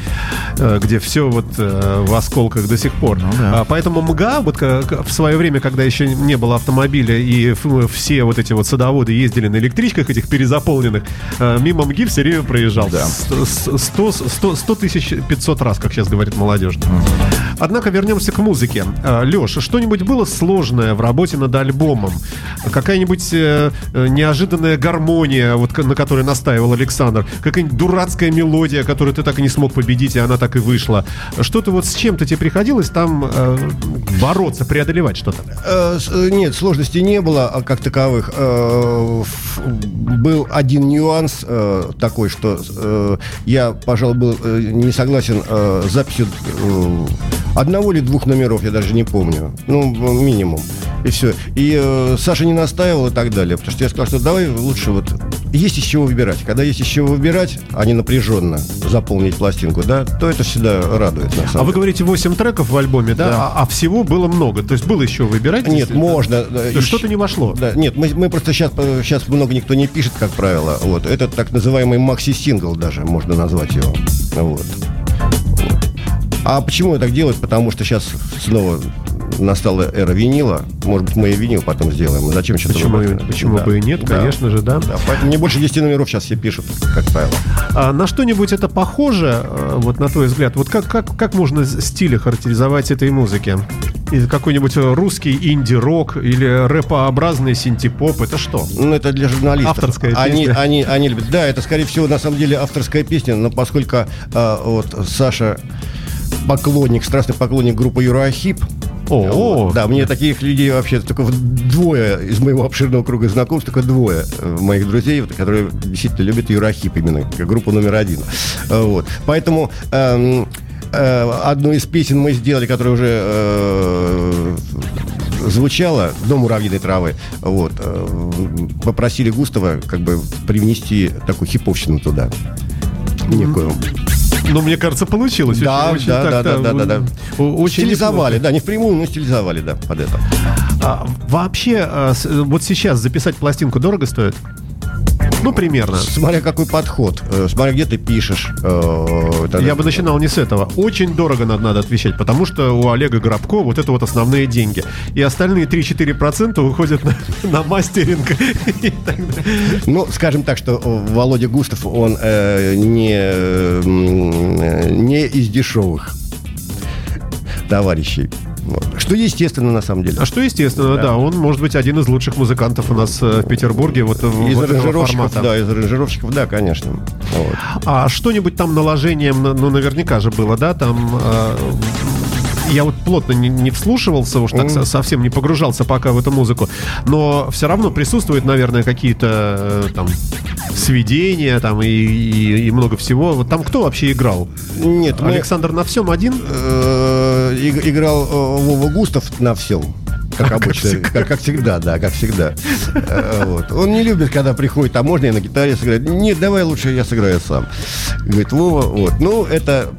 э, 0.58 0.80
где 0.82 0.98
все 0.98 1.30
вот 1.30 1.44
э, 1.58 2.04
в 2.04 2.12
осколках 2.16 2.66
до 2.66 2.76
сих 2.76 2.92
пор. 2.94 3.18
да. 3.20 3.60
А, 3.60 3.64
Поэтому 3.64 4.02
МГА, 4.02 4.40
вот 4.40 4.60
в 4.60 5.12
свое 5.12 5.36
время, 5.36 5.60
когда 5.60 5.84
еще 5.84 6.08
не 6.12 6.36
было 6.36 6.56
автомобиля, 6.56 7.16
и 7.16 7.52
ф- 7.52 7.90
все 7.92 8.24
вот 8.24 8.40
эти 8.40 8.52
вот 8.54 8.66
садоводы 8.66 9.12
ездили 9.12 9.46
на 9.46 9.56
электричках 9.58 10.10
этих 10.10 10.28
перезаполненных, 10.28 11.04
э, 11.38 11.58
мимо 11.60 11.84
МГИ 11.84 12.06
все 12.06 12.22
время 12.22 12.42
проезжал. 12.42 12.88
Да. 12.90 13.06
С- 13.06 13.28
с- 13.46 13.78
100, 13.78 14.10
100, 14.10 14.56
100 14.56 14.74
тысяч 14.74 15.14
500 15.28 15.62
раз, 15.62 15.78
как 15.78 15.92
сейчас 15.92 16.08
говорит 16.08 16.36
молодежь. 16.36 16.74
Однако 17.60 17.90
вернемся 17.90 18.32
к 18.32 18.38
музыке. 18.38 18.84
Леша, 19.22 19.60
что-нибудь 19.60 20.02
было 20.02 20.24
сложное 20.24 20.94
в 20.94 21.00
работе 21.00 21.36
над 21.36 21.51
альбомом? 21.60 22.12
Какая-нибудь 22.70 23.28
э, 23.32 23.70
э, 23.92 24.06
неожиданная 24.08 24.76
гармония, 24.76 25.56
вот, 25.56 25.76
на 25.76 25.94
которой 25.94 26.24
настаивал 26.24 26.72
Александр? 26.72 27.26
Какая-нибудь 27.42 27.76
дурацкая 27.76 28.30
мелодия, 28.30 28.84
которую 28.84 29.14
ты 29.14 29.22
так 29.22 29.38
и 29.38 29.42
не 29.42 29.48
смог 29.48 29.72
победить, 29.72 30.16
и 30.16 30.18
она 30.18 30.36
так 30.36 30.56
и 30.56 30.58
вышла? 30.58 31.04
Что-то 31.40 31.70
вот 31.70 31.84
с 31.86 31.94
чем-то 31.94 32.24
тебе 32.24 32.36
приходилось 32.38 32.90
там 32.90 33.24
э, 33.24 33.58
бороться, 34.20 34.64
преодолевать 34.64 35.16
что-то? 35.16 35.38
Э, 35.64 35.98
э, 36.10 36.28
Нет, 36.30 36.54
сложностей 36.54 37.02
не 37.02 37.20
было 37.20 37.48
а, 37.48 37.62
как 37.62 37.80
таковых. 37.80 38.30
Э, 38.36 39.22
Был 39.64 40.46
один 40.50 40.88
нюанс 40.88 41.44
э, 41.46 41.90
такой, 41.98 42.28
что 42.28 42.60
э, 42.76 43.16
я, 43.46 43.72
пожалуй, 43.72 44.16
был 44.16 44.36
э, 44.42 44.60
не 44.72 44.92
согласен 44.92 45.42
э, 45.46 45.82
записью 45.90 46.26
э, 46.62 47.06
одного 47.54 47.92
или 47.92 48.00
двух 48.00 48.26
номеров, 48.26 48.62
я 48.62 48.70
даже 48.70 48.94
не 48.94 49.04
помню. 49.04 49.52
Ну, 49.66 49.82
минимум. 50.22 50.60
И 51.04 51.10
все. 51.10 51.34
И 51.54 51.78
э, 51.80 52.16
Саша 52.18 52.44
не 52.44 52.52
настаивал 52.52 53.08
и 53.08 53.10
так 53.10 53.30
далее. 53.34 53.56
Потому 53.56 53.72
что 53.72 53.84
я 53.84 53.90
сказал, 53.90 54.06
что 54.06 54.18
давай 54.20 54.48
лучше 54.48 54.90
вот... 54.90 55.12
Есть 55.52 55.78
из 55.78 55.84
чего 55.84 56.04
выбирать. 56.04 56.38
Когда 56.46 56.62
есть 56.62 56.80
из 56.80 56.86
чего 56.86 57.08
выбирать, 57.08 57.58
а 57.72 57.84
не 57.84 57.92
напряженно 57.92 58.56
заполнить 58.58 59.34
пластинку, 59.34 59.82
да, 59.82 60.04
то 60.04 60.30
это 60.30 60.44
всегда 60.44 60.80
радует, 60.80 61.26
на 61.36 61.46
самом 61.48 61.50
А 61.54 61.58
вы 61.58 61.64
деле. 61.66 61.72
говорите 61.74 62.04
8 62.04 62.34
треков 62.36 62.70
в 62.70 62.76
альбоме, 62.76 63.14
да? 63.14 63.28
Да. 63.28 63.36
А, 63.54 63.62
а 63.62 63.66
всего 63.66 64.02
было 64.02 64.28
много. 64.28 64.62
То 64.62 64.72
есть 64.72 64.86
было 64.86 65.02
еще 65.02 65.24
выбирать? 65.24 65.66
Нет, 65.68 65.90
можно. 65.90 66.44
да, 66.44 66.64
ещё- 66.66 66.80
что-то 66.80 67.06
не 67.08 67.16
вошло. 67.16 67.52
Да, 67.58 67.72
нет, 67.72 67.96
мы, 67.96 68.08
мы 68.14 68.30
просто 68.30 68.52
сейчас, 68.54 68.72
сейчас 69.02 69.28
много 69.28 69.52
никто 69.54 69.74
не 69.74 69.86
пишет, 69.86 70.12
как 70.18 70.30
правило. 70.30 70.78
Вот. 70.82 71.04
Это 71.04 71.28
так 71.28 71.50
называемый 71.52 71.98
макси-сингл 71.98 72.74
даже, 72.76 73.02
можно 73.02 73.34
назвать 73.34 73.72
его. 73.74 73.92
Вот. 74.36 74.64
А 76.44 76.60
почему 76.60 76.94
я 76.94 76.98
так 77.00 77.12
делаю? 77.12 77.34
Потому 77.34 77.70
что 77.70 77.84
сейчас 77.84 78.04
снова 78.44 78.80
настала 79.38 79.82
эра 79.82 80.12
винила. 80.12 80.62
Может 80.84 81.06
быть, 81.06 81.16
мы 81.16 81.30
и 81.30 81.34
винил 81.34 81.62
потом 81.62 81.92
сделаем. 81.92 82.24
Зачем 82.32 82.58
сейчас 82.58 82.72
Почему, 82.72 82.98
почему 83.26 83.58
бы 83.58 83.78
и 83.78 83.80
нет, 83.80 84.06
конечно 84.06 84.50
же, 84.50 84.62
да. 84.62 84.78
Да, 84.78 84.96
поэтому 85.06 85.30
не 85.30 85.36
больше 85.36 85.58
10 85.58 85.76
номеров 85.82 86.08
сейчас 86.08 86.24
все 86.24 86.36
пишут, 86.36 86.64
как 86.94 87.04
правило. 87.06 87.32
А 87.74 87.92
на 87.92 88.06
что-нибудь 88.06 88.52
это 88.52 88.68
похоже, 88.68 89.42
э, 89.44 89.74
вот 89.78 89.98
на 89.98 90.08
твой 90.08 90.26
взгляд? 90.26 90.56
Вот 90.56 90.68
как, 90.68 90.86
как, 90.86 91.16
как 91.16 91.34
можно 91.34 91.64
с- 91.64 91.80
стиль 91.80 92.16
характеризовать 92.18 92.90
этой 92.90 93.10
музыки? 93.10 93.58
И 94.10 94.26
какой-нибудь 94.26 94.76
э, 94.76 94.94
русский 94.94 95.38
инди-рок 95.52 96.16
или 96.16 96.66
рэпообразный 96.66 97.54
синтепоп? 97.54 98.20
Это 98.20 98.36
что? 98.38 98.66
Ну, 98.78 98.92
это 98.94 99.12
для 99.12 99.28
журналистов. 99.28 99.78
Авторская 99.78 100.14
они, 100.14 100.46
песня. 100.46 100.60
Они, 100.60 100.82
они 100.82 101.08
любят. 101.08 101.30
Да, 101.30 101.46
это, 101.46 101.62
скорее 101.62 101.84
всего, 101.86 102.06
на 102.06 102.18
самом 102.18 102.38
деле 102.38 102.58
авторская 102.58 103.04
песня, 103.04 103.36
но 103.36 103.50
поскольку 103.50 103.98
а, 104.34 104.62
вот 104.62 104.94
Саша 105.08 105.58
поклонник, 106.46 107.04
страстный 107.04 107.34
поклонник 107.34 107.74
группы 107.74 108.04
Юрахип, 108.04 108.60
О, 109.12 109.72
да, 109.74 109.86
мне 109.86 110.06
таких 110.06 110.42
людей 110.42 110.70
вообще 110.70 111.00
только 111.00 111.24
двое 111.24 112.26
из 112.26 112.40
моего 112.40 112.64
обширного 112.64 113.02
круга 113.02 113.28
знакомств, 113.28 113.66
только 113.66 113.86
двое 113.86 114.24
э, 114.38 114.56
моих 114.60 114.88
друзей, 114.88 115.22
которые 115.22 115.68
действительно 115.84 116.24
любят 116.24 116.50
Юрахип 116.50 116.96
именно, 116.96 117.22
как 117.36 117.46
группу 117.46 117.72
номер 117.72 117.94
один. 117.94 118.20
Э, 118.70 118.82
Вот. 118.82 119.06
Поэтому 119.26 119.70
эм, 119.90 120.48
э, 120.92 121.30
одну 121.44 121.72
из 121.72 121.84
песен 121.86 122.18
мы 122.18 122.32
сделали, 122.32 122.66
которая 122.66 122.94
уже 122.94 123.08
э, 123.22 124.56
звучала 125.48 126.12
«Дом 126.26 126.40
муравьиной 126.40 126.78
травы». 126.78 127.14
Вот. 127.40 127.72
э, 127.78 128.30
Попросили 128.84 129.30
Густава 129.30 129.80
как 129.86 130.00
бы 130.00 130.20
привнести 130.46 131.10
такую 131.26 131.48
хиповщину 131.48 131.98
туда. 131.98 132.30
Некую. 133.28 133.72
Ну, 134.50 134.62
мне 134.62 134.76
кажется, 134.76 135.06
получилось. 135.06 135.58
Да, 135.58 135.90
Очень- 135.90 136.06
да, 136.06 136.20
очень 136.22 136.30
да, 136.32 136.42
да, 136.42 136.58
да, 136.58 136.72
да, 136.72 136.84
да. 136.84 137.42
Очень 137.42 137.84
стилизовали, 137.84 138.34
неплохо. 138.34 138.42
да, 138.42 138.52
не 138.52 138.60
впрямую, 138.60 138.96
но 138.96 139.06
стилизовали, 139.06 139.60
да, 139.60 139.74
под 139.74 140.00
это. 140.00 140.20
А, 140.82 141.06
вообще, 141.28 141.86
а, 141.88 142.12
вот 142.24 142.62
сейчас 142.62 142.98
записать 142.98 143.36
пластинку 143.36 143.78
дорого 143.80 144.06
стоит? 144.06 144.34
Ну, 145.42 145.52
примерно. 145.52 145.96
Смотря 145.98 146.40
какой 146.40 146.66
подход, 146.66 147.22
э, 147.30 147.48
смотря 147.50 147.72
где 147.72 147.84
ты 147.84 147.98
пишешь. 147.98 148.48
э, 148.62 149.48
Я 149.60 149.74
бы 149.74 149.82
начинал 149.84 150.18
не 150.18 150.28
с 150.28 150.38
этого. 150.38 150.70
Очень 150.76 151.14
дорого 151.14 151.44
надо, 151.44 151.62
надо 151.62 151.80
отвечать, 151.80 152.16
потому 152.16 152.46
что 152.46 152.72
у 152.72 152.90
Олега 152.90 153.18
Грабко 153.18 153.62
вот 153.62 153.78
это 153.78 153.90
вот 153.92 154.02
основные 154.02 154.46
деньги. 154.46 154.84
И 155.14 155.22
остальные 155.22 155.64
3-4% 155.66 156.60
уходят 156.60 157.02
на, 157.04 157.14
на 157.42 157.62
мастеринг. 157.64 158.32
Ну, 159.86 160.06
скажем 160.12 160.42
так, 160.44 160.58
что 160.58 160.80
э, 160.82 161.12
Володя 161.12 161.48
Густав, 161.48 161.86
он 161.86 162.16
э, 162.20 162.74
не, 162.76 163.82
не 164.90 165.26
из 165.26 165.48
дешевых 165.48 166.10
товарищей. 167.68 168.30
Вот. 168.64 168.86
Что 168.98 169.14
естественно, 169.16 169.72
на 169.72 169.82
самом 169.82 170.04
деле. 170.04 170.18
А 170.20 170.26
что, 170.26 170.40
естественно, 170.40 170.96
да. 170.96 171.16
он 171.16 171.36
может 171.36 171.60
быть 171.60 171.74
один 171.74 171.98
из 171.98 172.08
лучших 172.08 172.36
музыкантов 172.36 172.90
у 172.90 172.94
нас 172.94 173.18
э, 173.20 173.42
в 173.44 173.48
Петербурге 173.48 174.04
вот, 174.04 174.22
в- 174.22 174.46
Из 174.48 174.54
вот 174.54 174.70
аранжировщиков, 174.70 175.32
да, 175.42 175.58
из 175.58 175.68
аранжировщиков, 175.68 176.30
да, 176.32 176.46
конечно. 176.46 176.92
Вот. 176.92 177.56
А 177.84 178.08
что-нибудь 178.08 178.54
там 178.56 178.74
наложением, 178.74 179.42
ну, 179.42 179.70
наверняка 179.70 180.20
же 180.20 180.30
было, 180.30 180.56
да, 180.56 180.74
там... 180.74 181.18
э, 181.22 181.56
я 182.70 182.84
вот 182.84 182.94
плотно 183.04 183.32
не, 183.32 183.48
не 183.50 183.70
вслушивался, 183.70 184.40
уж 184.40 184.52
так 184.52 184.70
со- 184.70 184.84
совсем 184.86 185.22
не 185.22 185.28
погружался 185.28 185.84
пока 185.84 186.12
в 186.12 186.18
эту 186.18 186.30
музыку, 186.30 186.68
но 187.06 187.50
все 187.50 187.66
равно 187.68 187.90
присутствуют, 187.90 188.44
наверное, 188.46 188.82
какие-то 188.82 189.86
э, 189.88 189.88
там 189.94 190.06
сведения 190.74 191.58
там 191.60 191.82
и, 191.82 191.86
и- 191.86 192.66
и 192.68 192.70
много 192.70 192.96
всего. 192.96 193.34
Вот 193.34 193.48
там 193.50 193.62
кто 193.62 193.82
вообще 193.82 194.12
играл? 194.12 194.48
Нет, 194.76 195.20
мы, 195.20 195.28
Александр 195.32 195.72
на 195.72 195.84
всем 195.84 196.08
один? 196.10 196.32
Иг- 197.52 197.86
играл 197.86 198.24
э, 198.24 198.28
Вова 198.62 198.88
Густав 198.90 199.40
на 199.40 199.54
всем. 199.54 199.82
Как 200.36 200.50
обычно, 200.52 201.00
как, 201.00 201.28
как 201.28 201.40
всегда, 201.40 201.78
да, 201.78 201.98
как 201.98 202.12
всегда. 202.12 202.54
Э, 202.94 203.44
Вот. 203.46 203.70
Он 203.72 203.92
не 203.92 204.02
любит, 204.02 204.30
когда 204.30 204.54
приходит, 204.54 204.96
а 204.96 205.02
можно 205.02 205.26
я 205.26 205.32
на 205.32 205.40
гитаре 205.40 205.76
сыграть? 205.76 206.02
Нет, 206.08 206.38
давай 206.40 206.62
лучше 206.62 206.90
я 206.90 207.04
сыграю 207.04 207.38
сам. 207.46 207.66
Говорит, 208.24 208.50
Вова, 208.52 208.82
вот. 208.82 209.14
Ну, 209.20 209.44
это 209.44 209.90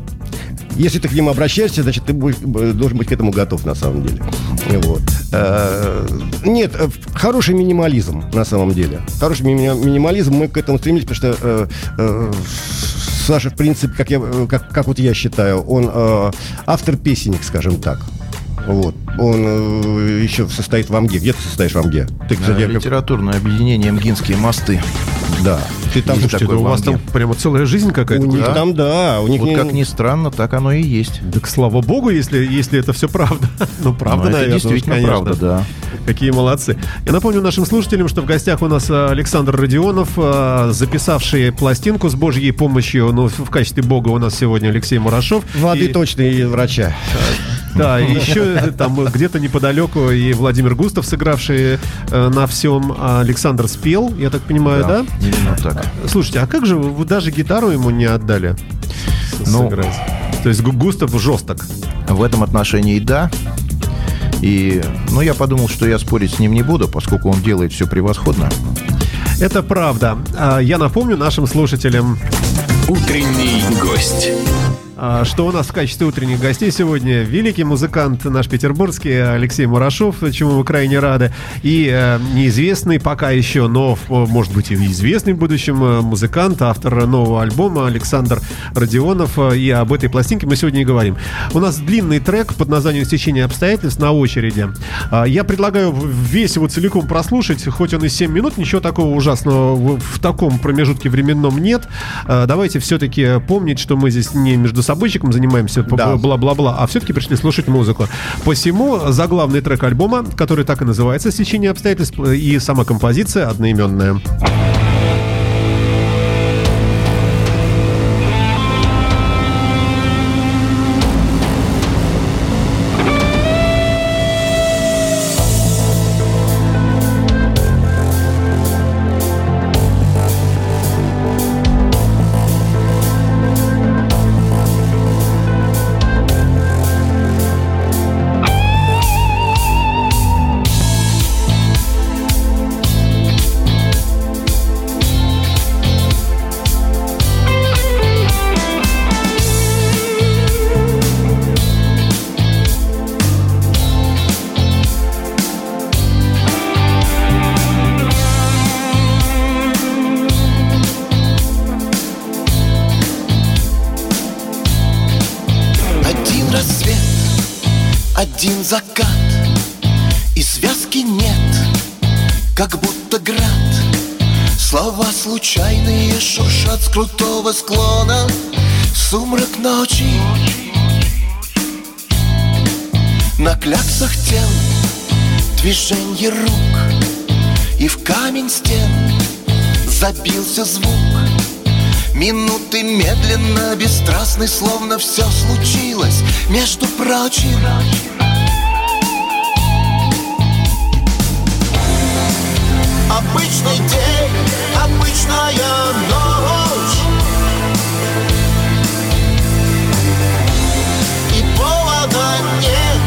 если 0.76 0.98
ты 0.98 1.08
к 1.08 1.12
нему 1.14 1.30
обращаешься, 1.30 1.84
значит, 1.84 2.06
ты 2.06 2.14
будешь, 2.14 2.38
должен 2.38 2.98
быть 2.98 3.08
к 3.08 3.12
этому 3.12 3.32
готов, 3.32 3.64
на 3.64 3.76
самом 3.76 4.08
деле. 4.08 4.24
Вот. 4.80 5.02
Э, 5.32 6.08
Нет, 6.46 6.72
хороший 7.14 7.54
минимализм, 7.54 8.24
на 8.34 8.44
самом 8.44 8.72
деле. 8.74 9.02
Хороший 9.20 9.44
ми- 9.46 9.54
минимализм, 9.54 10.34
мы 10.34 10.48
к 10.48 10.58
этому 10.58 10.80
стремились, 10.80 11.06
потому 11.06 11.34
что 11.36 11.70
Саша, 13.24 13.50
в 13.50 13.56
принципе, 13.56 13.94
как, 13.96 14.10
я, 14.10 14.20
э, 14.22 14.48
как, 14.50 14.70
как 14.70 14.88
вот 14.88 15.00
я 15.00 15.14
считаю, 15.14 15.62
он 15.62 15.90
э, 15.94 16.32
автор-песенник, 16.66 17.44
скажем 17.44 17.80
так. 17.80 18.00
Вот. 18.68 18.96
Он 19.18 19.36
э, 19.38 20.20
еще 20.22 20.48
состоит 20.50 20.90
в 20.90 20.96
АМГе. 20.96 21.20
Где 21.20 21.32
ты 21.34 21.42
состоишь 21.42 21.72
в 21.74 21.78
АМГе? 21.78 22.08
Ты, 22.28 22.36
кстати, 22.36 22.62
Э, 22.62 22.68
Литературное 22.68 23.36
объединение 23.38 23.92
«Мгинские 23.92 24.38
мосты». 24.38 24.82
Да. 25.44 25.60
Ты 25.94 26.02
там, 26.02 26.16
Слушайте, 26.16 26.40
такой 26.40 26.56
ну 26.56 26.62
у 26.62 26.64
вас 26.66 26.82
там 26.82 27.00
прямо 27.12 27.36
целая 27.36 27.66
жизнь 27.66 27.92
какая-то. 27.92 28.24
у 28.26 28.28
них 28.32 28.40
да? 28.46 28.54
там, 28.54 28.74
да, 28.74 29.20
у 29.22 29.28
них 29.28 29.42
Вот 29.42 29.50
не- 29.50 29.56
как 29.56 29.72
ни 29.74 29.84
странно, 29.84 30.32
так 30.32 30.54
оно 30.54 30.72
и 30.72 30.82
есть. 30.82 31.22
Так 31.34 31.48
слава 31.48 31.82
богу, 31.82 32.10
если, 32.10 32.44
если 32.46 32.80
это 32.80 32.94
все 32.94 33.08
правда. 33.10 33.48
Ну, 33.84 33.94
правда, 33.94 34.30
это 34.30 34.34
наверное, 34.38 34.56
уж, 34.58 34.62
действительно 34.64 34.96
конечно. 34.96 35.14
правда, 35.22 35.36
да. 35.40 35.64
Какие 36.06 36.32
молодцы. 36.32 36.78
Я 37.06 37.12
напомню 37.12 37.42
нашим 37.42 37.66
слушателям, 37.66 38.08
что 38.08 38.22
в 38.22 38.26
гостях 38.26 38.62
у 38.62 38.68
нас 38.68 38.90
э, 38.90 39.08
Александр 39.10 39.56
Родионов, 39.56 40.10
э, 40.18 40.70
записавший 40.74 41.52
пластинку 41.52 42.10
с 42.10 42.16
Божьей 42.16 42.52
помощью. 42.52 43.12
Ну, 43.14 43.28
в 43.28 43.50
качестве 43.50 43.84
бога 43.84 44.10
у 44.10 44.18
нас 44.18 44.36
сегодня 44.36 44.70
Алексей 44.70 44.98
Мурашов. 45.00 45.44
Воды 45.56 45.86
И- 45.86 45.94
точно 45.94 46.22
и 46.24 46.44
врача. 46.44 46.94
Да, 47.76 47.98
еще 47.98 48.72
там 48.78 49.04
где-то 49.06 49.40
неподалеку 49.40 50.12
и 50.12 50.34
Владимир 50.34 50.76
Густав, 50.76 51.08
сыгравший 51.08 51.80
э, 52.12 52.30
на 52.30 52.46
всем. 52.46 52.96
А 53.00 53.22
Александр 53.22 53.68
спел, 53.68 54.14
я 54.16 54.30
так 54.30 54.42
понимаю, 54.44 54.86
да? 54.86 55.06
Именно 55.22 55.56
так. 55.62 55.86
Слушайте, 56.08 56.40
а 56.40 56.48
как 56.48 56.66
же 56.66 56.76
вы 56.76 57.06
даже 57.06 57.32
гитару 57.32 57.70
ему 57.70 57.90
не 57.90 58.06
отдали? 58.06 58.56
Ну, 59.48 59.70
сыграть? 59.70 59.96
То 60.44 60.50
есть 60.50 60.62
Гу- 60.62 60.72
Густав 60.74 61.12
жесток. 61.20 61.66
В 62.08 62.22
этом 62.24 62.44
отношении 62.44 63.00
да. 63.00 63.32
И, 64.42 64.82
ну, 65.12 65.22
я 65.22 65.34
подумал, 65.34 65.70
что 65.70 65.88
я 65.88 65.98
спорить 65.98 66.34
с 66.36 66.40
ним 66.40 66.54
не 66.54 66.64
буду, 66.64 66.88
поскольку 66.90 67.30
он 67.30 67.42
делает 67.42 67.72
все 67.72 67.88
превосходно. 67.88 68.50
Это 69.40 69.64
правда. 69.64 70.18
А, 70.38 70.60
Я 70.60 70.78
напомню 70.78 71.16
нашим 71.18 71.48
слушателям, 71.48 72.20
Утренний 72.90 73.64
гость. 73.82 74.30
А, 74.96 75.26
что 75.26 75.48
у 75.48 75.52
нас 75.52 75.68
в 75.68 75.74
качестве 75.74 76.06
утренних 76.06 76.40
гостей 76.40 76.72
сегодня 76.72 77.24
великий 77.24 77.64
музыкант 77.64 78.26
наш 78.26 78.48
петербургский 78.48 79.14
Алексей 79.14 79.66
Мурашов, 79.66 80.18
чему 80.32 80.60
мы 80.60 80.64
крайне 80.64 81.00
рады, 81.00 81.34
и 81.64 81.90
э, 81.92 82.20
неизвестный 82.34 83.00
пока 83.00 83.32
еще, 83.32 83.68
но, 83.68 83.98
может 84.08 84.54
быть, 84.54 84.72
и 84.72 84.76
известный 84.76 85.34
в 85.34 85.38
будущем 85.38 85.84
э, 85.84 86.02
музыкант, 86.02 86.62
автор 86.62 87.08
нового 87.08 87.42
альбома 87.42 87.88
Александр 87.88 88.40
Родионов, 88.76 89.40
и 89.54 89.70
об 89.72 89.94
этой 89.94 90.10
пластинке 90.10 90.46
мы 90.46 90.56
сегодня 90.56 90.82
и 90.82 90.86
говорим. 90.86 91.18
У 91.54 91.60
нас 91.60 91.78
длинный 91.78 92.20
трек 92.20 92.54
под 92.54 92.70
названием 92.70 93.06
«Стечение 93.06 93.46
обстоятельств» 93.46 94.00
на 94.00 94.12
очереди. 94.12 94.68
А, 95.10 95.24
Я 95.24 95.44
предлагаю 95.44 95.92
весь 95.92 96.56
его 96.56 96.68
целиком 96.68 97.08
прослушать, 97.08 97.66
хоть 97.66 97.94
он 97.94 98.06
и 98.06 98.10
7 98.10 98.32
минут, 98.32 98.58
ничего 98.58 98.80
такого 98.80 99.16
ужасного 99.16 99.76
в, 99.76 100.00
в 100.00 100.20
таком 100.20 100.60
промежутке 100.60 101.10
временном 101.10 101.58
нет. 101.58 101.88
А, 102.26 102.46
Давайте 102.46 102.78
все-таки 102.78 103.40
помнить, 103.48 103.80
что 103.80 103.98
мы 103.98 104.12
здесь 104.12 104.36
не 104.36 104.56
между 104.56 104.83
собойчиком 104.84 105.34
занимаемся, 105.34 105.84
Да. 105.84 106.16
бла-бла-бла, 106.18 106.76
а 106.80 106.86
все-таки 106.88 107.14
пришли 107.14 107.36
слушать 107.36 107.68
музыку. 107.68 108.08
Посему 108.46 109.00
заглавный 109.12 109.62
трек 109.62 109.84
альбома, 109.84 110.24
который 110.36 110.66
так 110.66 110.82
и 110.82 110.86
называется 110.86 111.32
«Стечение 111.32 111.72
обстоятельств», 111.72 112.20
и 112.20 112.60
сама 112.60 112.86
композиция 112.86 113.50
одноименная. 113.50 114.22
Случайные 176.14 176.20
шуршат 176.20 176.82
с 176.82 176.90
крутого 176.90 177.52
склона 177.52 178.28
Сумрак 178.94 179.58
ночи 179.60 180.22
На 183.40 183.56
кляксах 183.56 184.14
тел 184.30 184.48
движенье 185.62 186.30
рук 186.30 186.78
И 187.80 187.88
в 187.88 188.04
камень 188.04 188.50
стен 188.50 188.90
забился 189.88 190.66
звук 190.66 190.86
Минуты 192.14 192.84
медленно, 192.84 193.76
бесстрастны, 193.76 194.48
словно 194.48 195.00
все 195.00 195.26
случилось, 195.32 196.22
между 196.48 196.86
прочим. 196.86 197.58
Обычный 203.32 203.78
день, 203.78 204.32
обычная 204.84 205.94
ночь. 206.10 207.00
И 211.32 211.58
повода 211.58 212.38
нет 212.60 213.04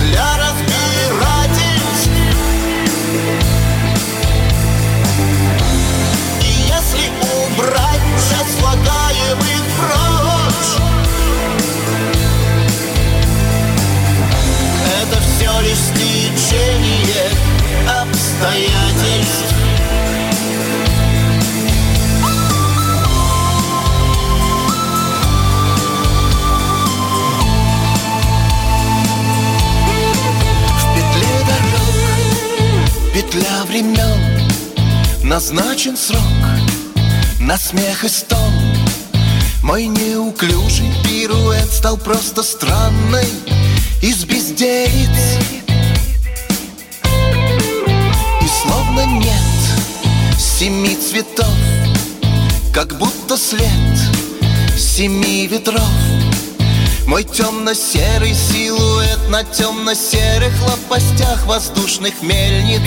для 0.00 0.36
разбирательств. 0.36 2.10
И 6.40 6.50
если 6.66 7.10
убрать 7.32 8.06
все 8.18 8.40
слагаемые 8.58 9.60
прочь 9.78 10.72
Это 15.02 15.16
все 15.20 15.50
лишь 15.60 15.86
течение 15.94 17.30
обстоятельств. 18.42 19.54
В 30.76 30.94
петле 30.94 31.34
дорог, 31.46 33.14
петля 33.14 33.64
времен 33.68 34.48
Назначен 35.22 35.96
срок 35.96 36.20
на 37.38 37.56
смех 37.56 38.04
и 38.04 38.08
стон. 38.08 38.52
Мой 39.62 39.86
неуклюжий 39.86 40.92
пируэт 41.04 41.72
стал 41.72 41.96
просто 41.96 42.42
странный 42.42 43.28
Из 44.02 44.24
бездельниц 44.24 45.61
семи 50.62 50.94
цветов 50.94 51.58
Как 52.72 52.96
будто 52.96 53.36
след 53.36 53.98
семи 54.78 55.48
ветров. 55.48 55.82
Мой 57.08 57.24
темно-серый 57.24 58.32
силуэт 58.32 59.28
на 59.28 59.42
темно-серых 59.42 60.52
лопастях 60.62 61.46
воздушных 61.46 62.22
мельниц 62.22 62.80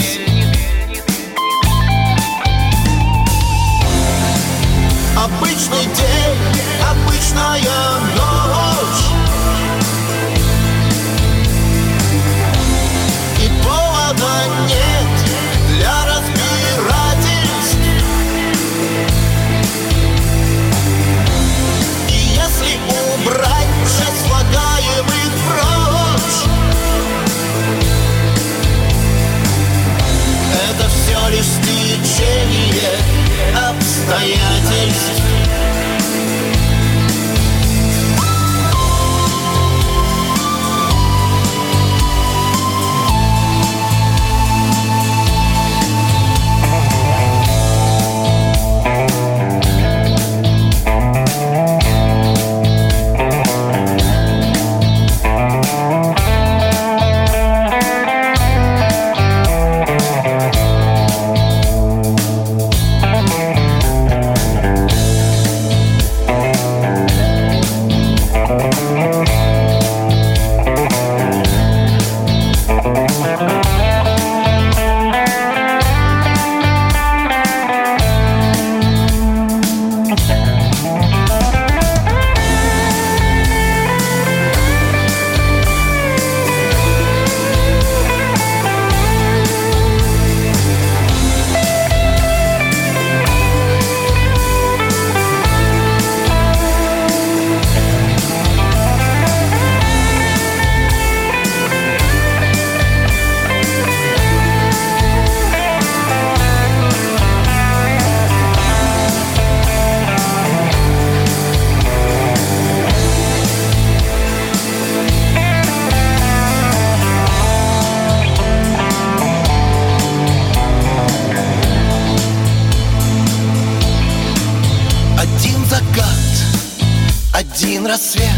рассвет 127.95 128.29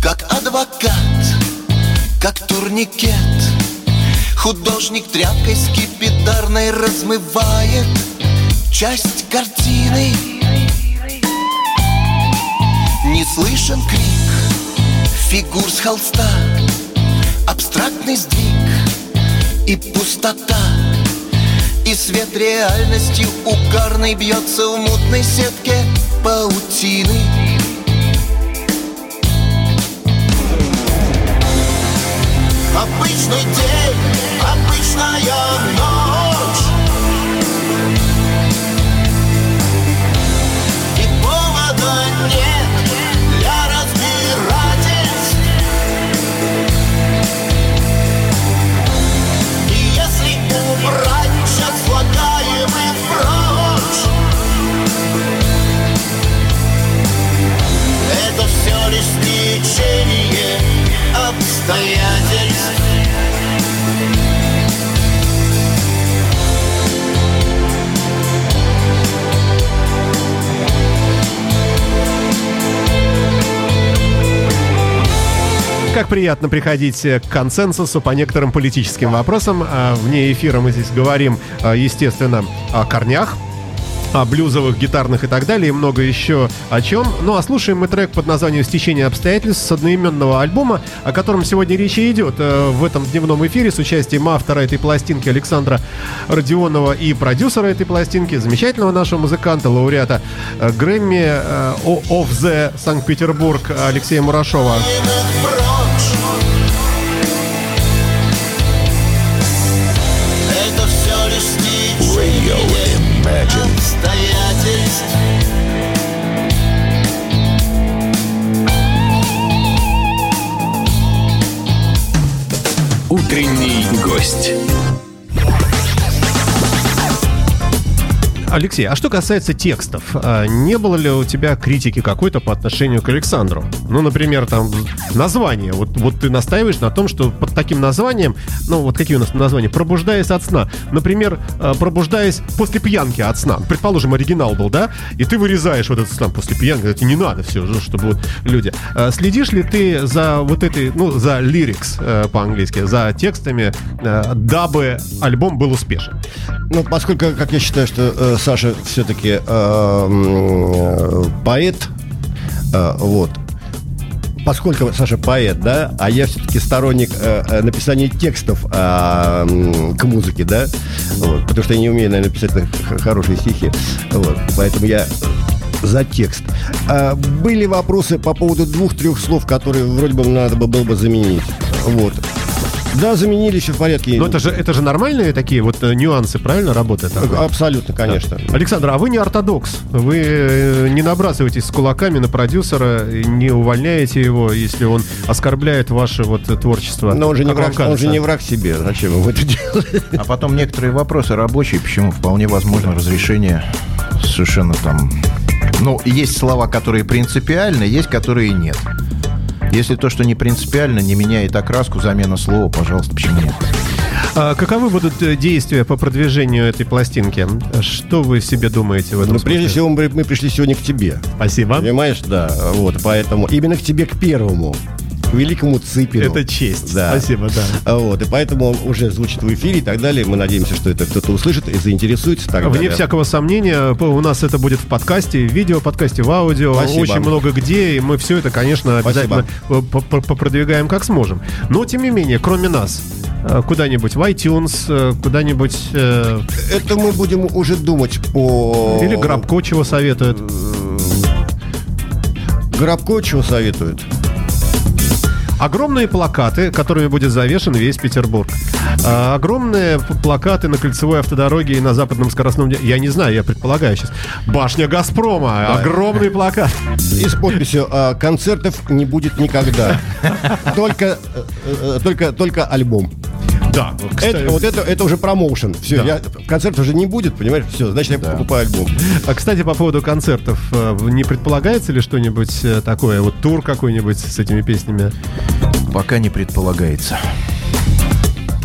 Как 0.00 0.24
адвокат, 0.32 0.92
как 2.20 2.38
турникет. 2.46 3.12
Художник 4.36 5.04
тряпкой 5.08 5.56
скипидарной 5.56 6.70
размывает 6.70 7.86
Часть 8.70 9.28
картины. 9.30 10.14
Не 13.06 13.24
слышен 13.34 13.82
крик 13.88 15.10
фигур 15.28 15.68
с 15.68 15.80
холста 15.80 16.30
Абстрактный 17.48 18.14
сдвиг 18.14 18.70
и 19.66 19.74
пустота. 19.74 20.56
И 21.84 21.94
свет 21.96 22.36
реальностью 22.36 23.28
угарный 23.44 24.14
бьется 24.14 24.68
в 24.68 24.76
мутной 24.78 25.24
сетке 25.24 25.74
паутины 26.22 27.35
Обычный 32.94 33.42
день, 33.42 33.96
обычная 34.42 35.20
ночь. 35.76 36.64
И 40.98 41.04
повода 41.22 41.94
нет 42.28 42.68
для 43.38 43.58
разбирательств. 43.66 45.36
И 49.68 49.72
если 49.94 50.32
убрать 50.72 51.30
сейчас 51.46 51.74
слагаемый 51.86 52.92
прочь 53.08 54.02
Это 58.28 58.46
все 58.48 58.88
лишь 58.88 59.12
течение 59.22 60.65
Как 75.92 76.08
приятно 76.08 76.48
приходить 76.48 77.00
к 77.00 77.22
консенсусу 77.28 78.00
по 78.00 78.10
некоторым 78.10 78.52
политическим 78.52 79.10
вопросам. 79.10 79.64
А, 79.66 79.96
Вне 79.96 80.30
эфира 80.30 80.60
мы 80.60 80.70
здесь 80.70 80.90
говорим, 80.90 81.38
а, 81.62 81.74
естественно, 81.74 82.44
о 82.72 82.84
корнях, 82.84 83.34
о 84.12 84.24
блюзовых, 84.24 84.78
гитарных 84.78 85.24
и 85.24 85.26
так 85.26 85.46
далее, 85.46 85.68
и 85.68 85.72
много 85.72 86.02
еще 86.02 86.48
о 86.70 86.80
чем. 86.80 87.06
Ну 87.22 87.36
а 87.36 87.42
слушаем 87.42 87.78
мы 87.78 87.88
трек 87.88 88.10
под 88.10 88.26
названием 88.26 88.64
«Стечение 88.64 89.06
обстоятельств» 89.06 89.66
с 89.66 89.72
одноименного 89.72 90.40
альбома, 90.40 90.80
о 91.04 91.12
котором 91.12 91.44
сегодня 91.44 91.76
речь 91.76 91.98
и 91.98 92.10
идет 92.10 92.36
э, 92.38 92.70
в 92.70 92.84
этом 92.84 93.04
дневном 93.04 93.46
эфире 93.46 93.70
с 93.70 93.78
участием 93.78 94.28
автора 94.28 94.60
этой 94.60 94.78
пластинки 94.78 95.28
Александра 95.28 95.80
Родионова 96.28 96.92
и 96.92 97.12
продюсера 97.14 97.66
этой 97.66 97.86
пластинки, 97.86 98.36
замечательного 98.36 98.92
нашего 98.92 99.20
музыканта, 99.20 99.70
лауреата 99.70 100.22
э, 100.60 100.70
Грэмми 100.72 101.24
э, 101.24 101.74
of 101.84 102.28
the 102.30 102.72
Санкт-Петербург 102.78 103.70
Алексея 103.86 104.22
Мурашова. 104.22 104.76
Утренний 123.08 123.86
гость. 124.04 124.50
Алексей, 128.56 128.86
а 128.86 128.96
что 128.96 129.10
касается 129.10 129.52
текстов, 129.52 130.02
а 130.14 130.46
не 130.46 130.78
было 130.78 130.96
ли 130.96 131.10
у 131.10 131.24
тебя 131.24 131.56
критики 131.56 132.00
какой-то 132.00 132.40
по 132.40 132.54
отношению 132.54 133.02
к 133.02 133.08
Александру? 133.10 133.62
Ну, 133.86 134.00
например, 134.00 134.46
там 134.46 134.70
название. 135.14 135.74
Вот, 135.74 135.90
вот 135.98 136.20
ты 136.20 136.30
настаиваешь 136.30 136.80
на 136.80 136.90
том, 136.90 137.06
что 137.06 137.30
под 137.30 137.54
таким 137.54 137.82
названием, 137.82 138.34
ну, 138.66 138.80
вот 138.80 138.96
какие 138.96 139.18
у 139.18 139.20
нас 139.20 139.34
названия? 139.34 139.68
«Пробуждаясь 139.68 140.30
от 140.30 140.42
сна». 140.42 140.70
Например, 140.90 141.38
э, 141.60 141.74
«Пробуждаясь 141.78 142.40
после 142.56 142.80
пьянки 142.80 143.20
от 143.20 143.36
сна». 143.36 143.58
Предположим, 143.68 144.14
оригинал 144.14 144.54
был, 144.54 144.70
да? 144.70 144.90
И 145.18 145.26
ты 145.26 145.36
вырезаешь 145.36 145.90
вот 145.90 145.98
этот 145.98 146.18
там 146.18 146.32
после 146.32 146.56
пьянки. 146.56 146.86
Это 146.86 147.04
не 147.04 147.14
надо 147.14 147.42
все, 147.42 147.66
чтобы 147.80 148.06
вот 148.12 148.18
люди... 148.44 148.72
Э, 148.94 149.10
Следишь 149.12 149.52
ли 149.52 149.64
ты 149.64 150.06
за 150.06 150.38
вот 150.38 150.62
этой, 150.62 150.90
ну, 150.94 151.10
за 151.10 151.40
лирикс 151.40 151.98
э, 152.00 152.24
по-английски, 152.32 152.86
за 152.86 153.12
текстами, 153.12 153.74
э, 154.00 154.32
дабы 154.34 154.96
альбом 155.20 155.58
был 155.58 155.72
успешен? 155.72 156.18
Ну, 156.70 156.82
поскольку, 156.84 157.26
как 157.36 157.52
я 157.52 157.60
считаю, 157.60 157.86
что 157.86 158.14
э, 158.16 158.36
Саша 158.46 158.76
все-таки 158.84 159.40
э, 159.40 159.40
э, 159.44 161.24
поэт, 161.44 161.88
э, 162.72 162.94
вот, 162.96 163.28
поскольку 164.44 164.92
Саша 164.92 165.18
поэт, 165.18 165.58
да, 165.58 165.92
а 165.98 166.08
я 166.08 166.28
все-таки 166.28 166.60
сторонник 166.60 167.10
э, 167.20 167.42
э, 167.44 167.62
написания 167.62 168.08
текстов 168.08 168.64
э, 168.66 169.46
к 169.98 170.04
музыке, 170.04 170.44
да, 170.44 170.66
вот, 171.16 171.42
потому 171.42 171.64
что 171.64 171.74
я 171.74 171.80
не 171.80 171.90
умею, 171.90 172.08
наверное, 172.08 172.32
писать 172.32 172.52
хорошие 173.00 173.36
стихи, 173.36 173.68
вот, 174.12 174.38
поэтому 174.56 174.86
я 174.86 175.08
за 175.82 176.04
текст. 176.04 176.44
А, 176.88 177.16
были 177.16 177.66
вопросы 177.66 178.16
по 178.16 178.32
поводу 178.32 178.64
двух-трех 178.64 179.18
слов, 179.18 179.44
которые 179.44 179.86
вроде 179.86 180.14
бы 180.14 180.24
надо 180.24 180.54
бы 180.54 180.68
было 180.68 180.84
бы 180.84 180.94
заменить, 180.94 181.42
вот. 181.84 182.14
Да, 183.00 183.14
заменили, 183.16 183.58
все 183.58 183.72
в 183.72 183.76
порядке. 183.76 184.18
Но 184.18 184.26
это 184.26 184.38
же, 184.38 184.50
это 184.50 184.72
же 184.72 184.82
нормальные 184.82 185.32
такие 185.32 185.62
вот 185.62 185.82
э, 185.82 185.94
нюансы, 185.94 186.38
правильно 186.38 186.72
работает? 186.72 187.12
такое? 187.12 187.44
Абсолютно, 187.44 187.94
конечно. 187.94 188.38
Александр, 188.52 188.90
а 188.90 188.98
вы 188.98 189.10
не 189.10 189.18
ортодокс. 189.18 189.78
Вы 189.90 190.22
э, 190.24 190.88
не 190.88 191.02
набрасываетесь 191.02 191.64
с 191.64 191.70
кулаками 191.70 192.18
на 192.18 192.28
продюсера, 192.28 193.04
не 193.04 193.50
увольняете 193.50 194.20
его, 194.20 194.52
если 194.52 194.84
он 194.84 195.02
оскорбляет 195.26 195.90
ваше 195.90 196.24
вот 196.24 196.48
э, 196.48 196.56
творчество. 196.56 197.12
Но 197.12 197.28
он 197.28 197.36
же, 197.36 197.44
не 197.44 197.54
Как 197.54 197.74
враг, 197.74 197.90
он 197.90 197.98
же 197.98 198.08
не 198.08 198.18
враг 198.18 198.40
себе. 198.40 198.76
Зачем 198.76 199.12
ему 199.12 199.28
это 199.28 199.42
делать? 199.44 200.04
А 200.16 200.24
потом 200.24 200.56
некоторые 200.56 200.92
вопросы 200.92 201.36
рабочие, 201.36 201.80
почему 201.80 202.10
вполне 202.10 202.46
возможно 202.48 202.94
разрешение 202.94 203.64
совершенно 204.22 204.74
там... 204.74 205.10
Ну, 205.80 206.00
есть 206.04 206.38
слова, 206.38 206.66
которые 206.66 207.04
принципиальны, 207.04 207.84
есть, 207.84 208.08
которые 208.08 208.50
нет. 208.52 208.76
Если 209.76 209.94
то, 209.94 210.08
что 210.08 210.24
не 210.24 210.34
принципиально, 210.34 211.00
не 211.00 211.14
меняет 211.14 211.54
окраску, 211.54 212.00
замена 212.00 212.38
слова, 212.38 212.70
пожалуйста, 212.70 213.14
почему 213.14 213.38
нет? 213.42 213.52
А 214.34 214.54
каковы 214.54 214.88
будут 214.88 215.20
э, 215.22 215.36
действия 215.36 215.84
по 215.84 215.98
продвижению 215.98 216.64
этой 216.64 216.86
пластинки? 216.86 217.46
Что 217.82 218.22
вы 218.22 218.40
себе 218.40 218.70
думаете 218.70 219.16
в 219.16 219.20
этом 219.20 219.34
Ну, 219.34 219.38
смысле? 219.38 219.50
прежде 219.58 219.68
всего, 219.68 219.90
мы, 219.90 220.08
мы 220.08 220.24
пришли 220.24 220.48
сегодня 220.48 220.74
к 220.74 220.78
тебе. 220.80 221.20
Спасибо. 221.36 221.76
Понимаешь, 221.76 222.20
да. 222.26 222.50
Вот, 222.72 222.96
поэтому 223.04 223.48
именно 223.48 223.76
к 223.76 223.82
тебе, 223.82 224.06
к 224.06 224.18
первому. 224.18 224.74
Великому 225.32 225.78
Цыпину. 225.78 226.24
Это 226.24 226.44
честь. 226.44 226.94
Да. 226.94 227.10
Спасибо, 227.10 227.48
да. 227.48 227.62
А 227.84 227.98
Вот, 227.98 228.22
и 228.22 228.24
поэтому 228.24 228.70
он 228.70 228.76
уже 228.84 229.10
звучит 229.10 229.42
в 229.42 229.52
эфире 229.54 229.78
и 229.78 229.82
так 229.82 230.00
далее. 230.00 230.24
Мы 230.24 230.36
надеемся, 230.36 230.74
что 230.74 230.90
это 230.90 231.04
кто-то 231.06 231.32
услышит 231.32 231.68
и 231.68 231.74
заинтересуется. 231.74 232.48
Так 232.48 232.64
Вне 232.64 232.74
далее. 232.74 232.90
всякого 232.90 233.24
сомнения, 233.24 233.92
у 233.92 234.20
нас 234.20 234.42
это 234.42 234.58
будет 234.58 234.78
в 234.80 234.86
подкасте, 234.86 235.46
в 235.46 235.52
видео 235.52 235.80
подкасте, 235.80 236.22
в 236.22 236.30
аудио, 236.30 236.74
Спасибо. 236.74 237.00
очень 237.02 237.20
много 237.20 237.50
где, 237.50 237.96
и 237.96 238.00
мы 238.00 238.16
все 238.18 238.38
это, 238.38 238.50
конечно, 238.50 238.98
обязательно 238.98 239.44
п- 239.68 239.82
п- 239.82 240.20
попродвигаем 240.22 240.88
как 240.88 241.04
сможем. 241.04 241.40
Но, 241.68 241.84
тем 241.84 242.02
не 242.02 242.10
менее, 242.10 242.38
кроме 242.38 242.68
нас, 242.68 243.02
э, 243.48 243.62
куда-нибудь 243.66 244.14
в 244.16 244.20
iTunes, 244.20 244.84
э, 244.88 245.12
куда-нибудь... 245.22 245.76
э, 245.92 246.40
Это 246.74 246.96
мы 246.96 247.12
будем 247.12 247.46
уже 247.54 247.76
думать 247.76 248.18
по... 248.32 249.00
Или 249.02 249.16
Грабко 249.16 249.60
чего 249.62 249.84
советует. 249.84 250.38
Грабко 252.78 253.22
чего 253.22 253.42
советует? 253.42 254.00
Огромные 255.58 256.06
плакаты, 256.06 256.70
которыми 256.70 257.06
будет 257.06 257.30
завешен 257.30 257.72
весь 257.72 257.96
Петербург. 257.96 258.48
А, 259.04 259.34
огромные 259.34 259.98
плакаты 260.22 260.68
на 260.68 260.76
кольцевой 260.76 261.20
автодороге 261.20 261.74
и 261.74 261.80
на 261.80 261.94
западном 261.94 262.30
скоростном... 262.30 262.68
Я 262.68 262.98
не 262.98 263.08
знаю, 263.08 263.34
я 263.34 263.42
предполагаю 263.42 263.96
сейчас. 263.96 264.12
Башня 264.46 264.86
Газпрома. 264.86 265.74
Огромный 265.78 266.30
плакат. 266.30 266.70
И 267.12 267.26
с 267.26 267.34
подписью 267.34 267.88
а, 267.90 268.14
«Концертов 268.14 268.90
не 268.90 269.04
будет 269.04 269.38
никогда». 269.38 269.98
Только, 270.74 271.18
э, 271.34 271.44
э, 271.64 272.00
только, 272.02 272.32
только 272.32 272.64
альбом. 272.64 273.10
Да, 273.76 273.94
Это, 274.22 274.50
вот 274.50 274.64
это, 274.64 274.80
это 274.80 275.04
уже 275.04 275.18
промоушен. 275.18 275.74
Все, 275.74 275.98
Да. 275.98 276.04
я, 276.04 276.20
концерт 276.46 276.78
уже 276.78 276.94
не 276.94 277.04
будет, 277.04 277.34
понимаешь? 277.34 277.64
Все, 277.74 277.90
значит, 277.90 278.12
я 278.12 278.18
покупаю 278.18 278.66
альбом. 278.66 278.86
А, 279.26 279.34
кстати, 279.34 279.62
по 279.62 279.74
поводу 279.74 280.00
концертов, 280.00 280.58
э, 280.72 280.96
не 281.02 281.24
предполагается 281.24 281.92
ли 281.92 282.00
что-нибудь 282.00 282.64
э, 282.64 282.80
такое, 282.82 283.20
вот 283.20 283.34
тур 283.42 283.60
какой-нибудь 283.60 284.18
с 284.18 284.38
этими 284.38 284.62
песнями? 284.62 285.12
Пока 285.92 286.18
не 286.18 286.30
предполагается. 286.30 287.18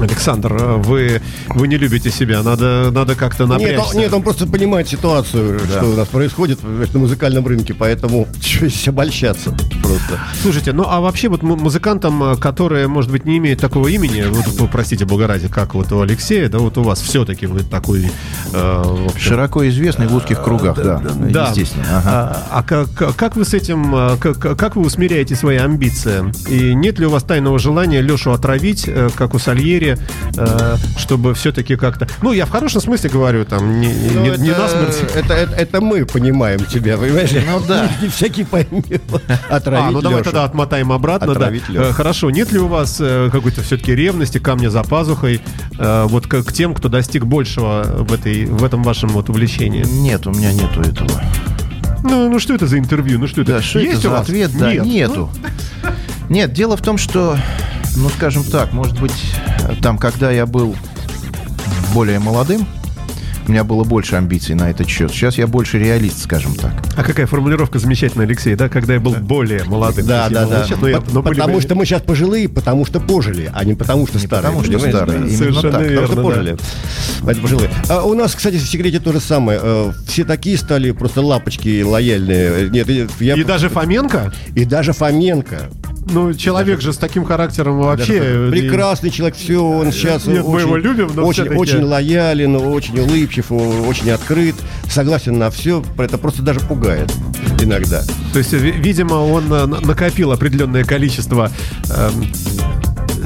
Александр, 0.03 0.53
э, 0.59 0.75
вы, 0.77 1.21
вы 1.49 1.67
не 1.67 1.77
любите 1.77 2.09
себя, 2.11 2.43
надо, 2.43 2.89
надо 2.91 3.15
как-то 3.15 3.43
Нет, 3.45 3.51
напрячься. 3.59 3.95
он, 3.95 4.01
нет, 4.01 4.13
он 4.13 4.21
просто 4.23 4.45
понимает 4.47 4.87
ситуацию, 4.87 5.59
что 5.59 5.85
у 5.85 5.95
нас 5.95 6.07
происходит 6.07 6.59
на 6.63 6.99
музыкальном 6.99 7.45
рынке, 7.47 7.73
поэтому 7.73 8.27
здесь 8.41 8.87
обольщаться 8.87 9.51
просто. 9.81 10.19
Слушайте, 10.41 10.73
ну 10.73 10.85
а 10.87 10.99
вообще 11.01 11.27
вот 11.29 11.43
му- 11.43 11.55
музыкантам, 11.55 12.23
э, 12.23 12.35
которые, 12.37 12.87
может 12.87 13.11
быть, 13.11 13.25
не 13.25 13.37
имеют 13.37 13.59
такого 13.61 13.87
имени, 13.87 14.23
вот, 14.29 14.69
простите, 14.71 15.05
благоради, 15.05 15.47
как 15.47 15.73
вот 15.73 15.91
у 15.91 16.01
Алексея, 16.01 16.49
да, 16.49 16.59
вот 16.59 16.77
у 16.77 16.83
вас 16.83 17.01
все-таки 17.01 17.45
вы 17.45 17.61
такой, 17.63 18.09
э, 18.53 18.81
в 18.85 19.05
общем, 19.07 19.19
Широко 19.31 19.67
известный 19.69 20.07
в 20.07 20.15
узких 20.15 20.43
кругах, 20.43 20.75
да, 20.77 21.01
Да. 21.29 21.47
естественно. 21.49 21.85
Ага. 21.89 22.09
А, 22.51 22.59
а 22.59 22.63
как, 22.63 23.15
как 23.15 23.35
вы 23.35 23.45
с 23.45 23.53
этим, 23.53 23.91
а, 23.95 24.17
как, 24.17 24.37
как 24.39 24.75
вы 24.75 24.83
усмиряете 24.83 25.35
свои 25.35 25.57
амбиции? 25.57 26.23
И 26.49 26.73
нет 26.73 26.99
ли 26.99 27.05
у 27.05 27.09
вас 27.09 27.23
тайного 27.23 27.59
желания 27.59 28.01
Лешу 28.01 28.31
отравить, 28.31 28.85
э, 28.87 29.09
как 29.15 29.33
у 29.33 29.39
Сальери, 29.39 29.90
э, 30.37 30.75
чтобы 30.97 31.33
все-таки 31.33 31.75
как-то... 31.75 32.07
Ну, 32.21 32.31
я 32.31 32.45
в 32.45 32.49
хорошем 32.49 32.81
смысле 32.81 33.09
говорю, 33.09 33.45
там, 33.45 33.79
не, 33.79 33.93
Ну, 34.13 34.21
не, 34.21 34.29
это, 34.29 34.41
не 34.41 34.51
насмерть. 34.51 34.97
Это, 35.15 35.33
это, 35.33 35.55
это 35.55 35.81
мы 35.81 36.05
понимаем 36.05 36.63
тебя, 36.65 36.97
понимаешь? 36.97 37.31
Ну 37.31 37.61
да. 37.67 37.89
Не, 38.01 38.07
всякий 38.07 38.43
поймет. 38.43 39.01
Отравить 39.49 39.87
А, 39.87 39.91
ну 39.91 40.01
давай 40.01 40.23
тогда 40.23 40.43
отмотаем 40.45 40.91
обратно. 40.91 41.31
Отравить. 41.31 41.63
Э, 41.69 41.91
Хорошо, 41.91 42.29
нет 42.29 42.51
ли 42.51 42.59
у 42.59 42.67
вас 42.67 42.97
э, 42.99 43.29
какой-то 43.31 43.61
все-таки 43.61 43.95
ревности, 43.95 44.37
камня 44.37 44.69
за 44.69 44.83
пазухой, 44.83 45.41
вот 45.77 46.27
к, 46.27 46.43
к 46.43 46.53
тем, 46.53 46.73
кто 46.73 46.89
достиг 46.89 47.25
большего 47.25 47.83
в, 47.99 48.13
этой, 48.13 48.45
в 48.45 48.63
этом 48.63 48.83
вашем 48.83 49.09
вот 49.09 49.29
увлечении? 49.29 49.83
Нет, 49.83 50.27
у 50.27 50.31
меня 50.31 50.51
нету 50.53 50.81
этого. 50.81 51.09
Ну, 52.03 52.29
ну 52.29 52.39
что 52.39 52.53
это 52.53 52.67
за 52.67 52.77
интервью? 52.79 53.19
Ну 53.19 53.27
что 53.27 53.41
это? 53.41 53.53
Да, 53.53 53.61
что 53.61 53.79
Есть 53.79 53.99
это 53.99 53.99
у 53.99 54.01
за 54.01 54.09
вас? 54.09 54.21
ответ? 54.23 54.51
Да, 54.57 54.73
Нет. 54.73 54.85
нету. 54.85 55.29
Нет, 56.29 56.53
дело 56.53 56.77
в 56.77 56.81
том, 56.81 56.97
что, 56.97 57.37
ну, 57.95 58.09
скажем 58.09 58.43
так, 58.43 58.73
может 58.73 58.99
быть, 58.99 59.13
там, 59.81 59.97
когда 59.97 60.31
я 60.31 60.45
был 60.45 60.75
более 61.93 62.19
молодым, 62.19 62.65
у 63.47 63.51
меня 63.51 63.63
было 63.63 63.83
больше 63.83 64.15
амбиций 64.15 64.53
на 64.55 64.69
этот 64.69 64.87
счет. 64.87 65.11
Сейчас 65.11 65.37
я 65.37 65.47
больше 65.47 65.79
реалист, 65.79 66.23
скажем 66.23 66.53
так. 66.55 66.71
А 66.95 67.03
какая 67.03 67.25
формулировка 67.25 67.79
замечательная, 67.79 68.25
Алексей, 68.27 68.53
да? 68.55 68.69
Когда 68.69 68.93
я 68.93 68.99
был 68.99 69.13
более 69.15 69.63
молодым. 69.63 70.05
Да, 70.05 70.29
да, 70.29 70.41
я 70.41 70.45
был 70.47 70.51
да. 70.53 70.65
сейчас, 70.65 70.79
но 70.79 70.87
я- 70.87 71.01
По- 71.01 71.11
но 71.11 71.21
были 71.23 71.33
потому 71.39 71.55
вы- 71.55 71.61
что 71.61 71.75
мы 71.75 71.85
сейчас 71.85 72.01
пожилые, 72.03 72.47
потому 72.47 72.85
что 72.85 72.99
пожили, 72.99 73.49
а 73.53 73.65
не 73.65 73.73
потому 73.73 74.05
что 74.07 74.19
Не 74.19 74.25
старые. 74.27 74.51
потому 74.55 74.63
что 74.63 74.79
старые, 74.89 75.19
да? 75.19 75.25
именно 75.25 75.37
Совершенно 75.37 75.71
так. 75.71 75.81
верно. 75.81 76.01
Потому 76.01 76.07
что 76.07 76.15
да. 76.15 76.21
пожили. 76.21 76.57
Поэтому 77.23 77.47
пожилые. 77.47 77.69
А 77.89 78.01
у 78.03 78.13
нас, 78.13 78.35
кстати, 78.35 78.55
в 78.55 78.61
секрете 78.69 78.99
то 78.99 79.11
же 79.11 79.19
самое. 79.19 79.59
Э, 79.61 79.91
Все 80.07 80.23
такие 80.23 80.55
стали 80.57 80.91
просто 80.91 81.21
лапочки 81.21 81.81
лояльные. 81.81 82.69
Нет, 82.69 82.87
я... 83.19 83.33
И 83.33 83.43
даже 83.43 83.69
Фоменко, 83.69 84.31
И 84.55 84.65
даже 84.65 84.93
Фоменко. 84.93 85.69
Ну, 86.09 86.33
человек 86.33 86.81
же 86.81 86.93
с 86.93 86.97
таким 86.97 87.25
характером 87.25 87.79
вообще... 87.79 88.19
э, 88.21 88.49
Прекрасный 88.51 89.09
человек, 89.11 89.35
все, 89.35 89.63
он 89.63 89.91
сейчас 89.91 90.25
Нет, 90.25 90.43
мы 90.43 90.49
очень, 90.55 90.65
его 90.67 90.77
любим, 90.77 91.11
но 91.15 91.25
очень, 91.25 91.47
очень 91.49 91.83
лоялен, 91.83 92.55
очень 92.55 92.99
улыбчив, 92.99 93.51
очень 93.51 94.09
открыт, 94.11 94.55
согласен 94.89 95.37
на 95.37 95.49
все. 95.51 95.83
Это 95.97 96.17
просто 96.17 96.41
даже 96.41 96.59
пугает 96.61 97.11
иногда. 97.61 98.01
То 98.33 98.39
есть, 98.39 98.51
ви- 98.53 98.71
видимо, 98.71 99.15
он 99.15 99.51
э, 99.53 99.65
на- 99.67 99.79
накопил 99.81 100.31
определенное 100.31 100.83
количество 100.83 101.51
эм, 101.89 102.31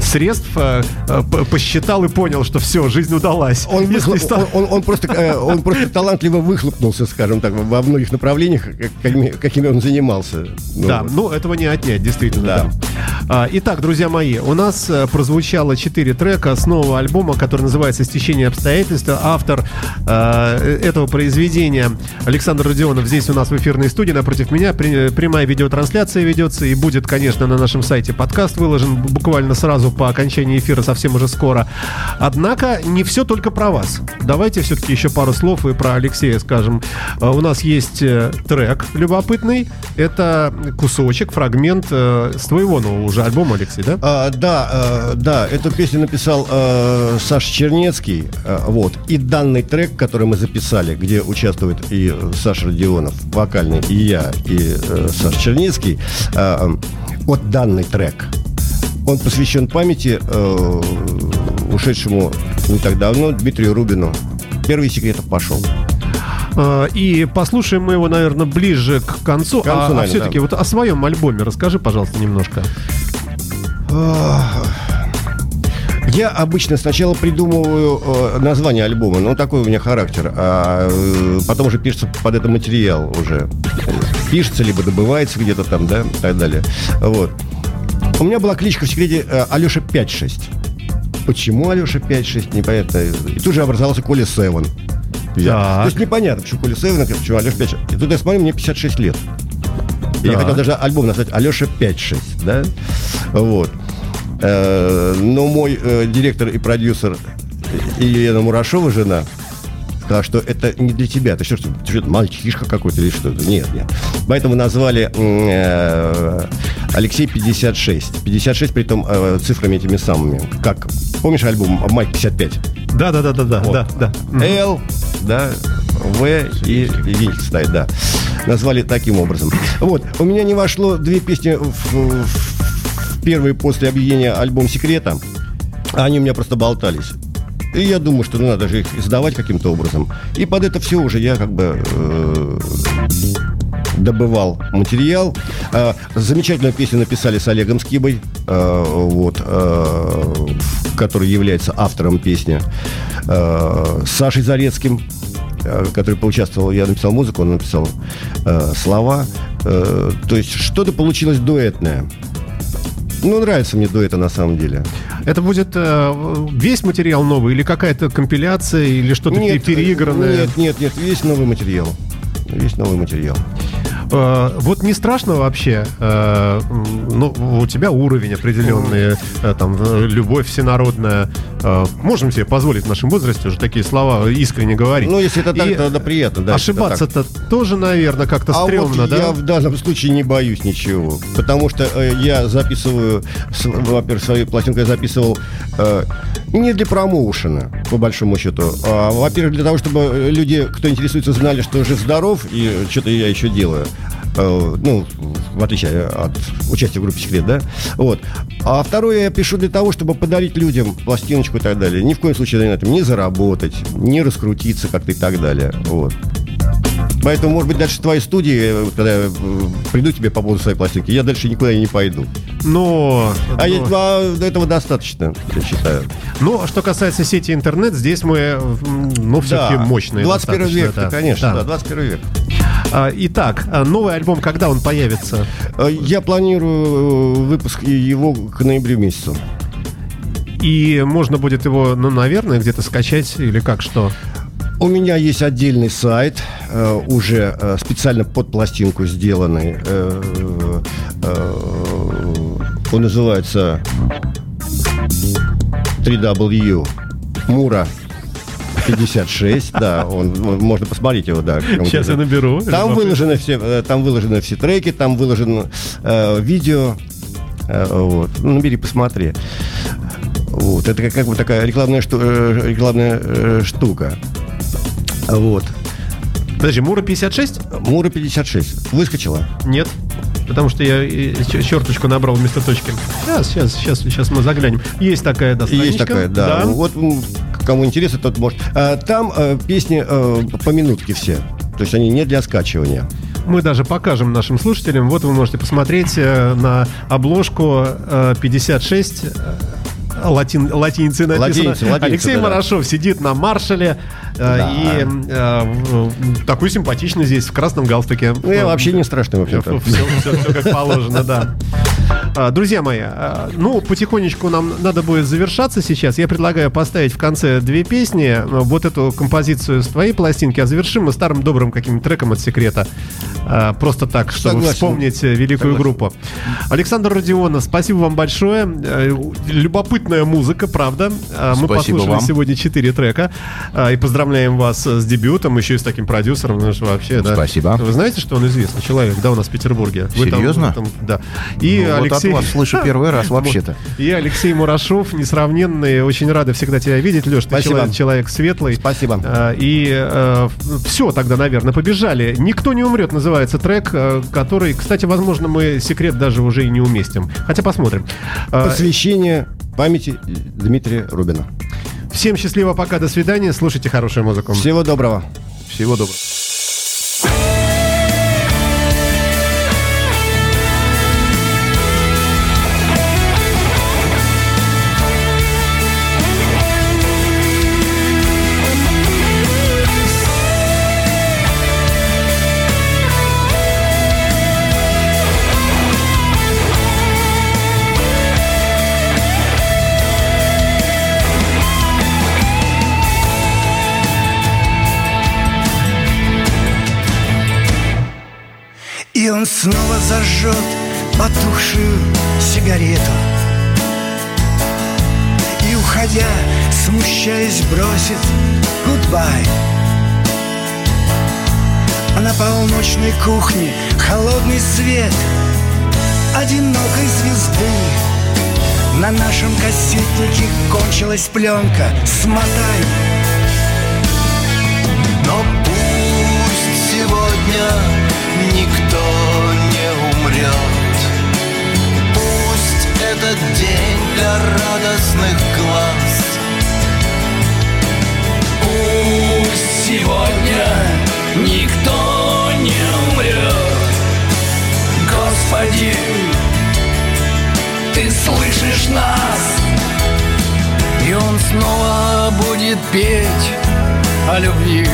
средств, 0.06 0.48
э, 0.56 0.82
э, 1.10 1.22
посчитал 1.50 2.04
и 2.04 2.08
понял, 2.08 2.44
что 2.44 2.60
все, 2.60 2.88
жизнь 2.90 3.14
удалась. 3.14 3.68
Он, 3.70 3.82
Если 3.90 4.12
выхлоп- 4.14 4.20
ста- 4.20 4.48
он, 4.54 4.64
он- 4.66 4.74
он 4.74 4.82
просто, 4.84 5.08
э, 5.14 5.36
он 5.38 5.62
просто 5.62 5.90
талантливо 5.90 6.38
выхлопнулся, 6.38 7.06
скажем 7.06 7.42
так, 7.42 7.54
во 7.54 7.82
многих 7.82 8.12
направлениях, 8.12 8.64
как- 8.66 8.92
какими, 9.02 9.28
какими 9.30 9.68
он 9.68 9.82
занимался. 9.82 10.48
Ну, 10.76 10.88
Да, 10.88 11.04
вот. 11.04 11.12
ну 11.12 11.30
этого 11.30 11.54
не 11.56 11.66
отнять, 11.66 12.04
действительно. 12.04 12.46
Да. 12.46 12.64
Да. 12.66 12.72
А, 13.28 13.48
итак, 13.52 13.82
друзья 13.82 14.08
мои, 14.10 14.38
у 14.38 14.54
нас 14.54 14.90
э, 14.90 15.08
прозвучало 15.08 15.76
4 15.76 16.14
трека 16.14 16.56
с 16.56 16.68
нового 16.68 17.00
альбома, 17.00 17.34
который 17.34 17.64
называется 17.64 18.04
«Стечение 18.04 18.48
обстоятельств». 18.48 19.10
Автор 19.10 19.68
э, 20.08 20.80
этого 20.84 21.08
произведения 21.08 21.92
Александр 22.26 22.68
Родионов 22.68 23.06
здесь 23.08 23.30
у 23.30 23.34
нас 23.34 23.50
в 23.50 23.56
эфирной 23.56 23.90
студии 23.90 24.12
напротив 24.12 24.52
меня. 24.52 24.74
Прямая 24.74 25.46
видеотрансляция 25.46 26.24
ведется 26.24 26.66
и 26.66 26.76
будет, 26.76 27.08
конечно, 27.08 27.48
на 27.48 27.58
нашем 27.58 27.82
сайте 27.82 28.14
подкаст 28.14 28.58
выложен 28.58 28.96
буквально 28.96 29.56
сразу 29.56 29.92
по 29.92 30.10
окончании 30.10 30.60
эфира 30.60 30.82
совсем 30.82 31.16
уже 31.16 31.28
скоро. 31.28 31.68
Однако 32.20 32.80
не 32.84 33.04
все 33.04 33.24
только 33.24 33.50
про 33.52 33.72
вас. 33.72 34.02
Давайте 34.22 34.62
все-таки 34.62 34.92
еще 34.92 35.10
пару 35.10 35.34
слов 35.34 35.66
и 35.66 35.74
про 35.74 35.96
Алексея 35.96 36.38
скажем. 36.40 36.82
Э, 37.20 37.30
У 37.30 37.42
нас 37.42 37.62
есть 37.62 38.00
трек 38.48 38.86
любопытный. 38.94 39.68
Это 39.96 40.54
кусочек, 40.78 41.32
фрагмент 41.32 41.88
э, 41.90 42.34
с 42.38 42.46
твоего 42.46 42.80
нового 42.86 43.06
уже 43.06 43.24
альбома, 43.24 43.56
Алексей, 43.56 43.84
да? 43.84 43.98
А, 44.02 44.30
да, 44.30 44.70
э, 44.72 45.14
да, 45.16 45.48
эту 45.48 45.72
песню 45.72 46.00
написал 46.00 46.48
э, 46.50 47.18
Саша 47.20 47.52
Чернецкий, 47.52 48.26
э, 48.46 48.60
вот. 48.68 48.94
И 49.08 49.18
данный 49.18 49.64
трек, 49.64 49.96
который 49.96 50.28
мы 50.28 50.38
записали, 50.38 50.96
где 50.96 51.22
участвует 51.22 51.78
и 51.90 52.14
Саша 52.42 52.68
Родионов, 52.68 53.14
вокальный, 53.26 53.82
и 53.90 53.96
я, 53.96 54.32
и 54.46 54.76
э, 54.82 55.10
Саша 55.12 55.40
Чернецкий, 55.40 56.00
э, 56.34 56.76
вот 57.22 57.50
данный 57.50 57.84
трек, 57.84 58.26
он 59.08 59.20
посвящен 59.20 59.68
памяти 59.68 60.20
э, 60.22 60.82
ушедшему 61.72 62.32
не 62.70 62.80
так 62.80 62.98
давно 62.98 63.32
Дмитрию 63.32 63.74
Рубину. 63.74 64.14
Первый 64.68 64.90
секретов 64.90 65.26
пошел. 65.26 65.60
Э, 66.56 66.88
и 66.94 67.26
послушаем 67.26 67.84
мы 67.84 67.94
его, 67.94 68.08
наверное, 68.08 68.46
ближе 68.46 69.02
к 69.02 69.24
концу. 69.24 69.62
К 69.62 69.66
концу 69.66 69.98
а, 69.98 70.04
а 70.04 70.06
все-таки 70.08 70.36
да. 70.36 70.42
вот 70.42 70.54
о 70.54 70.64
своем 70.64 71.04
альбоме 71.06 71.44
расскажи, 71.44 71.80
пожалуйста, 71.80 72.20
немножко. 72.20 72.64
Я 76.16 76.30
обычно 76.30 76.78
сначала 76.78 77.14
придумываю 77.14 78.02
э, 78.06 78.40
название 78.40 78.86
альбома, 78.86 79.20
ну 79.20 79.36
такой 79.36 79.62
у 79.62 79.66
меня 79.66 79.80
характер, 79.80 80.32
а 80.34 80.88
э, 80.90 81.40
потом 81.46 81.68
уже 81.68 81.78
пишется 81.78 82.10
под 82.24 82.36
это 82.36 82.48
материал 82.48 83.14
уже. 83.20 83.50
Пишется, 84.32 84.64
либо 84.64 84.82
добывается 84.82 85.40
где-то 85.40 85.66
там, 85.66 85.88
да, 85.88 86.02
и 86.02 86.22
так 86.22 86.38
далее. 86.38 86.64
Вот. 87.02 87.32
У 88.18 88.24
меня 88.24 88.40
была 88.40 88.56
кличка 88.56 88.86
в 88.86 88.90
секрете 88.90 89.26
э, 89.30 89.46
Алеша 89.50 89.82
56. 89.82 90.50
Почему 91.26 91.70
Алеша 91.70 92.00
56, 92.00 92.54
непонятно. 92.54 93.00
И 93.00 93.40
тут 93.40 93.54
же 93.54 93.62
образовался 93.62 94.02
Коля 94.02 94.26
7 94.26 94.64
взял. 95.36 95.82
То 95.82 95.86
есть 95.86 96.00
непонятно, 96.00 96.44
почему 96.44 96.62
Коля 96.62 96.76
Севенок, 96.76 97.08
почему 97.08 97.38
Алеша 97.38 97.58
5-6. 97.58 97.96
И 97.96 97.98
тут 97.98 98.12
я 98.12 98.18
смотрю, 98.18 98.42
мне 98.42 98.52
56 98.54 99.00
лет. 99.00 99.18
И 100.24 100.28
я 100.28 100.38
хотел 100.38 100.56
даже 100.56 100.74
альбом 100.74 101.08
назвать 101.08 101.28
Алеша 101.32 101.66
5-6, 101.66 102.18
да? 102.44 102.64
Вот. 103.34 103.72
Э, 104.42 105.16
но 105.20 105.48
мой 105.48 105.80
э, 105.82 106.06
директор 106.08 106.48
и 106.48 106.58
продюсер 106.58 107.18
Елена 108.00 108.42
Мурашова, 108.42 108.92
жена, 108.92 109.24
сказала, 110.06 110.24
что 110.24 110.40
это 110.40 110.74
не 110.82 110.94
для 110.94 111.08
тебя. 111.08 111.36
Ты 111.36 111.44
что, 111.44 111.58
что, 111.58 111.70
ты, 111.86 112.00
что 112.00 112.10
мальчишка 112.10 112.66
какой-то 112.66 113.02
или 113.02 113.10
что-то? 113.10 113.44
Нет, 113.46 113.68
нет. 113.74 113.86
Поэтому 114.28 114.56
назвали 114.56 115.12
э, 115.14 116.46
Алексей 116.94 117.28
56. 117.28 118.24
56, 118.24 118.74
при 118.74 118.84
том 118.84 119.06
э, 119.08 119.40
цифрами 119.42 119.76
этими 119.76 119.98
самыми. 119.98 120.42
Как? 120.64 120.88
Помнишь 121.22 121.44
альбом 121.44 121.82
«Майк 121.92 122.10
55»? 122.10 122.85
Да, 122.96 123.12
да, 123.12 123.22
да, 123.22 123.34
да, 123.34 123.44
да, 123.44 123.60
Вот. 123.60 123.74
да, 123.74 124.12
да. 124.32 124.46
Л, 124.46 124.82
да, 125.22 125.50
В 126.00 126.26
и 126.66 126.90
стоит, 127.40 127.72
да. 127.72 127.88
Назвали 128.48 128.84
таким 128.84 129.20
образом. 129.20 129.52
Вот, 129.80 130.04
у 130.20 130.24
меня 130.24 130.44
не 130.44 130.54
вошло 130.54 130.98
две 130.98 131.20
песни 131.20 131.58
в, 131.60 131.94
в 131.94 133.22
первый 133.24 133.54
после 133.54 133.90
объявления 133.90 134.32
альбом 134.34 134.70
«Секрета». 134.70 135.18
Они 135.94 136.20
у 136.20 136.22
меня 136.22 136.34
просто 136.34 136.56
болтались. 136.56 137.12
И 137.74 137.82
я 137.82 138.00
думаю, 138.00 138.24
что 138.24 138.38
ну, 138.38 138.48
надо 138.48 138.70
же 138.70 138.82
их 138.82 138.88
издавать 138.98 139.36
каким-то 139.36 139.72
образом. 139.74 140.10
И 140.38 140.46
под 140.46 140.64
это 140.64 140.80
все 140.80 140.98
уже 140.98 141.20
я 141.20 141.36
как 141.36 141.52
бы 141.52 141.82
э, 141.84 142.60
добывал 143.98 144.62
материал. 144.72 145.36
Э, 145.72 145.94
замечательную 146.16 146.74
песню 146.74 147.00
написали 147.00 147.38
с 147.38 147.48
Олегом 147.48 147.80
Скибой, 147.80 148.20
э, 148.48 148.84
вот, 148.88 149.42
э, 149.46 150.34
который 150.98 151.28
является 151.28 151.74
автором 151.76 152.20
песни. 152.20 152.60
С 153.26 154.12
Сашей 154.12 154.44
Зарецким, 154.44 155.02
который 155.94 156.16
поучаствовал, 156.16 156.72
я 156.72 156.86
написал 156.86 157.12
музыку, 157.12 157.42
он 157.42 157.54
написал 157.54 157.90
слова. 158.76 159.26
То 159.64 160.14
есть 160.38 160.54
что-то 160.54 160.92
получилось 160.92 161.40
дуэтное. 161.40 162.06
Ну, 163.24 163.40
нравится 163.40 163.76
мне 163.76 163.88
дуэта 163.88 164.18
на 164.18 164.30
самом 164.30 164.58
деле. 164.58 164.84
Это 165.26 165.42
будет 165.42 165.70
э, 165.74 166.48
весь 166.52 166.84
материал 166.84 167.24
новый 167.24 167.56
или 167.56 167.64
какая-то 167.64 168.12
компиляция, 168.12 168.86
или 168.86 169.16
что-то 169.16 169.38
переигранное? 169.60 170.42
Нет, 170.42 170.58
нет, 170.58 170.80
нет, 170.80 170.94
весь 170.96 171.24
новый 171.24 171.48
материал. 171.48 171.88
Весь 172.48 172.78
новый 172.78 172.98
материал. 172.98 173.36
Э, 174.12 174.52
вот 174.60 174.84
не 174.84 174.94
страшно 174.94 175.36
вообще, 175.36 175.86
э, 176.00 176.62
ну, 177.10 177.34
у 177.62 177.68
тебя 177.68 177.92
уровень 177.92 178.34
определенный, 178.34 179.18
э, 179.44 179.56
там, 179.58 179.78
любовь 180.06 180.48
всенародная. 180.48 181.30
Э, 181.64 181.86
можем 182.04 182.32
себе 182.32 182.46
позволить 182.46 182.86
в 182.86 182.90
нашем 182.90 183.10
возрасте 183.10 183.48
уже 183.48 183.58
такие 183.58 183.84
слова 183.84 184.30
искренне 184.30 184.76
говорить. 184.76 185.10
Ну, 185.10 185.20
если 185.20 185.42
это 185.42 185.54
так, 185.54 185.68
И 185.68 185.74
то 185.74 185.84
тогда 185.86 186.00
приятно. 186.00 186.44
Да. 186.44 186.56
Ошибаться-то 186.56 187.26
тоже, 187.50 187.78
наверное, 187.78 188.28
как-то 188.28 188.52
А 188.54 188.64
стрёмно, 188.64 189.02
вот 189.04 189.10
да? 189.10 189.18
я 189.18 189.32
в 189.32 189.42
данном 189.42 189.76
случае 189.78 190.12
не 190.12 190.24
боюсь 190.24 190.64
ничего. 190.64 191.20
Потому 191.36 191.70
что 191.70 191.88
э, 191.96 192.14
я 192.22 192.48
записываю, 192.48 193.24
во-первых, 193.64 194.24
свою 194.24 194.46
пластинку 194.46 194.80
я 194.80 194.86
записывал 194.86 195.38
э, 195.78 196.04
не 196.54 196.74
для 196.74 196.86
промоушена, 196.86 197.84
по 197.90 197.98
большому 197.98 198.38
счету. 198.38 198.74
А, 198.86 199.12
во-первых, 199.12 199.54
для 199.56 199.64
того, 199.64 199.78
чтобы 199.78 200.30
люди, 200.30 200.68
кто 200.72 200.90
интересуется, 200.90 201.34
знали, 201.34 201.62
что 201.62 201.84
жив-здоров, 201.84 202.46
и 202.52 202.86
что-то 202.90 203.10
я 203.10 203.28
еще 203.28 203.50
делаю. 203.50 203.86
Э, 204.38 204.76
ну, 204.78 205.06
в 205.54 205.64
отличие 205.64 206.08
от 206.08 206.32
участия 206.70 207.00
в 207.00 207.04
группе 207.04 207.20
«Секрет», 207.20 207.46
да? 207.46 207.60
Вот. 207.96 208.20
А 208.64 208.84
второе 208.84 209.24
я 209.24 209.30
пишу 209.30 209.58
для 209.58 209.70
того, 209.70 209.92
чтобы 209.92 210.14
подарить 210.14 210.58
людям 210.58 210.94
пластиночку 210.94 211.58
и 211.58 211.60
так 211.62 211.80
далее. 211.80 212.04
Ни 212.04 212.14
в 212.14 212.20
коем 212.20 212.36
случае 212.36 212.62
на 212.62 212.74
этом 212.74 212.92
не 212.92 213.02
заработать, 213.02 213.76
не 213.94 214.22
раскрутиться 214.22 214.88
как-то 214.88 215.12
и 215.12 215.16
так 215.16 215.40
далее. 215.40 215.74
Вот. 215.86 216.14
Поэтому, 217.26 217.54
может 217.56 217.68
быть, 217.68 217.80
дальше 217.80 218.00
твоей 218.00 218.22
студии, 218.22 218.86
э, 218.86 218.86
когда 218.96 219.12
я 219.16 219.20
э, 219.26 219.30
приду 219.92 220.12
тебе 220.12 220.30
по 220.30 220.44
поводу 220.44 220.62
своей 220.62 220.78
пластинки, 220.78 221.10
я 221.10 221.24
дальше 221.24 221.50
никуда 221.50 221.74
не 221.74 221.88
пойду. 221.88 222.28
Но, 222.64 223.34
А, 223.58 223.68
я- 223.68 223.80
но- 223.82 223.88
а 223.92 224.38
этого 224.46 224.68
достаточно, 224.68 225.34
я 225.56 225.62
считаю. 225.64 226.04
ну, 226.40 226.62
а 226.62 226.68
что 226.68 226.84
касается 226.84 227.24
сети 227.24 227.52
интернет, 227.52 227.96
здесь 227.96 228.24
мы, 228.24 228.60
ну, 229.18 229.42
все-таки 229.42 229.76
мощные 229.78 230.24
21 230.24 230.60
достаточно, 230.68 230.86
век, 230.86 230.94
да. 230.96 231.10
конечно, 231.10 231.48
Да. 231.50 231.56
да, 231.56 231.64
21 231.64 232.04
век. 232.04 232.20
А, 232.92 233.12
Итак, 233.12 233.66
а 233.74 233.84
новый 233.84 234.14
альбом, 234.14 234.40
когда 234.40 234.70
он 234.70 234.80
появится? 234.80 235.48
Я 236.02 236.22
планирую 236.22 236.86
э, 236.86 237.40
выпуск 237.40 237.82
его 237.82 238.34
к 238.36 238.62
ноябрю 238.62 239.00
месяцу. 239.00 239.36
И 240.62 241.04
можно 241.06 241.38
будет 241.38 241.66
его, 241.66 241.96
ну, 241.96 242.10
наверное, 242.12 242.60
где-то 242.60 242.82
скачать 242.84 243.34
или 243.40 243.60
как 243.60 243.82
что? 243.82 244.12
У 244.80 244.88
меня 244.88 245.16
есть 245.16 245.42
отдельный 245.42 245.90
сайт, 245.90 246.42
э, 246.70 247.02
уже 247.08 247.56
э, 247.60 247.78
специально 247.80 248.24
под 248.26 248.52
пластинку 248.52 249.06
сделанный. 249.06 249.78
Э, 249.86 250.22
э, 251.24 252.56
он 252.92 253.02
называется 253.02 253.82
3W 256.04 256.88
Мура 257.48 257.88
56, 258.88 259.72
да, 259.72 260.06
он, 260.06 260.34
можно 260.60 260.86
посмотреть 260.86 261.28
его, 261.28 261.42
да. 261.42 261.62
Сейчас 261.62 262.08
я 262.10 262.16
наберу. 262.18 262.62
Там 262.62 262.94
выложены 262.94 263.38
все, 263.38 263.58
э, 263.60 263.82
там 263.88 264.04
выложены 264.04 264.42
все 264.42 264.56
треки, 264.56 264.92
там 264.92 265.16
выложено 265.16 265.68
э, 266.04 266.40
видео. 266.42 266.96
Э, 267.68 267.86
вот. 267.90 268.30
Ну, 268.44 268.54
набери, 268.56 268.76
посмотри. 268.78 269.32
Вот. 270.50 270.88
Это 270.88 271.02
как, 271.02 271.14
как 271.14 271.26
бы 271.26 271.36
такая 271.36 271.66
рекламная, 271.66 272.02
шту- 272.02 272.20
э, 272.22 272.62
рекламная 272.70 273.20
э, 273.24 273.62
штука. 273.66 274.14
Вот. 275.28 275.64
Подожди, 276.58 276.82
Мура 276.82 277.02
56? 277.02 277.60
Мура 277.82 278.10
56. 278.10 278.92
Выскочила. 278.94 279.46
Нет. 279.66 279.88
Потому 280.48 280.70
что 280.70 280.84
я 280.84 281.04
э, 281.04 281.34
чер- 281.34 281.64
черточку 281.64 282.08
набрал 282.08 282.36
вместо 282.36 282.62
точки. 282.62 282.92
Сейчас, 283.24 283.48
сейчас, 283.50 283.74
сейчас, 283.74 284.00
сейчас 284.00 284.32
мы 284.32 284.42
заглянем. 284.44 284.82
Есть 285.00 285.24
такая, 285.24 285.56
да, 285.56 285.66
Есть 285.66 285.76
страничка. 285.96 286.06
такая, 286.06 286.28
да. 286.28 286.62
Вот 286.66 286.96
м, 286.96 287.22
кому 287.66 287.84
интересно, 287.86 288.20
тот 288.20 288.38
может. 288.38 288.60
А, 288.76 288.96
там 288.98 289.32
э, 289.36 289.58
песни 289.68 290.04
э, 290.08 290.44
по 290.64 290.70
минутке 290.70 291.14
все. 291.14 291.38
То 291.78 291.82
есть 291.82 291.94
они 291.96 292.10
не 292.10 292.26
для 292.26 292.42
скачивания. 292.42 293.08
Мы 293.48 293.62
даже 293.62 293.84
покажем 293.84 294.34
нашим 294.34 294.58
слушателям. 294.60 295.10
Вот 295.10 295.24
вы 295.24 295.34
можете 295.34 295.58
посмотреть 295.58 296.14
э, 296.18 296.54
на 296.56 296.88
обложку 297.10 297.84
э, 297.88 298.36
56. 298.40 299.24
Латин, 300.24 300.72
латиницей 300.74 301.26
написано. 301.28 301.46
Латиницей, 301.48 301.90
латиницей, 301.92 302.08
Алексей 302.08 302.36
да. 302.36 302.42
Марашов 302.42 302.86
сидит 302.86 303.22
на 303.22 303.34
маршале 303.34 303.98
э, 304.36 304.38
Да. 304.38 304.72
и 304.72 305.06
э, 305.30 306.10
такой 306.48 306.70
симпатичный 306.70 307.26
здесь 307.26 307.46
в 307.46 307.52
красном 307.54 307.86
галстуке. 307.86 308.34
Ну, 308.42 308.52
я 308.52 308.66
вообще 308.66 308.94
не 308.94 309.04
страшный, 309.04 309.40
в 309.40 309.44
общем-то. 309.44 309.80
Все, 309.80 310.54
как 310.54 310.72
положено, 310.72 311.24
да. 311.24 311.56
А, 312.38 312.52
Друзья 312.52 312.82
мои, 312.82 313.00
а, 313.02 313.50
ну, 313.56 313.80
потихонечку 313.80 314.50
нам 314.50 314.74
надо 314.82 315.02
будет 315.04 315.26
завершаться 315.26 315.82
сейчас. 315.82 316.18
Я 316.18 316.28
предлагаю 316.28 316.70
поставить 316.70 317.14
в 317.14 317.18
конце 317.18 317.62
две 317.62 317.84
песни. 317.86 318.26
А, 318.38 318.46
Вот 318.46 318.84
эту 318.84 319.14
композицию 319.18 319.82
с 319.84 319.88
твоей 319.88 320.14
пластинки, 320.14 320.60
а 320.60 320.66
завершим 320.66 321.06
мы 321.06 321.14
старым 321.14 321.44
добрым 321.44 321.72
каким-нибудь 321.72 322.04
треком 322.04 322.32
от 322.34 322.40
секрета. 322.40 322.88
Просто 323.80 324.08
так, 324.08 324.32
чтобы 324.32 324.56
Согласен. 324.56 324.74
вспомнить 324.74 325.24
э, 325.24 325.36
великую 325.36 325.74
Согласен. 325.76 325.84
группу. 325.84 326.14
Александр 326.72 327.14
Родионов, 327.14 327.64
спасибо 327.64 327.98
вам 327.98 328.16
большое. 328.16 328.68
Э, 328.84 329.16
Любопытная 329.48 330.26
музыка, 330.26 330.68
правда. 330.68 331.10
Мы 331.10 331.16
Спасибо 331.36 331.68
послушали 331.76 332.10
вам. 332.10 332.22
сегодня 332.22 332.56
четыре 332.56 332.92
трека. 332.92 333.32
И 333.92 333.96
поздравляем 333.98 334.58
вас 334.58 334.86
с 334.88 335.06
дебютом, 335.06 335.58
еще 335.60 335.76
и 335.76 335.78
с 335.78 335.84
таким 335.84 336.08
продюсером. 336.08 336.58
Ну, 336.58 336.72
вообще, 336.82 337.22
да. 337.22 337.36
Спасибо. 337.36 337.78
Вы 337.80 337.92
знаете, 337.94 338.20
что 338.20 338.36
он 338.38 338.48
известный 338.48 338.82
человек, 338.82 339.16
да, 339.22 339.32
у 339.32 339.36
нас 339.36 339.48
в 339.48 339.52
Петербурге? 339.52 340.08
Вы 340.16 340.30
там- 340.30 340.40
Серьезно? 340.40 340.74
там- 340.74 340.88
да. 341.02 341.22
И 341.62 341.84
Ну, 341.88 341.92
вот 341.94 342.02
Алексей... 342.02 342.25
от 342.28 342.34
вас 342.34 342.46
слышу 342.52 342.80
первый 342.84 343.12
раз 343.12 343.30
вообще-то. 343.30 343.76
И 343.98 344.10
Алексей 344.12 344.54
Мурашов, 344.54 345.14
несравненный. 345.14 346.04
Очень 346.04 346.32
рады 346.32 346.54
всегда 346.54 346.80
тебя 346.80 347.00
видеть, 347.00 347.26
Леш. 347.28 347.46
Ты 347.46 347.62
человек, 347.62 347.92
человек 347.92 348.30
светлый. 348.30 348.76
Спасибо. 348.76 349.20
А, 349.24 349.56
И 349.58 349.86
все 350.86 351.12
тогда, 351.12 351.38
наверное, 351.38 351.74
побежали. 351.74 352.36
«Никто 352.38 352.74
не 352.74 352.84
умрет» 352.84 353.12
называется 353.12 353.58
трек, 353.58 353.90
э, 353.94 354.22
который, 354.32 354.74
кстати, 354.74 355.06
возможно, 355.06 355.48
мы 355.48 355.80
секрет 355.80 356.18
даже 356.18 356.42
уже 356.42 356.66
и 356.66 356.70
не 356.70 356.82
уместим. 356.82 357.30
Хотя 357.46 357.64
посмотрим. 357.64 358.06
Посвящение 358.50 359.48
памяти 359.78 360.18
Дмитрия 360.26 361.08
Рубина. 361.12 361.48
Всем 362.12 362.38
счастливо, 362.38 362.74
пока, 362.74 363.00
до 363.00 363.10
свидания. 363.10 363.52
Слушайте 363.54 363.90
хорошую 363.90 364.24
музыку. 364.24 364.54
Всего 364.54 364.84
доброго. 364.84 365.24
Всего 365.68 365.96
доброго. 365.96 366.16
Снова 399.66 399.98
зажжет 400.08 400.66
потухшую 401.18 401.98
сигарету. 402.40 403.12
И, 405.68 405.76
уходя, 405.76 406.28
смущаясь, 406.72 407.62
бросит 407.72 408.20
гудбай 408.86 409.44
А 412.16 412.20
на 412.20 412.32
полночной 412.36 413.12
кухне 413.24 413.74
холодный 413.98 414.60
свет 414.60 415.14
Одинокой 416.36 417.08
звезды. 417.20 417.72
На 419.00 419.10
нашем 419.10 419.56
кассетнике 419.56 420.46
кончилась 420.72 421.28
пленка. 421.34 421.90
Смотай, 422.06 422.82
Но 425.26 425.44
пусть 425.66 426.92
сегодня 426.92 428.06
никто 428.54 429.05
умрет 430.26 430.98
Пусть 432.14 432.88
этот 433.00 433.40
день 433.54 434.00
для 434.16 434.34
радостных 434.34 435.38
глаз 435.58 436.38
Пусть 438.62 439.88
сегодня 439.88 440.66
никто 441.36 442.52
не 442.60 442.74
умрет. 443.12 443.54
Господи, 445.10 445.94
ты 447.94 448.10
слышишь 448.10 448.90
нас? 448.90 449.60
И 451.08 451.14
он 451.14 451.40
снова 451.40 452.32
будет 452.32 452.80
петь 452.92 453.28
о 454.30 454.40
любви. 454.40 454.88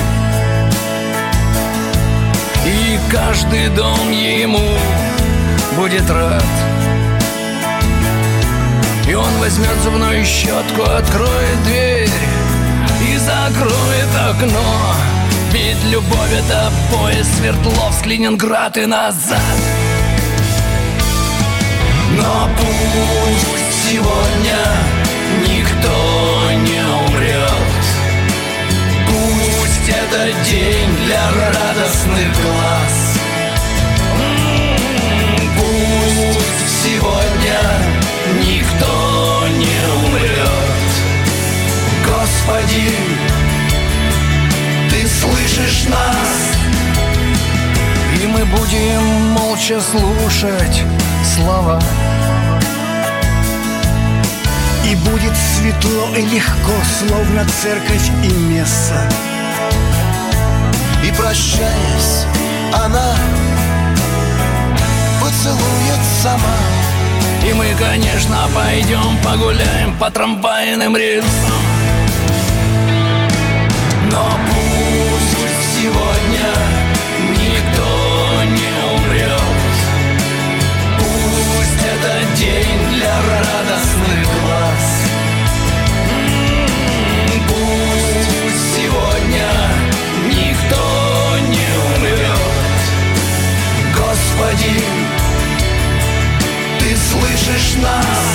И 2.65 2.99
каждый 3.09 3.69
дом 3.69 4.11
ему 4.11 4.77
будет 5.75 6.09
рад. 6.09 6.43
И 9.07 9.13
он 9.13 9.37
возьмет 9.39 9.77
зубную 9.83 10.25
щетку, 10.25 10.83
откроет 10.83 11.63
дверь 11.63 12.09
и 13.07 13.17
закроет 13.17 14.09
окно. 14.29 14.95
Ведь 15.51 15.83
любовь 15.85 16.33
это 16.33 16.71
поезд 16.91 17.29
Свердловск, 17.37 18.05
Ленинград 18.05 18.77
и 18.77 18.85
назад. 18.85 19.39
Но 22.17 22.49
пусть 22.57 23.89
сегодня 23.89 24.57
никто 25.47 26.51
не 26.51 26.81
умрет. 27.07 27.81
Пусть 29.07 29.89
это 29.89 30.31
день 30.49 31.05
для 31.05 31.21
радостных 31.31 32.27
глаз. 32.41 33.10
Сегодня 36.83 37.59
никто 38.43 39.47
не 39.47 39.79
умрет. 40.07 40.89
Господи, 42.05 42.91
ты 44.89 45.07
слышишь 45.07 45.87
нас? 45.87 46.57
И 48.21 48.27
мы 48.27 48.45
будем 48.45 49.03
молча 49.31 49.79
слушать 49.79 50.83
слова. 51.35 51.79
и 54.91 54.95
будет 54.95 55.33
светло 55.37 56.13
и 56.17 56.21
легко, 56.21 56.73
словно 56.99 57.45
церковь 57.61 58.09
и 58.23 58.27
месса. 58.27 59.09
И 61.01 61.11
прощаясь, 61.13 62.25
она 62.73 63.15
поцелует 65.41 66.05
сама 66.21 66.57
И 67.49 67.53
мы, 67.53 67.65
конечно, 67.79 68.37
пойдем 68.53 69.17
погуляем 69.23 69.97
по 69.97 70.11
трамвайным 70.11 70.95
рельсам. 70.95 71.70
Słyszysz 97.51 97.75
nas? 97.77 98.30